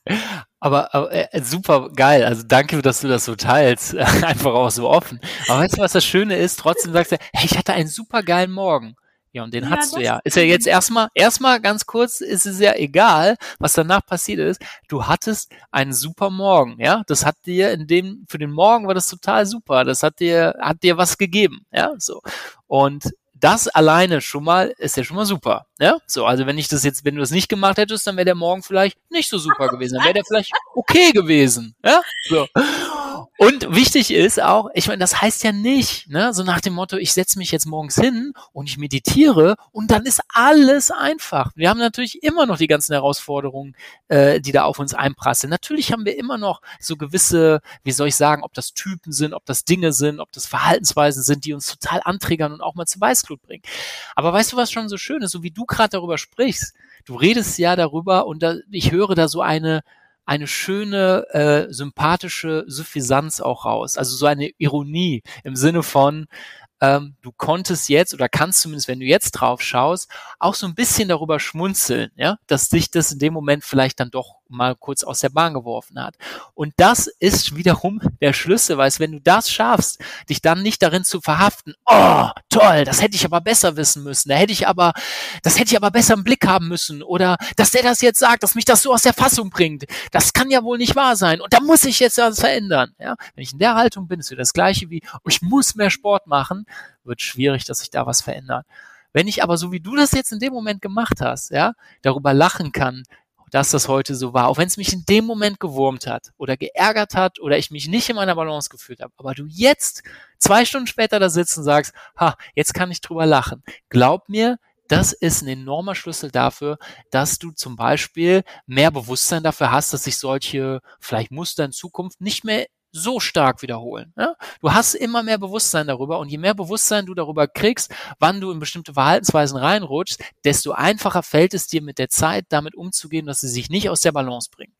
Aber, 0.60 0.94
aber 0.94 1.12
äh, 1.12 1.42
super 1.44 1.90
geil. 1.90 2.24
Also 2.24 2.44
danke, 2.48 2.82
dass 2.82 3.02
du 3.02 3.08
das 3.08 3.26
so 3.26 3.36
teilst. 3.36 3.96
Einfach 3.98 4.54
auch 4.54 4.72
so 4.72 4.90
offen. 4.90 5.20
Aber 5.48 5.60
weißt 5.60 5.78
du, 5.78 5.82
was 5.82 5.94
das 5.94 6.06
Schöne 6.06 6.38
ist? 6.38 6.60
Trotzdem 6.60 6.94
sagst 6.94 7.14
du, 7.14 7.18
hey, 7.34 7.46
ich 7.46 7.58
hatte 7.58 7.74
einen 7.74 7.90
super 7.90 8.24
geilen 8.24 8.52
Morgen. 8.52 8.96
Ja, 9.34 9.44
und 9.44 9.54
den 9.54 9.64
ja, 9.64 9.70
hattest 9.70 9.96
du 9.96 10.02
ja. 10.02 10.20
Ist 10.26 10.36
ja 10.36 10.44
jetzt 10.44 10.68
erstmal, 10.68 11.08
erstmal 11.16 11.62
ganz 11.62 11.86
kurz, 11.86 12.20
ist 12.20 12.46
es 12.46 12.60
ja 12.60 12.76
egal, 12.76 13.38
was 13.60 13.74
danach 13.74 14.06
passiert 14.06 14.40
ist. 14.40 14.62
Du 14.90 15.08
hattest 15.08 15.54
einen 15.72 15.94
super 15.94 16.30
Morgen, 16.30 16.76
ja. 16.80 17.04
Das 17.08 17.26
hat 17.26 17.38
dir 17.46 17.72
in 17.72 17.88
dem, 17.88 18.26
für 18.30 18.38
den 18.38 18.52
Morgen 18.52 18.88
war 18.88 18.94
das 18.94 19.08
total 19.08 19.46
super. 19.46 19.86
Das 19.86 20.04
hat 20.04 20.20
dir, 20.20 20.56
hat 20.60 20.84
dir 20.84 20.98
was 20.98 21.18
gegeben, 21.18 21.66
ja, 21.72 21.94
so. 21.98 22.22
Und 22.68 23.14
das 23.42 23.68
alleine 23.68 24.22
schon 24.22 24.44
mal 24.44 24.74
ist 24.78 24.98
ja 24.98 25.04
schon 25.04 25.18
mal 25.18 25.26
super. 25.26 25.66
Ja? 25.82 25.98
So, 26.06 26.28
also 26.28 26.46
wenn 26.46 26.60
ich 26.60 26.68
das 26.68 26.84
jetzt, 26.84 27.04
wenn 27.06 27.16
du 27.16 27.22
das 27.22 27.32
nicht 27.32 27.50
gemacht 27.50 27.78
hättest, 27.78 28.06
dann 28.06 28.16
wäre 28.16 28.26
der 28.26 28.36
Morgen 28.36 28.62
vielleicht 28.62 29.00
nicht 29.10 29.30
so 29.30 29.40
super 29.40 29.68
gewesen. 29.68 29.96
Dann 29.96 30.04
wäre 30.04 30.14
der 30.14 30.24
vielleicht 30.24 30.52
okay 30.76 31.12
gewesen. 31.12 31.76
Ja? 31.84 32.02
So. 32.30 32.48
Und 33.38 33.74
wichtig 33.74 34.12
ist 34.12 34.40
auch, 34.40 34.70
ich 34.76 34.88
meine, 34.88 35.00
das 35.00 35.20
heißt 35.20 35.44
ja 35.44 35.52
nicht, 35.52 36.08
ne, 36.08 36.32
so 36.32 36.44
nach 36.44 36.62
dem 36.62 36.74
Motto, 36.74 36.98
ich 36.98 37.12
setze 37.12 37.40
mich 37.40 37.52
jetzt 37.52 37.66
morgens 37.66 37.96
hin 37.96 38.34
und 38.54 38.70
ich 38.70 38.78
meditiere 38.78 39.56
und 39.72 39.90
dann 39.90 40.06
ist 40.06 40.22
alles 40.32 40.92
einfach. 40.92 41.52
Wir 41.56 41.72
haben 41.72 41.80
natürlich 41.80 42.22
immer 42.22 42.46
noch 42.46 42.58
die 42.58 42.68
ganzen 42.68 42.94
Herausforderungen, 42.94 43.76
äh, 44.10 44.40
die 44.40 44.52
da 44.52 44.66
auf 44.66 44.78
uns 44.78 44.94
einprasseln. 44.94 45.50
Natürlich 45.50 45.92
haben 45.92 46.06
wir 46.06 46.20
immer 46.20 46.38
noch 46.38 46.62
so 46.80 46.98
gewisse, 46.98 47.62
wie 47.84 47.92
soll 47.92 48.10
ich 48.10 48.16
sagen, 48.16 48.44
ob 48.44 48.54
das 48.54 48.74
Typen 48.74 49.12
sind, 49.12 49.34
ob 49.34 49.44
das 49.46 49.66
Dinge 49.66 49.92
sind, 49.92 50.20
ob 50.20 50.32
das 50.32 50.46
Verhaltensweisen 50.46 51.24
sind, 51.24 51.44
die 51.44 51.54
uns 51.54 51.66
total 51.66 52.02
anträgern 52.04 52.54
und 52.54 52.62
auch 52.62 52.76
mal 52.76 52.86
zu 52.86 53.02
Weißglut 53.02 53.42
bringen. 53.42 53.64
Aber 54.16 54.32
weißt 54.34 54.52
du, 54.52 54.58
was 54.58 54.72
schon 54.72 54.88
so 54.88 54.98
schön 54.98 55.24
ist, 55.24 55.32
so 55.32 55.42
wie 55.42 55.50
du 55.52 55.66
gerade 55.72 55.90
darüber 55.92 56.18
sprichst, 56.18 56.76
du 57.06 57.16
redest 57.16 57.58
ja 57.58 57.76
darüber 57.76 58.28
und 58.28 58.44
da, 58.44 58.56
ich 58.70 58.92
höre 58.92 59.16
da 59.16 59.28
so 59.28 59.42
eine 59.42 59.82
eine 60.24 60.48
schöne, 60.48 61.26
äh, 61.32 61.74
sympathische 61.74 62.64
Suffisanz 62.68 63.42
auch 63.42 63.66
raus. 63.66 63.98
Also 63.98 64.16
so 64.16 64.28
eine 64.28 64.52
Ironie 64.60 65.24
im 65.44 65.56
Sinne 65.56 65.84
von, 65.84 66.28
ähm, 66.80 67.16
du 67.22 67.32
konntest 67.32 67.90
jetzt 67.90 68.14
oder 68.14 68.28
kannst 68.28 68.62
zumindest, 68.62 68.88
wenn 68.88 69.00
du 69.00 69.06
jetzt 69.06 69.32
drauf 69.32 69.62
schaust, 69.62 70.10
auch 70.40 70.56
so 70.56 70.66
ein 70.68 70.76
bisschen 70.76 71.10
darüber 71.10 71.40
schmunzeln, 71.40 72.12
ja, 72.16 72.38
dass 72.48 72.70
dich 72.70 72.90
das 72.92 73.12
in 73.12 73.20
dem 73.20 73.34
Moment 73.34 73.64
vielleicht 73.64 74.00
dann 74.00 74.10
doch 74.10 74.41
mal 74.52 74.76
kurz 74.76 75.04
aus 75.04 75.20
der 75.20 75.30
Bahn 75.30 75.54
geworfen 75.54 76.02
hat. 76.02 76.16
Und 76.54 76.74
das 76.78 77.08
ist 77.08 77.56
wiederum 77.56 78.02
der 78.22 78.34
Schlüssel, 78.34 78.78
weil 78.78 78.92
wenn 78.98 79.14
du 79.14 79.22
das 79.22 79.50
schaffst, 79.50 80.02
dich 80.30 80.42
dann 80.42 80.62
nicht 80.62 80.82
darin 80.82 81.04
zu 81.04 81.22
verhaften, 81.22 81.74
oh, 81.86 82.28
toll, 82.50 82.84
das 82.84 83.02
hätte 83.02 83.16
ich 83.16 83.26
aber 83.26 83.42
besser 83.42 83.78
wissen 83.78 84.04
müssen, 84.04 84.30
da 84.30 84.36
hätte 84.36 84.54
ich 84.54 84.68
aber, 84.68 84.94
das 85.44 85.58
hätte 85.58 85.72
ich 85.72 85.78
aber 85.78 85.92
besser 85.92 86.14
im 86.14 86.24
Blick 86.24 86.46
haben 86.46 86.68
müssen 86.68 87.02
oder 87.02 87.38
dass 87.56 87.72
der 87.72 87.84
das 87.84 88.02
jetzt 88.02 88.20
sagt, 88.20 88.44
dass 88.44 88.56
mich 88.56 88.66
das 88.66 88.84
so 88.84 88.94
aus 88.94 89.04
der 89.04 89.14
Fassung 89.14 89.50
bringt, 89.50 89.86
das 90.12 90.34
kann 90.34 90.52
ja 90.52 90.64
wohl 90.64 90.78
nicht 90.78 90.96
wahr 90.96 91.16
sein 91.16 91.42
und 91.42 91.54
da 91.54 91.60
muss 91.62 91.84
ich 91.86 92.00
jetzt 92.00 92.18
was 92.18 92.40
verändern. 92.40 92.94
Ja? 93.00 93.16
Wenn 93.36 93.44
ich 93.44 93.54
in 93.54 93.60
der 93.60 93.76
Haltung 93.76 94.08
bin, 94.08 94.20
ist 94.20 94.32
wieder 94.32 94.42
das 94.42 94.54
gleiche 94.54 94.90
wie, 94.90 95.02
oh, 95.14 95.30
ich 95.30 95.42
muss 95.42 95.76
mehr 95.76 95.90
Sport 95.90 96.28
machen, 96.28 96.66
wird 97.04 97.22
schwierig, 97.22 97.66
dass 97.66 97.80
sich 97.80 97.90
da 97.90 98.06
was 98.06 98.22
verändert. 98.22 98.66
Wenn 99.14 99.28
ich 99.28 99.44
aber 99.44 99.58
so 99.58 99.72
wie 99.72 99.80
du 99.80 99.96
das 99.96 100.12
jetzt 100.14 100.32
in 100.32 100.40
dem 100.40 100.54
Moment 100.54 100.82
gemacht 100.82 101.20
hast, 101.22 101.52
ja, 101.52 101.74
darüber 102.02 102.34
lachen 102.34 102.72
kann, 102.72 103.04
dass 103.52 103.70
das 103.70 103.88
heute 103.88 104.16
so 104.16 104.34
war, 104.34 104.48
auch 104.48 104.58
wenn 104.58 104.68
es 104.68 104.78
mich 104.78 104.94
in 104.94 105.06
dem 105.08 105.26
Moment 105.26 105.60
gewurmt 105.60 106.08
hat 106.08 106.32
oder 106.38 106.58
geärgert 106.58 107.16
hat 107.16 107.40
oder 107.40 107.58
ich 107.58 107.70
mich 107.70 107.88
nicht 107.88 108.10
in 108.10 108.16
meiner 108.16 108.36
Balance 108.36 108.70
gefühlt 108.70 109.02
habe, 109.02 109.14
aber 109.18 109.36
du 109.36 109.46
jetzt 109.48 110.04
zwei 110.40 110.66
Stunden 110.66 110.88
später 110.88 111.20
da 111.20 111.30
sitzt 111.30 111.58
und 111.58 111.64
sagst, 111.64 111.94
ha, 112.18 112.36
jetzt 112.56 112.74
kann 112.74 112.92
ich 112.92 113.02
drüber 113.02 113.26
lachen. 113.26 113.64
Glaub 113.90 114.30
mir, 114.30 114.58
das 114.88 115.14
ist 115.14 115.42
ein 115.42 115.48
enormer 115.48 115.96
Schlüssel 115.96 116.32
dafür, 116.32 116.78
dass 117.12 117.40
du 117.40 117.52
zum 117.52 117.76
Beispiel 117.76 118.44
mehr 118.66 118.92
Bewusstsein 118.92 119.44
dafür 119.44 119.72
hast, 119.72 119.94
dass 119.94 120.04
sich 120.04 120.18
solche 120.18 120.82
vielleicht 121.00 121.32
Muster 121.32 121.64
in 121.66 121.72
Zukunft 121.72 122.20
nicht 122.20 122.44
mehr 122.44 122.68
so 122.92 123.20
stark 123.20 123.62
wiederholen. 123.62 124.14
Ja? 124.18 124.36
Du 124.62 124.74
hast 124.74 124.94
immer 124.96 125.24
mehr 125.24 125.38
Bewusstsein 125.38 125.88
darüber 125.88 126.20
und 126.20 126.30
je 126.30 126.38
mehr 126.38 126.54
Bewusstsein 126.54 127.06
du 127.06 127.14
darüber 127.14 127.48
kriegst, 127.48 127.94
wann 128.20 128.42
du 128.42 128.52
in 128.52 128.60
bestimmte 128.60 128.94
Verhaltensweisen 128.94 129.58
reinrutschst, 129.58 130.22
desto 130.44 130.72
einfacher 130.72 131.24
fällt 131.24 131.54
es 131.54 131.68
dir 131.68 131.82
mit 131.82 132.00
der 132.00 132.10
Zeit 132.10 132.46
damit 132.50 132.76
umzugehen, 132.76 133.26
dass 133.26 133.42
sie 133.42 133.50
sich 133.50 133.70
nicht 133.70 133.90
aus 133.90 134.02
der 134.02 134.12
Balance 134.12 134.50
bringen. 134.52 134.74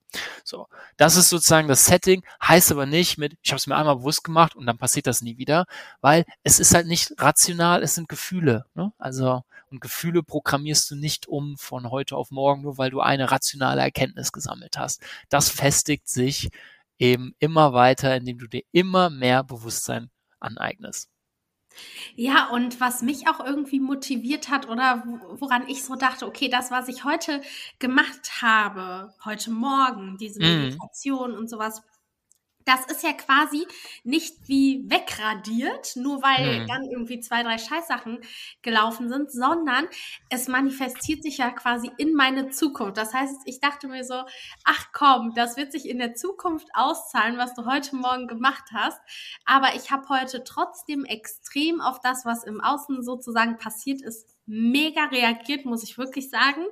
So, 0.44 0.68
das 0.98 1.16
ist 1.16 1.30
sozusagen 1.30 1.70
das 1.70 1.86
Setting, 1.86 2.24
heißt 2.44 2.72
aber 2.72 2.86
nicht 2.86 3.18
mit, 3.18 3.38
ich 3.42 3.52
habe 3.52 3.58
es 3.58 3.68
mir 3.68 3.78
einmal 3.78 3.96
bewusst 3.96 4.26
gemacht 4.26 4.56
und 4.56 4.66
dann 4.66 4.78
passiert 4.78 5.08
das 5.08 5.22
nie 5.22 5.38
wieder, 5.38 5.66
weil 6.02 6.26
es 6.44 6.60
ist 6.60 6.74
halt 6.74 6.88
nicht 6.88 7.14
rational, 7.18 7.82
es 7.82 7.96
sind 7.96 8.10
Gefühle. 8.10 8.66
Ne? 8.76 8.92
Also 8.98 9.44
und 9.72 9.80
Gefühle 9.80 10.22
programmierst 10.22 10.92
du 10.92 10.96
nicht 10.96 11.28
um 11.28 11.58
von 11.58 11.92
heute 11.92 12.18
auf 12.18 12.30
morgen, 12.30 12.64
nur 12.64 12.78
weil 12.78 12.90
du 12.90 13.00
eine 13.00 13.32
rationale 13.32 13.82
Erkenntnis 13.82 14.34
gesammelt 14.34 14.78
hast. 14.78 15.02
Das 15.30 15.50
festigt 15.50 16.10
sich 16.10 16.50
eben 17.02 17.34
immer 17.40 17.74
weiter, 17.74 18.16
indem 18.16 18.38
du 18.38 18.48
dir 18.48 18.62
immer 18.72 19.10
mehr 19.10 19.44
Bewusstsein 19.44 20.12
aneignest. 20.40 21.10
Ja, 22.16 22.50
und 22.50 22.80
was 22.80 23.02
mich 23.02 23.28
auch 23.28 23.40
irgendwie 23.40 23.80
motiviert 23.80 24.50
hat 24.50 24.68
oder 24.68 25.04
woran 25.40 25.68
ich 25.68 25.84
so 25.84 25.96
dachte, 25.96 26.28
okay, 26.28 26.50
das, 26.50 26.70
was 26.70 26.90
ich 26.90 27.04
heute 27.06 27.42
gemacht 27.80 28.42
habe, 28.42 29.14
heute 29.24 29.52
Morgen, 29.52 30.18
diese 30.18 30.42
mhm. 30.42 30.64
Meditation 30.64 31.32
mm. 31.32 31.38
und 31.38 31.50
sowas, 31.50 31.82
das 32.66 32.86
ist 32.86 33.04
ja 33.04 33.14
quasi 33.14 33.66
nicht 34.04 34.36
wie 34.48 34.84
wegradiert, 34.90 35.96
nur 35.96 36.22
weil 36.22 36.62
mhm. 36.62 36.68
dann 36.68 36.84
irgendwie 36.86 37.20
zwei, 37.20 37.44
drei 37.44 37.58
Scheißsachen 37.58 38.20
gelaufen 38.62 39.10
sind, 39.10 39.32
sondern 39.32 39.88
es 40.30 40.48
manifestiert 40.48 41.24
sich 41.24 41.38
ja 41.38 41.52
quasi 41.52 41.92
in 41.98 42.14
meine 42.14 42.50
Zukunft. 42.50 42.98
Das 42.98 43.14
heißt, 43.14 43.42
ich 43.46 43.60
dachte 43.60 43.88
mir 43.88 44.04
so, 44.04 44.24
ach 44.64 44.88
komm, 44.94 45.34
das 45.36 45.58
wird 45.58 45.72
sich 45.72 45.88
in 45.88 46.00
der 46.00 46.16
Zukunft 46.16 46.68
auszahlen, 46.74 47.38
was 47.38 47.54
du 47.54 47.66
heute 47.66 47.96
Morgen 47.96 48.28
gemacht 48.28 48.66
hast. 48.74 49.00
Aber 49.46 49.76
ich 49.76 49.92
habe 49.92 50.10
heute 50.10 50.44
trotzdem 50.44 51.06
extrem 51.06 51.82
auf 51.82 52.00
das, 52.02 52.26
was 52.26 52.44
im 52.44 52.62
Außen 52.62 53.04
sozusagen 53.04 53.58
passiert 53.58 54.02
ist, 54.02 54.28
mega 54.52 55.06
reagiert, 55.06 55.66
muss 55.66 55.84
ich 55.84 55.98
wirklich 55.98 56.30
sagen. 56.30 56.64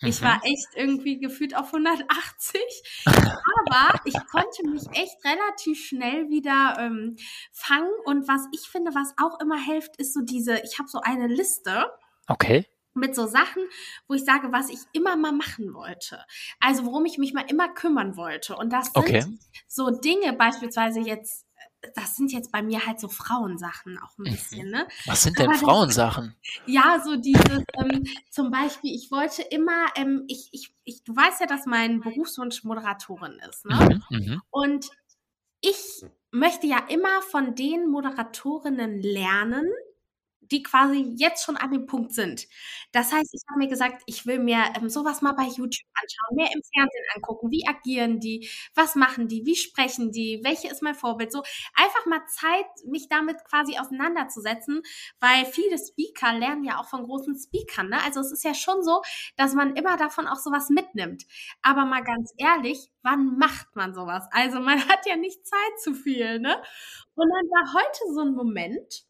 Mhm. 0.00 0.08
Ich 0.08 0.22
war 0.22 0.40
echt 0.44 0.68
irgendwie 0.74 1.18
gefühlt 1.18 1.54
auf 1.56 1.66
180. 1.66 2.60
Aber 3.04 4.00
ich 4.04 4.14
konnte 4.30 4.66
mich 4.68 4.82
echt 4.92 5.16
relativ 5.24 5.86
schnell 5.86 6.30
wieder 6.30 6.76
ähm, 6.78 7.16
fangen. 7.52 7.92
Und 8.04 8.26
was 8.26 8.46
ich 8.52 8.68
finde, 8.68 8.94
was 8.94 9.14
auch 9.20 9.38
immer 9.40 9.58
hilft, 9.58 9.96
ist 9.96 10.14
so 10.14 10.22
diese, 10.22 10.58
ich 10.60 10.78
habe 10.78 10.88
so 10.88 11.00
eine 11.00 11.26
Liste. 11.26 11.90
Okay 12.26 12.66
mit 12.96 13.14
so 13.14 13.26
Sachen, 13.26 13.62
wo 14.08 14.14
ich 14.14 14.24
sage, 14.24 14.52
was 14.52 14.70
ich 14.70 14.78
immer 14.92 15.16
mal 15.16 15.32
machen 15.32 15.74
wollte. 15.74 16.24
Also 16.60 16.86
worum 16.86 17.04
ich 17.04 17.18
mich 17.18 17.34
mal 17.34 17.44
immer 17.46 17.68
kümmern 17.68 18.16
wollte. 18.16 18.56
Und 18.56 18.72
das 18.72 18.86
sind 18.86 18.96
okay. 18.96 19.24
so 19.68 19.90
Dinge, 19.90 20.32
beispielsweise 20.32 21.00
jetzt 21.00 21.45
das 21.94 22.16
sind 22.16 22.32
jetzt 22.32 22.52
bei 22.52 22.62
mir 22.62 22.84
halt 22.86 23.00
so 23.00 23.08
Frauensachen 23.08 23.98
auch 23.98 24.18
ein 24.18 24.22
mhm. 24.22 24.30
bisschen, 24.30 24.70
ne? 24.70 24.86
Was 25.06 25.22
sind 25.22 25.38
denn 25.38 25.48
Aber 25.48 25.58
Frauensachen? 25.58 26.34
Das, 26.42 26.74
ja, 26.74 27.00
so 27.04 27.16
dieses, 27.16 27.64
ähm, 27.74 28.04
zum 28.30 28.50
Beispiel, 28.50 28.94
ich 28.94 29.10
wollte 29.10 29.42
immer, 29.42 29.86
ähm, 29.94 30.24
ich, 30.28 30.48
ich, 30.52 30.74
ich, 30.84 31.04
du 31.04 31.14
weißt 31.14 31.40
ja, 31.40 31.46
dass 31.46 31.66
mein 31.66 32.00
Berufswunsch 32.00 32.64
Moderatorin 32.64 33.40
ist, 33.48 33.64
ne? 33.66 34.00
Mhm, 34.10 34.18
mhm. 34.18 34.42
Und 34.50 34.90
ich 35.60 36.04
möchte 36.30 36.66
ja 36.66 36.78
immer 36.88 37.22
von 37.22 37.54
den 37.54 37.88
Moderatorinnen 37.88 39.00
lernen, 39.00 39.66
die 40.50 40.62
quasi 40.62 41.14
jetzt 41.16 41.44
schon 41.44 41.56
an 41.56 41.72
dem 41.72 41.86
Punkt 41.86 42.12
sind. 42.12 42.46
Das 42.92 43.12
heißt, 43.12 43.34
ich 43.34 43.42
habe 43.48 43.58
mir 43.58 43.68
gesagt, 43.68 44.02
ich 44.06 44.26
will 44.26 44.38
mir 44.38 44.58
ähm, 44.76 44.88
sowas 44.88 45.22
mal 45.22 45.32
bei 45.32 45.44
YouTube 45.44 45.88
anschauen, 45.94 46.36
mehr 46.36 46.50
im 46.54 46.62
Fernsehen 46.74 47.04
angucken. 47.14 47.50
Wie 47.50 47.66
agieren 47.66 48.20
die? 48.20 48.48
Was 48.74 48.94
machen 48.94 49.28
die? 49.28 49.44
Wie 49.46 49.56
sprechen 49.56 50.12
die? 50.12 50.40
Welche 50.42 50.68
ist 50.68 50.82
mein 50.82 50.94
Vorbild? 50.94 51.32
So 51.32 51.42
einfach 51.74 52.06
mal 52.06 52.22
Zeit, 52.28 52.66
mich 52.86 53.08
damit 53.08 53.44
quasi 53.44 53.78
auseinanderzusetzen, 53.78 54.82
weil 55.20 55.46
viele 55.46 55.78
Speaker 55.78 56.32
lernen 56.32 56.64
ja 56.64 56.78
auch 56.80 56.88
von 56.88 57.04
großen 57.04 57.36
Speakern. 57.38 57.88
Ne? 57.88 58.02
Also 58.04 58.20
es 58.20 58.32
ist 58.32 58.44
ja 58.44 58.54
schon 58.54 58.82
so, 58.82 59.02
dass 59.36 59.54
man 59.54 59.76
immer 59.76 59.96
davon 59.96 60.26
auch 60.26 60.38
sowas 60.38 60.70
mitnimmt. 60.70 61.26
Aber 61.62 61.84
mal 61.84 62.02
ganz 62.02 62.32
ehrlich, 62.38 62.90
wann 63.02 63.38
macht 63.38 63.74
man 63.74 63.94
sowas? 63.94 64.26
Also 64.30 64.60
man 64.60 64.78
hat 64.88 65.06
ja 65.06 65.16
nicht 65.16 65.46
Zeit 65.46 65.80
zu 65.82 65.94
viel. 65.94 66.38
Ne? 66.40 66.56
Und 67.14 67.28
dann 67.28 67.46
war 67.50 67.74
heute 67.74 68.14
so 68.14 68.20
ein 68.20 68.34
Moment, 68.34 69.06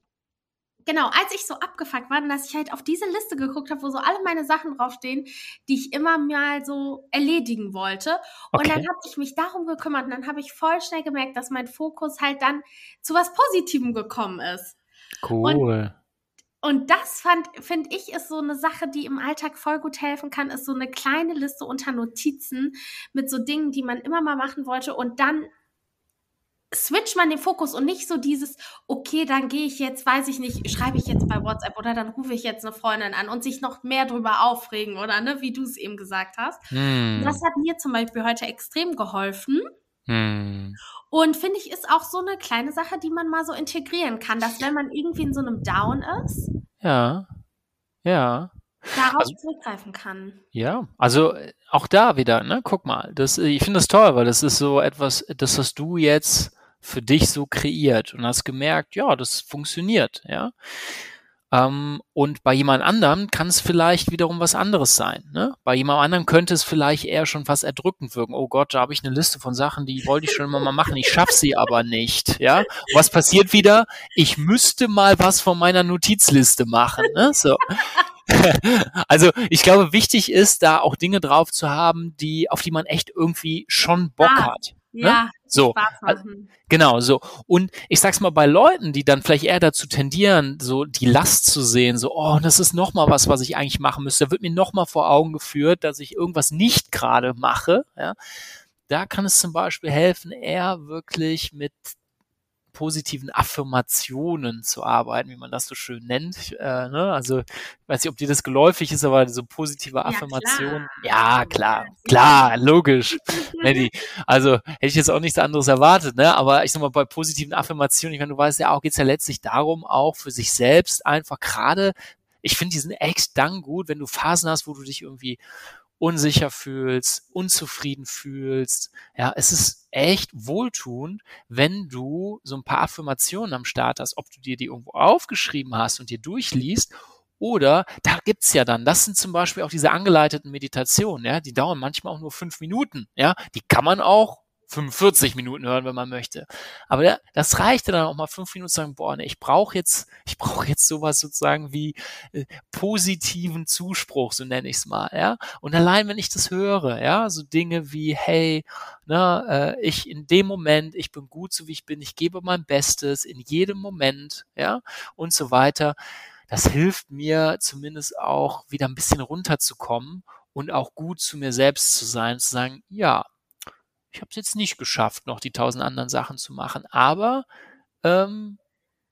genau, 0.87 1.07
als 1.09 1.35
ich 1.35 1.47
so 1.47 1.55
abgefuckt 1.55 2.09
war, 2.09 2.27
dass 2.27 2.49
ich 2.49 2.57
halt 2.57 2.73
auf 2.73 2.83
diese 2.83 3.05
Liste 3.07 3.37
geguckt 3.37 3.71
habe, 3.71 3.83
wo 3.83 3.91
so 3.91 3.99
alle 3.99 4.23
meine 4.25 4.45
Sachen 4.45 4.77
draufstehen, 4.77 5.27
die 5.69 5.75
ich 5.75 5.93
immer 5.93 6.17
mal 6.17 6.65
so 6.65 7.09
erledigen 7.11 7.75
wollte. 7.75 8.17
Okay. 8.53 8.63
Und 8.63 8.69
dann 8.69 8.89
habe 8.89 8.99
ich 9.05 9.17
mich 9.17 9.35
darum 9.35 9.67
gekümmert 9.67 10.05
und 10.05 10.13
dann 10.13 10.27
habe 10.27 10.41
ich 10.41 10.53
voll 10.53 10.81
schnell 10.81 11.03
gemerkt, 11.03 11.37
dass 11.37 11.51
mein 11.51 11.67
Fokus 11.67 12.21
halt 12.21 12.41
dann 12.41 12.63
zu 13.03 13.13
was 13.13 13.33
Positivem 13.35 13.93
gekommen 13.93 14.41
ist. 14.41 14.77
Cool. 15.29 15.53
Und, 15.53 15.95
und 16.61 16.91
das 16.91 17.21
fand, 17.21 17.47
finde 17.61 17.91
ich, 17.95 18.13
ist 18.13 18.29
so 18.29 18.39
eine 18.39 18.57
Sache, 18.57 18.89
die 18.89 19.05
im 19.05 19.19
Alltag 19.19 19.59
voll 19.59 19.79
gut 19.79 20.01
helfen 20.01 20.31
kann, 20.31 20.51
ist 20.51 20.65
so 20.65 20.75
eine 20.75 20.91
kleine 20.91 21.35
Liste 21.35 21.65
unter 21.65 21.93
Notizen 21.93 22.73
mit 23.13 23.31
so 23.31 23.39
Dingen, 23.39 23.73
die 23.73 23.83
man 23.83 23.99
immer 23.99 24.23
mal 24.23 24.37
machen 24.37 24.67
wollte 24.67 24.95
und 24.95 25.21
dann 25.21 25.47
switcht 26.77 27.17
man 27.17 27.31
den 27.31 27.39
Fokus 27.39 27.75
und 27.75 27.85
nicht 27.85 28.07
so 28.07 28.17
dieses, 28.17 28.57
okay, 28.87 29.25
dann 29.25 29.49
gehe 29.49 29.67
ich 29.67 29.79
jetzt, 29.79 30.07
weiß 30.07 30.29
ich 30.29 30.39
nicht, 30.39 30.71
schreibe 30.71 30.99
ich 30.99 31.07
jetzt 31.07 31.29
bei 31.29 31.43
WhatsApp 31.43 31.77
oder 31.79 31.95
dann 31.95 32.11
rufe 32.11 32.33
ich 32.33 32.43
jetzt 32.43 32.65
eine 32.65 32.75
Freundin 32.75 33.15
an 33.15 33.29
und 33.29 33.43
sich 33.43 33.61
noch 33.61 33.83
mehr 33.83 34.07
drüber 34.07 34.43
aufregen 34.45 34.97
oder 34.97 35.21
ne, 35.21 35.41
wie 35.41 35.53
du 35.53 35.63
es 35.63 35.77
eben 35.77 35.97
gesagt 35.97 36.37
hast. 36.39 36.63
Hm. 36.71 37.23
Das 37.25 37.43
hat 37.43 37.57
mir 37.57 37.77
zum 37.79 37.93
Beispiel 37.93 38.25
heute 38.25 38.47
extrem 38.47 38.97
geholfen. 38.97 39.61
Hm. 40.07 40.77
Und 41.11 41.37
finde 41.37 41.59
ich, 41.59 41.73
ist 41.73 41.91
auch 41.91 42.03
so 42.03 42.19
eine 42.19 42.37
kleine 42.37 42.73
Sache, 42.73 42.99
die 42.99 43.11
man 43.11 43.29
mal 43.29 43.45
so 43.45 43.53
integrieren 43.53 44.19
kann, 44.19 44.39
dass 44.39 44.61
wenn 44.61 44.75
man 44.75 44.91
irgendwie 44.91 45.23
in 45.23 45.35
so 45.35 45.41
einem 45.41 45.63
Down 45.63 46.05
ist. 46.25 46.51
Ja. 46.81 47.27
Ja. 48.05 48.51
Darauf 48.95 49.21
also, 49.21 49.35
zurückgreifen 49.35 49.93
kann. 49.93 50.33
Ja, 50.53 50.87
also 50.97 51.33
äh, 51.33 51.53
auch 51.71 51.87
da 51.87 52.17
wieder, 52.17 52.45
ne, 52.45 52.61
guck 52.63 52.87
mal, 52.87 53.11
das, 53.15 53.39
ich 53.39 53.63
finde 53.65 53.79
das 53.79 53.89
toll, 53.89 54.15
weil 54.15 54.25
das 54.25 54.43
ist 54.43 54.59
so 54.59 54.81
etwas, 54.81 55.25
das 55.37 55.59
hast 55.59 55.79
du 55.79 55.97
jetzt 55.97 56.56
für 56.87 57.03
dich 57.03 57.29
so 57.31 57.47
kreiert 57.47 58.15
und 58.15 58.25
hast 58.25 58.45
gemerkt, 58.45 58.95
ja, 58.95 59.17
das 59.17 59.41
funktioniert, 59.41 60.23
ja. 60.27 60.53
Ähm, 61.53 62.01
und 62.13 62.43
bei 62.43 62.53
jemand 62.53 62.83
anderem 62.83 63.31
kann 63.31 63.47
es 63.47 63.61
vielleicht 63.61 64.11
wiederum 64.11 64.41
was 64.41 64.57
anderes 64.57 64.97
sein. 64.97 65.25
Ne? 65.33 65.55
Bei 65.63 65.77
jemand 65.77 66.03
anderem 66.03 66.27
könnte 66.27 66.55
es 66.55 66.65
vielleicht 66.65 67.05
eher 67.05 67.25
schon 67.25 67.45
fast 67.45 67.63
erdrückend 67.63 68.17
wirken. 68.17 68.35
Oh 68.35 68.49
Gott, 68.49 68.75
da 68.75 68.81
habe 68.81 68.93
ich 68.93 69.05
eine 69.05 69.15
Liste 69.15 69.39
von 69.39 69.55
Sachen, 69.55 69.87
die 69.87 70.05
wollte 70.07 70.27
ich 70.27 70.33
schon 70.33 70.47
immer 70.47 70.59
mal 70.59 70.73
machen, 70.73 70.97
ich 70.97 71.09
schaffe 71.09 71.33
sie 71.33 71.57
aber 71.57 71.85
nicht. 71.85 72.41
Ja, 72.41 72.65
was 72.95 73.11
passiert 73.11 73.53
wieder? 73.53 73.87
Ich 74.17 74.39
müsste 74.39 74.89
mal 74.89 75.19
was 75.21 75.41
von 75.41 75.57
meiner 75.57 75.85
Notizliste 75.85 76.67
machen. 76.67 77.05
Ne? 77.15 77.31
So. 77.33 77.57
also 79.09 79.31
ich 79.49 79.63
glaube, 79.63 79.93
wichtig 79.93 80.33
ist, 80.33 80.65
da 80.65 80.81
auch 80.81 80.97
Dinge 80.97 81.21
drauf 81.21 81.53
zu 81.53 81.71
haben, 81.71 82.17
die 82.17 82.51
auf 82.51 82.63
die 82.63 82.73
man 82.73 82.87
echt 82.87 83.11
irgendwie 83.15 83.67
schon 83.69 84.11
Bock 84.11 84.31
ah. 84.33 84.55
hat. 84.55 84.75
Ne? 84.93 85.09
Ja, 85.09 85.31
so. 85.47 85.75
Genau, 86.69 87.01
so. 87.01 87.21
Und 87.47 87.71
ich 87.89 88.01
sag's 88.01 88.21
mal 88.21 88.31
bei 88.31 88.47
Leuten, 88.47 88.93
die 88.93 89.05
dann 89.05 89.23
vielleicht 89.23 89.45
eher 89.45 89.61
dazu 89.61 89.87
tendieren, 89.87 90.59
so 90.61 90.85
die 90.85 91.07
Last 91.07 91.47
zu 91.47 91.63
sehen, 91.63 91.99
so, 91.99 92.13
oh, 92.15 92.39
das 92.43 92.61
ist 92.61 92.73
nochmal 92.75 93.09
was, 93.09 93.29
was 93.29 93.41
ich 93.41 93.57
eigentlich 93.57 93.81
machen 93.81 94.05
müsste. 94.05 94.27
Da 94.27 94.31
wird 94.31 94.43
mir 94.43 94.51
nochmal 94.51 94.87
vor 94.87 95.11
Augen 95.11 95.33
geführt, 95.33 95.85
dass 95.85 96.01
ich 96.01 96.15
irgendwas 96.17 96.51
nicht 96.51 96.93
gerade 96.93 97.35
mache, 97.35 97.85
ja. 97.97 98.15
Da 98.89 99.05
kann 99.07 99.25
es 99.25 99.41
zum 99.41 99.53
Beispiel 99.53 99.91
helfen, 99.91 100.31
eher 100.31 100.87
wirklich 100.87 101.53
mit 101.53 101.73
positiven 102.77 103.31
Affirmationen 103.31 104.63
zu 104.63 104.85
arbeiten, 104.85 105.31
wie 105.31 105.37
man 105.37 105.51
das 105.51 105.67
so 105.67 105.75
schön 105.75 106.05
nennt. 106.05 106.55
Äh, 106.61 106.91
ne? 106.91 107.11
Also 107.11 107.39
ich 107.39 107.47
weiß 107.87 108.05
nicht, 108.05 108.11
ob 108.11 108.19
dir 108.19 108.29
das 108.29 108.43
geläufig 108.43 108.93
ist, 108.93 109.03
aber 109.03 109.27
so 109.31 109.45
positive 109.45 110.05
Affirmationen. 110.05 110.87
Ja, 111.03 111.47
klar, 111.47 111.87
klar, 112.05 112.51
klar 112.51 112.57
logisch. 112.59 113.17
also 114.27 114.57
hätte 114.57 114.77
ich 114.83 114.95
jetzt 114.95 115.11
auch 115.11 115.21
nichts 115.21 115.39
anderes 115.39 115.69
erwartet, 115.69 116.17
ne? 116.17 116.37
Aber 116.37 116.67
ich 116.67 116.73
sag 116.73 116.83
mal, 116.83 116.91
bei 116.91 117.07
positiven 117.07 117.55
Affirmationen, 117.55 118.13
ich 118.13 118.21
meine, 118.21 118.33
du 118.33 118.37
weißt 118.37 118.61
ja 118.61 118.73
auch, 118.73 118.83
geht's 118.83 118.99
ja 118.99 119.05
letztlich 119.05 119.41
darum, 119.41 119.87
auch 119.87 120.15
für 120.15 120.31
sich 120.31 120.53
selbst 120.53 121.07
einfach 121.07 121.41
gerade, 121.41 121.95
ich 122.43 122.59
finde, 122.59 122.75
die 122.75 122.81
sind 122.81 122.93
echt 122.93 123.39
dann 123.39 123.63
gut, 123.63 123.89
wenn 123.89 123.99
du 123.99 124.07
Phasen 124.07 124.51
hast, 124.51 124.67
wo 124.67 124.75
du 124.75 124.83
dich 124.83 125.01
irgendwie 125.01 125.39
unsicher 125.99 126.51
fühlst, 126.51 127.25
unzufrieden 127.33 128.07
fühlst. 128.07 128.91
Ja, 129.17 129.33
es 129.37 129.53
ist 129.53 129.89
echt 129.91 130.31
wohltuend, 130.35 131.23
wenn 131.49 131.89
du 131.89 132.41
so 132.43 132.57
ein 132.57 132.65
paar 132.65 132.83
Affirmationen 132.83 133.55
am 133.55 133.65
Start 133.65 134.01
hast, 134.01 134.17
ob 134.17 134.31
du 134.31 134.41
dir 134.41 134.57
die 134.57 134.67
irgendwo 134.67 134.91
aufgeschrieben 134.93 135.75
hast 135.75 136.01
und 136.01 136.11
dir 136.11 136.19
durchliest 136.19 136.93
oder 137.39 137.85
da 138.03 138.19
gibt's 138.25 138.53
ja 138.53 138.65
dann, 138.65 138.85
das 138.85 139.05
sind 139.05 139.17
zum 139.17 139.33
Beispiel 139.33 139.63
auch 139.63 139.71
diese 139.71 139.91
angeleiteten 139.91 140.51
Meditationen, 140.51 141.27
ja, 141.27 141.41
die 141.41 141.53
dauern 141.53 141.79
manchmal 141.79 142.15
auch 142.15 142.21
nur 142.21 142.33
fünf 142.33 142.61
Minuten, 142.61 143.09
ja, 143.15 143.35
die 143.55 143.61
kann 143.69 143.85
man 143.85 144.01
auch 144.01 144.39
45 144.69 145.35
Minuten 145.37 145.65
hören, 145.65 145.85
wenn 145.85 145.95
man 145.95 146.09
möchte. 146.09 146.47
Aber 146.89 147.21
das 147.33 147.59
reichte 147.59 147.93
dann 147.93 148.07
auch 148.07 148.15
mal 148.15 148.27
fünf 148.27 148.55
Minuten 148.55 148.71
zu 148.71 148.77
sagen, 148.77 148.95
boah, 148.95 149.17
nee, 149.17 149.25
ich 149.25 149.39
brauche 149.39 149.77
jetzt, 149.77 150.09
ich 150.27 150.39
brauche 150.39 150.67
jetzt 150.67 150.87
sowas 150.87 151.21
sozusagen 151.21 151.73
wie 151.73 151.95
äh, 152.33 152.47
positiven 152.73 153.67
Zuspruch, 153.67 154.33
so 154.33 154.45
nenne 154.45 154.69
ich 154.69 154.77
es 154.77 154.87
mal, 154.87 155.09
ja. 155.13 155.37
Und 155.61 155.75
allein, 155.75 156.09
wenn 156.09 156.19
ich 156.19 156.29
das 156.29 156.51
höre, 156.51 157.01
ja, 157.01 157.31
so 157.31 157.43
Dinge 157.43 157.93
wie, 157.93 158.15
hey, 158.17 158.65
ne, 159.07 159.77
äh, 159.79 159.81
ich 159.87 160.09
in 160.09 160.27
dem 160.27 160.47
Moment, 160.47 160.95
ich 160.95 161.13
bin 161.13 161.29
gut 161.29 161.53
so 161.53 161.67
wie 161.69 161.73
ich 161.73 161.85
bin, 161.85 162.03
ich 162.03 162.17
gebe 162.17 162.41
mein 162.43 162.65
Bestes 162.65 163.25
in 163.25 163.41
jedem 163.41 163.79
Moment, 163.79 164.47
ja, 164.57 164.81
und 165.15 165.33
so 165.33 165.51
weiter. 165.51 165.95
Das 166.49 166.67
hilft 166.69 167.11
mir 167.11 167.59
zumindest 167.61 168.19
auch 168.19 168.65
wieder 168.69 168.87
ein 168.87 168.95
bisschen 168.95 169.21
runterzukommen 169.21 170.23
und 170.53 170.71
auch 170.71 170.95
gut 170.95 171.21
zu 171.21 171.37
mir 171.37 171.53
selbst 171.53 171.95
zu 171.97 172.05
sein, 172.05 172.39
zu 172.39 172.49
sagen, 172.49 172.83
ja, 172.89 173.25
ich 174.11 174.21
habe 174.21 174.29
es 174.31 174.37
jetzt 174.37 174.57
nicht 174.57 174.79
geschafft, 174.79 175.27
noch 175.27 175.41
die 175.41 175.53
tausend 175.53 175.85
anderen 175.85 176.09
Sachen 176.09 176.39
zu 176.39 176.53
machen, 176.53 176.85
aber 176.91 177.45
ähm, 178.03 178.59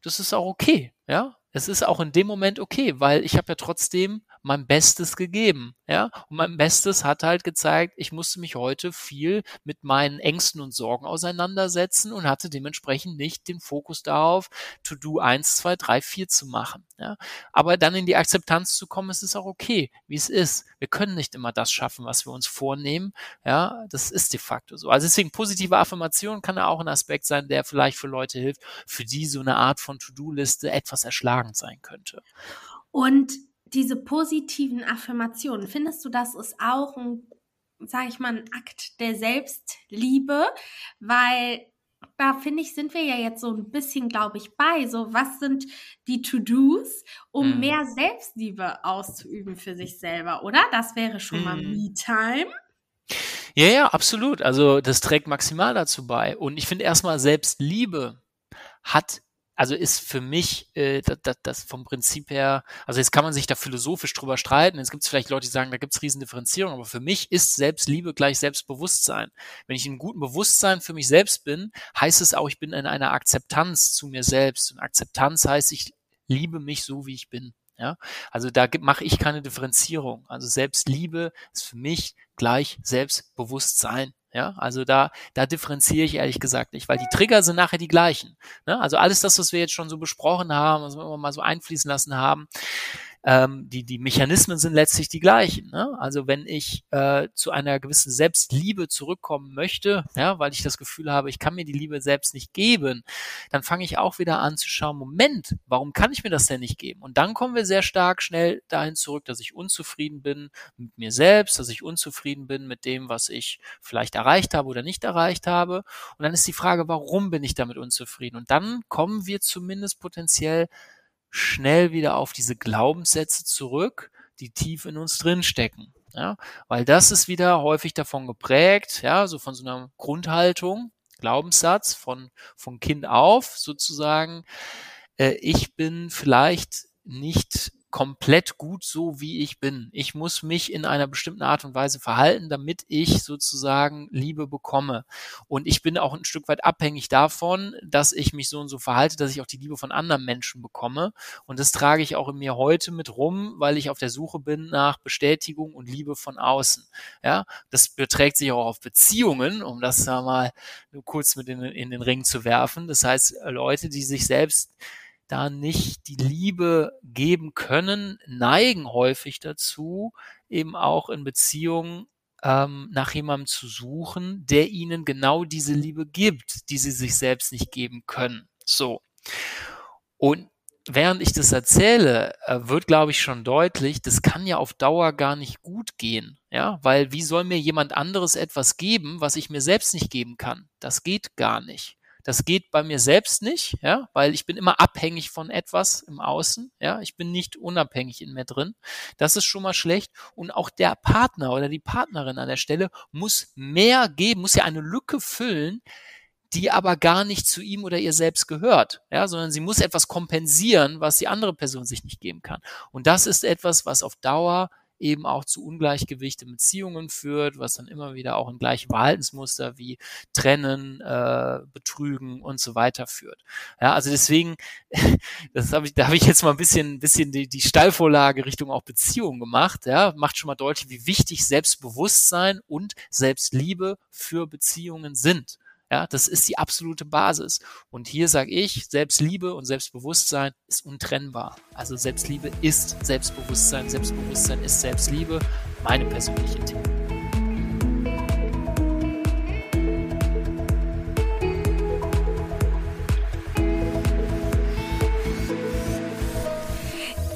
das 0.02 0.20
ist 0.20 0.32
auch 0.34 0.46
okay, 0.46 0.92
ja. 1.06 1.36
Es 1.50 1.68
ist 1.68 1.86
auch 1.86 2.00
in 2.00 2.10
dem 2.10 2.26
Moment 2.26 2.58
okay, 2.58 2.98
weil 2.98 3.24
ich 3.24 3.36
habe 3.36 3.46
ja 3.48 3.54
trotzdem 3.54 4.24
mein 4.44 4.66
Bestes 4.66 5.16
gegeben, 5.16 5.74
ja. 5.86 6.10
Und 6.28 6.36
mein 6.36 6.56
Bestes 6.56 7.04
hat 7.04 7.22
halt 7.22 7.44
gezeigt, 7.44 7.94
ich 7.96 8.12
musste 8.12 8.40
mich 8.40 8.54
heute 8.54 8.92
viel 8.92 9.42
mit 9.64 9.82
meinen 9.82 10.20
Ängsten 10.20 10.60
und 10.60 10.74
Sorgen 10.74 11.06
auseinandersetzen 11.06 12.12
und 12.12 12.24
hatte 12.24 12.50
dementsprechend 12.50 13.16
nicht 13.16 13.48
den 13.48 13.60
Fokus 13.60 14.02
darauf, 14.02 14.48
To 14.82 14.94
Do 14.94 15.18
1, 15.18 15.56
2, 15.56 15.76
3, 15.76 16.02
4 16.02 16.28
zu 16.28 16.46
machen, 16.46 16.86
ja. 16.98 17.16
Aber 17.52 17.76
dann 17.76 17.94
in 17.94 18.06
die 18.06 18.16
Akzeptanz 18.16 18.76
zu 18.76 18.86
kommen, 18.86 19.10
es 19.10 19.22
ist 19.22 19.34
auch 19.34 19.46
okay, 19.46 19.90
wie 20.06 20.16
es 20.16 20.28
ist. 20.28 20.66
Wir 20.78 20.88
können 20.88 21.14
nicht 21.14 21.34
immer 21.34 21.52
das 21.52 21.72
schaffen, 21.72 22.04
was 22.04 22.26
wir 22.26 22.32
uns 22.32 22.46
vornehmen, 22.46 23.12
ja. 23.44 23.84
Das 23.88 24.10
ist 24.10 24.32
de 24.34 24.40
facto 24.40 24.76
so. 24.76 24.90
Also 24.90 25.06
deswegen 25.06 25.30
positive 25.30 25.76
Affirmation 25.78 26.42
kann 26.42 26.56
ja 26.56 26.66
auch 26.66 26.80
ein 26.80 26.88
Aspekt 26.88 27.24
sein, 27.24 27.48
der 27.48 27.64
vielleicht 27.64 27.96
für 27.96 28.08
Leute 28.08 28.38
hilft, 28.38 28.60
für 28.86 29.04
die 29.04 29.26
so 29.26 29.40
eine 29.40 29.56
Art 29.56 29.80
von 29.80 29.98
To-Do-Liste 29.98 30.70
etwas 30.70 31.04
erschlagend 31.04 31.56
sein 31.56 31.78
könnte. 31.80 32.22
Und 32.90 33.32
diese 33.74 33.96
positiven 33.96 34.82
Affirmationen, 34.84 35.66
findest 35.66 36.04
du, 36.04 36.08
das 36.08 36.34
ist 36.34 36.54
auch 36.60 36.96
ein, 36.96 37.26
sage 37.80 38.08
ich 38.08 38.18
mal, 38.18 38.36
ein 38.36 38.52
Akt 38.52 39.00
der 39.00 39.14
Selbstliebe? 39.14 40.46
Weil 41.00 41.66
da 42.16 42.34
finde 42.34 42.62
ich, 42.62 42.74
sind 42.74 42.94
wir 42.94 43.02
ja 43.02 43.16
jetzt 43.16 43.40
so 43.40 43.50
ein 43.50 43.70
bisschen, 43.70 44.08
glaube 44.08 44.38
ich, 44.38 44.56
bei. 44.56 44.86
So, 44.86 45.12
was 45.12 45.40
sind 45.40 45.66
die 46.06 46.22
To-Dos, 46.22 47.04
um 47.30 47.56
mm. 47.56 47.60
mehr 47.60 47.86
Selbstliebe 47.86 48.84
auszuüben 48.84 49.56
für 49.56 49.74
sich 49.74 49.98
selber, 49.98 50.44
oder? 50.44 50.60
Das 50.70 50.96
wäre 50.96 51.18
schon 51.18 51.40
mm. 51.40 51.44
mal 51.44 51.56
mhm. 51.56 51.70
Me-Time. 51.70 52.52
Ja, 53.56 53.66
ja, 53.66 53.86
absolut. 53.88 54.42
Also 54.42 54.80
das 54.80 55.00
trägt 55.00 55.26
maximal 55.26 55.74
dazu 55.74 56.06
bei. 56.06 56.36
Und 56.36 56.56
ich 56.56 56.66
finde 56.66 56.84
erstmal 56.84 57.18
Selbstliebe 57.18 58.20
hat 58.82 59.22
also 59.54 59.74
ist 59.74 60.00
für 60.00 60.20
mich 60.20 60.68
äh, 60.74 61.00
das, 61.02 61.36
das 61.42 61.62
vom 61.62 61.84
Prinzip 61.84 62.30
her, 62.30 62.64
also 62.86 63.00
jetzt 63.00 63.12
kann 63.12 63.24
man 63.24 63.32
sich 63.32 63.46
da 63.46 63.54
philosophisch 63.54 64.12
drüber 64.12 64.36
streiten. 64.36 64.78
Es 64.78 64.90
gibt 64.90 65.06
vielleicht 65.06 65.30
Leute, 65.30 65.46
die 65.46 65.52
sagen, 65.52 65.70
da 65.70 65.76
gibt 65.76 65.94
es 65.94 66.02
Riesendifferenzierung, 66.02 66.72
aber 66.72 66.84
für 66.84 67.00
mich 67.00 67.30
ist 67.30 67.54
Selbstliebe 67.56 68.14
gleich 68.14 68.38
Selbstbewusstsein. 68.38 69.30
Wenn 69.66 69.76
ich 69.76 69.86
in 69.86 69.98
gutem 69.98 70.20
Bewusstsein 70.20 70.80
für 70.80 70.92
mich 70.92 71.08
selbst 71.08 71.44
bin, 71.44 71.70
heißt 71.98 72.20
es 72.20 72.34
auch, 72.34 72.48
ich 72.48 72.58
bin 72.58 72.72
in 72.72 72.86
einer 72.86 73.12
Akzeptanz 73.12 73.92
zu 73.92 74.08
mir 74.08 74.24
selbst. 74.24 74.72
Und 74.72 74.80
Akzeptanz 74.80 75.44
heißt, 75.44 75.72
ich 75.72 75.92
liebe 76.26 76.60
mich 76.60 76.84
so, 76.84 77.06
wie 77.06 77.14
ich 77.14 77.28
bin. 77.28 77.54
Ja, 77.76 77.96
also 78.30 78.50
da 78.50 78.68
mache 78.80 79.02
ich 79.02 79.18
keine 79.18 79.42
Differenzierung. 79.42 80.24
Also 80.28 80.46
Selbstliebe 80.46 81.32
ist 81.52 81.64
für 81.64 81.76
mich 81.76 82.14
gleich 82.36 82.78
Selbstbewusstsein. 82.82 84.14
Ja, 84.34 84.52
also 84.56 84.84
da, 84.84 85.12
da 85.32 85.46
differenziere 85.46 86.04
ich 86.04 86.16
ehrlich 86.16 86.40
gesagt 86.40 86.72
nicht, 86.72 86.88
weil 86.88 86.98
die 86.98 87.06
Trigger 87.12 87.44
sind 87.44 87.54
nachher 87.54 87.78
die 87.78 87.86
gleichen. 87.86 88.36
Ne? 88.66 88.80
Also 88.80 88.96
alles 88.96 89.20
das, 89.20 89.38
was 89.38 89.52
wir 89.52 89.60
jetzt 89.60 89.72
schon 89.72 89.88
so 89.88 89.96
besprochen 89.96 90.52
haben, 90.52 90.82
was 90.82 90.96
wir 90.96 91.16
mal 91.16 91.32
so 91.32 91.40
einfließen 91.40 91.88
lassen 91.88 92.16
haben, 92.16 92.48
ähm, 93.24 93.70
die, 93.70 93.84
die 93.84 93.98
Mechanismen 93.98 94.58
sind 94.58 94.74
letztlich 94.74 95.08
die 95.08 95.20
gleichen. 95.20 95.70
Ne? 95.70 95.96
Also 95.98 96.26
wenn 96.26 96.46
ich 96.46 96.84
äh, 96.90 97.28
zu 97.34 97.50
einer 97.50 97.80
gewissen 97.80 98.12
Selbstliebe 98.12 98.88
zurückkommen 98.88 99.54
möchte, 99.54 100.04
ja, 100.14 100.38
weil 100.38 100.52
ich 100.52 100.62
das 100.62 100.76
Gefühl 100.76 101.10
habe, 101.10 101.30
ich 101.30 101.38
kann 101.38 101.54
mir 101.54 101.64
die 101.64 101.72
Liebe 101.72 102.02
selbst 102.02 102.34
nicht 102.34 102.52
geben, 102.52 103.02
dann 103.50 103.62
fange 103.62 103.84
ich 103.84 103.96
auch 103.96 104.18
wieder 104.18 104.40
an 104.40 104.58
zu 104.58 104.68
schauen, 104.68 104.98
Moment, 104.98 105.56
warum 105.66 105.94
kann 105.94 106.12
ich 106.12 106.22
mir 106.22 106.30
das 106.30 106.46
denn 106.46 106.60
nicht 106.60 106.78
geben? 106.78 107.00
Und 107.00 107.16
dann 107.16 107.32
kommen 107.32 107.54
wir 107.54 107.64
sehr 107.64 107.82
stark 107.82 108.20
schnell 108.20 108.62
dahin 108.68 108.94
zurück, 108.94 109.24
dass 109.24 109.40
ich 109.40 109.54
unzufrieden 109.54 110.20
bin 110.20 110.50
mit 110.76 110.96
mir 110.98 111.10
selbst, 111.10 111.58
dass 111.58 111.70
ich 111.70 111.82
unzufrieden 111.82 112.46
bin 112.46 112.66
mit 112.66 112.84
dem, 112.84 113.08
was 113.08 113.30
ich 113.30 113.58
vielleicht 113.80 114.16
erreicht 114.16 114.52
habe 114.52 114.68
oder 114.68 114.82
nicht 114.82 115.02
erreicht 115.02 115.46
habe. 115.46 115.84
Und 116.18 116.24
dann 116.24 116.34
ist 116.34 116.46
die 116.46 116.52
Frage, 116.52 116.88
warum 116.88 117.30
bin 117.30 117.42
ich 117.42 117.54
damit 117.54 117.78
unzufrieden? 117.78 118.36
Und 118.36 118.50
dann 118.50 118.82
kommen 118.88 119.26
wir 119.26 119.40
zumindest 119.40 119.98
potenziell 119.98 120.68
schnell 121.34 121.90
wieder 121.90 122.16
auf 122.16 122.32
diese 122.32 122.54
Glaubenssätze 122.54 123.44
zurück, 123.44 124.12
die 124.38 124.50
tief 124.50 124.84
in 124.84 124.96
uns 124.96 125.18
drin 125.18 125.42
stecken. 125.42 125.92
Ja, 126.12 126.36
weil 126.68 126.84
das 126.84 127.10
ist 127.10 127.26
wieder 127.26 127.60
häufig 127.60 127.92
davon 127.92 128.28
geprägt, 128.28 129.02
ja, 129.02 129.26
so 129.26 129.40
von 129.40 129.52
so 129.52 129.64
einer 129.64 129.90
Grundhaltung, 129.96 130.92
Glaubenssatz 131.18 131.92
von, 131.94 132.30
von 132.56 132.78
Kind 132.78 133.04
auf 133.04 133.58
sozusagen. 133.58 134.44
Äh, 135.16 135.32
ich 135.40 135.74
bin 135.74 136.08
vielleicht 136.08 136.86
nicht 137.02 137.72
komplett 137.94 138.58
gut 138.58 138.82
so, 138.82 139.20
wie 139.20 139.38
ich 139.38 139.60
bin. 139.60 139.88
Ich 139.92 140.16
muss 140.16 140.42
mich 140.42 140.72
in 140.72 140.84
einer 140.84 141.06
bestimmten 141.06 141.42
Art 141.42 141.64
und 141.64 141.76
Weise 141.76 142.00
verhalten, 142.00 142.48
damit 142.48 142.82
ich 142.88 143.22
sozusagen 143.22 144.08
Liebe 144.10 144.48
bekomme. 144.48 145.04
Und 145.46 145.68
ich 145.68 145.80
bin 145.80 145.96
auch 145.96 146.12
ein 146.12 146.24
Stück 146.24 146.48
weit 146.48 146.64
abhängig 146.64 147.08
davon, 147.08 147.76
dass 147.84 148.12
ich 148.12 148.32
mich 148.32 148.48
so 148.48 148.58
und 148.58 148.66
so 148.66 148.80
verhalte, 148.80 149.14
dass 149.14 149.30
ich 149.30 149.40
auch 149.40 149.46
die 149.46 149.58
Liebe 149.58 149.76
von 149.76 149.92
anderen 149.92 150.24
Menschen 150.24 150.60
bekomme. 150.60 151.12
Und 151.46 151.60
das 151.60 151.70
trage 151.70 152.02
ich 152.02 152.16
auch 152.16 152.28
in 152.28 152.38
mir 152.38 152.56
heute 152.56 152.90
mit 152.90 153.16
rum, 153.16 153.54
weil 153.58 153.76
ich 153.76 153.90
auf 153.90 154.00
der 154.00 154.10
Suche 154.10 154.40
bin 154.40 154.70
nach 154.70 154.98
Bestätigung 154.98 155.72
und 155.72 155.88
Liebe 155.88 156.16
von 156.16 156.36
außen. 156.36 156.88
Ja, 157.22 157.44
das 157.70 157.90
beträgt 157.90 158.38
sich 158.38 158.50
auch 158.50 158.66
auf 158.66 158.80
Beziehungen, 158.80 159.62
um 159.62 159.80
das 159.80 160.04
da 160.04 160.20
mal 160.20 160.50
nur 160.90 161.04
kurz 161.04 161.36
mit 161.36 161.48
in, 161.48 161.62
in 161.62 161.92
den 161.92 162.02
Ring 162.02 162.24
zu 162.24 162.44
werfen. 162.44 162.88
Das 162.88 163.04
heißt, 163.04 163.36
Leute, 163.44 163.88
die 163.88 164.02
sich 164.02 164.26
selbst 164.26 164.72
da 165.28 165.50
nicht 165.50 166.08
die 166.08 166.16
Liebe 166.16 166.92
geben 167.02 167.54
können, 167.54 168.18
neigen 168.26 168.86
häufig 168.92 169.40
dazu, 169.40 170.12
eben 170.48 170.76
auch 170.76 171.08
in 171.08 171.24
Beziehungen 171.24 172.06
ähm, 172.42 172.88
nach 172.92 173.14
jemandem 173.14 173.46
zu 173.46 173.66
suchen, 173.66 174.44
der 174.46 174.68
ihnen 174.68 175.04
genau 175.04 175.44
diese 175.44 175.72
Liebe 175.72 176.06
gibt, 176.06 176.68
die 176.68 176.78
sie 176.78 176.92
sich 176.92 177.16
selbst 177.16 177.52
nicht 177.52 177.72
geben 177.72 178.02
können. 178.06 178.48
So. 178.64 179.00
Und 180.18 180.48
während 180.88 181.22
ich 181.22 181.32
das 181.32 181.52
erzähle, 181.52 182.34
äh, 182.46 182.60
wird, 182.62 182.86
glaube 182.86 183.12
ich, 183.12 183.20
schon 183.20 183.44
deutlich, 183.44 184.02
das 184.02 184.22
kann 184.22 184.46
ja 184.46 184.58
auf 184.58 184.74
Dauer 184.74 185.12
gar 185.12 185.36
nicht 185.36 185.62
gut 185.62 185.96
gehen. 185.98 186.38
Ja, 186.50 186.78
weil 186.82 187.12
wie 187.12 187.22
soll 187.22 187.44
mir 187.44 187.58
jemand 187.58 187.96
anderes 187.96 188.34
etwas 188.34 188.76
geben, 188.76 189.20
was 189.20 189.36
ich 189.36 189.50
mir 189.50 189.60
selbst 189.60 189.94
nicht 189.94 190.10
geben 190.10 190.36
kann? 190.36 190.68
Das 190.80 191.02
geht 191.02 191.36
gar 191.36 191.60
nicht. 191.60 191.96
Das 192.24 192.44
geht 192.44 192.70
bei 192.70 192.82
mir 192.82 192.98
selbst 192.98 193.42
nicht, 193.42 193.76
ja, 193.82 194.08
weil 194.14 194.34
ich 194.34 194.46
bin 194.46 194.56
immer 194.56 194.80
abhängig 194.80 195.30
von 195.30 195.50
etwas 195.50 196.00
im 196.00 196.20
Außen, 196.20 196.72
ja. 196.80 197.00
Ich 197.00 197.16
bin 197.16 197.30
nicht 197.30 197.56
unabhängig 197.56 198.22
in 198.22 198.32
mir 198.32 198.44
drin. 198.44 198.74
Das 199.18 199.36
ist 199.36 199.44
schon 199.44 199.62
mal 199.62 199.74
schlecht. 199.74 200.10
Und 200.34 200.50
auch 200.50 200.70
der 200.70 200.96
Partner 200.96 201.52
oder 201.52 201.68
die 201.68 201.78
Partnerin 201.78 202.38
an 202.38 202.48
der 202.48 202.56
Stelle 202.56 202.90
muss 203.12 203.52
mehr 203.54 204.08
geben, 204.08 204.40
muss 204.40 204.54
ja 204.54 204.64
eine 204.64 204.80
Lücke 204.80 205.20
füllen, 205.20 205.82
die 206.54 206.70
aber 206.70 206.96
gar 206.96 207.24
nicht 207.24 207.46
zu 207.46 207.60
ihm 207.60 207.84
oder 207.84 207.98
ihr 207.98 208.12
selbst 208.12 208.46
gehört, 208.46 209.02
ja, 209.10 209.28
sondern 209.28 209.50
sie 209.50 209.60
muss 209.60 209.80
etwas 209.80 210.08
kompensieren, 210.08 211.00
was 211.00 211.18
die 211.18 211.28
andere 211.28 211.52
Person 211.52 211.84
sich 211.84 212.04
nicht 212.04 212.20
geben 212.20 212.42
kann. 212.42 212.60
Und 212.92 213.06
das 213.06 213.26
ist 213.26 213.44
etwas, 213.44 213.86
was 213.86 214.02
auf 214.02 214.16
Dauer 214.16 214.70
eben 214.98 215.26
auch 215.26 215.44
zu 215.44 215.64
Ungleichgewicht 215.64 216.42
in 216.42 216.52
Beziehungen 216.52 217.08
führt, 217.08 217.58
was 217.58 217.74
dann 217.74 217.88
immer 217.88 218.14
wieder 218.14 218.36
auch 218.36 218.48
in 218.48 218.58
gleiche 218.58 218.86
Verhaltensmuster 218.86 219.76
wie 219.78 219.98
Trennen, 220.32 221.00
äh, 221.00 221.60
Betrügen 221.72 222.42
und 222.42 222.60
so 222.60 222.74
weiter 222.74 223.06
führt. 223.06 223.42
Ja, 223.80 223.94
also 223.94 224.10
deswegen, 224.10 224.56
das 225.52 225.72
habe 225.72 225.86
ich, 225.86 225.94
da 225.94 226.06
habe 226.06 226.16
ich 226.16 226.24
jetzt 226.24 226.42
mal 226.42 226.50
ein 226.50 226.56
bisschen, 226.56 226.98
bisschen 227.00 227.32
die, 227.32 227.48
die 227.48 227.60
Stallvorlage 227.60 228.46
Richtung 228.46 228.70
auch 228.70 228.82
Beziehungen 228.82 229.40
gemacht. 229.40 229.86
Ja, 229.86 230.12
macht 230.16 230.36
schon 230.38 230.48
mal 230.48 230.54
deutlich, 230.54 230.88
wie 230.90 231.06
wichtig 231.06 231.46
Selbstbewusstsein 231.46 232.60
und 232.66 232.94
Selbstliebe 233.10 233.98
für 234.10 234.46
Beziehungen 234.46 235.14
sind. 235.14 235.58
Ja, 235.90 236.06
das 236.06 236.28
ist 236.28 236.48
die 236.48 236.58
absolute 236.58 237.04
Basis. 237.04 237.60
Und 237.90 238.08
hier 238.08 238.28
sage 238.28 238.50
ich, 238.50 238.86
Selbstliebe 238.88 239.54
und 239.54 239.64
Selbstbewusstsein 239.64 240.52
ist 240.66 240.84
untrennbar. 240.86 241.56
Also 241.74 241.96
Selbstliebe 241.96 242.50
ist 242.62 243.04
Selbstbewusstsein, 243.04 243.88
Selbstbewusstsein 243.88 244.62
ist 244.64 244.80
Selbstliebe. 244.80 245.38
Meine 245.84 246.06
persönliche 246.06 246.58
Theorie. 246.60 246.93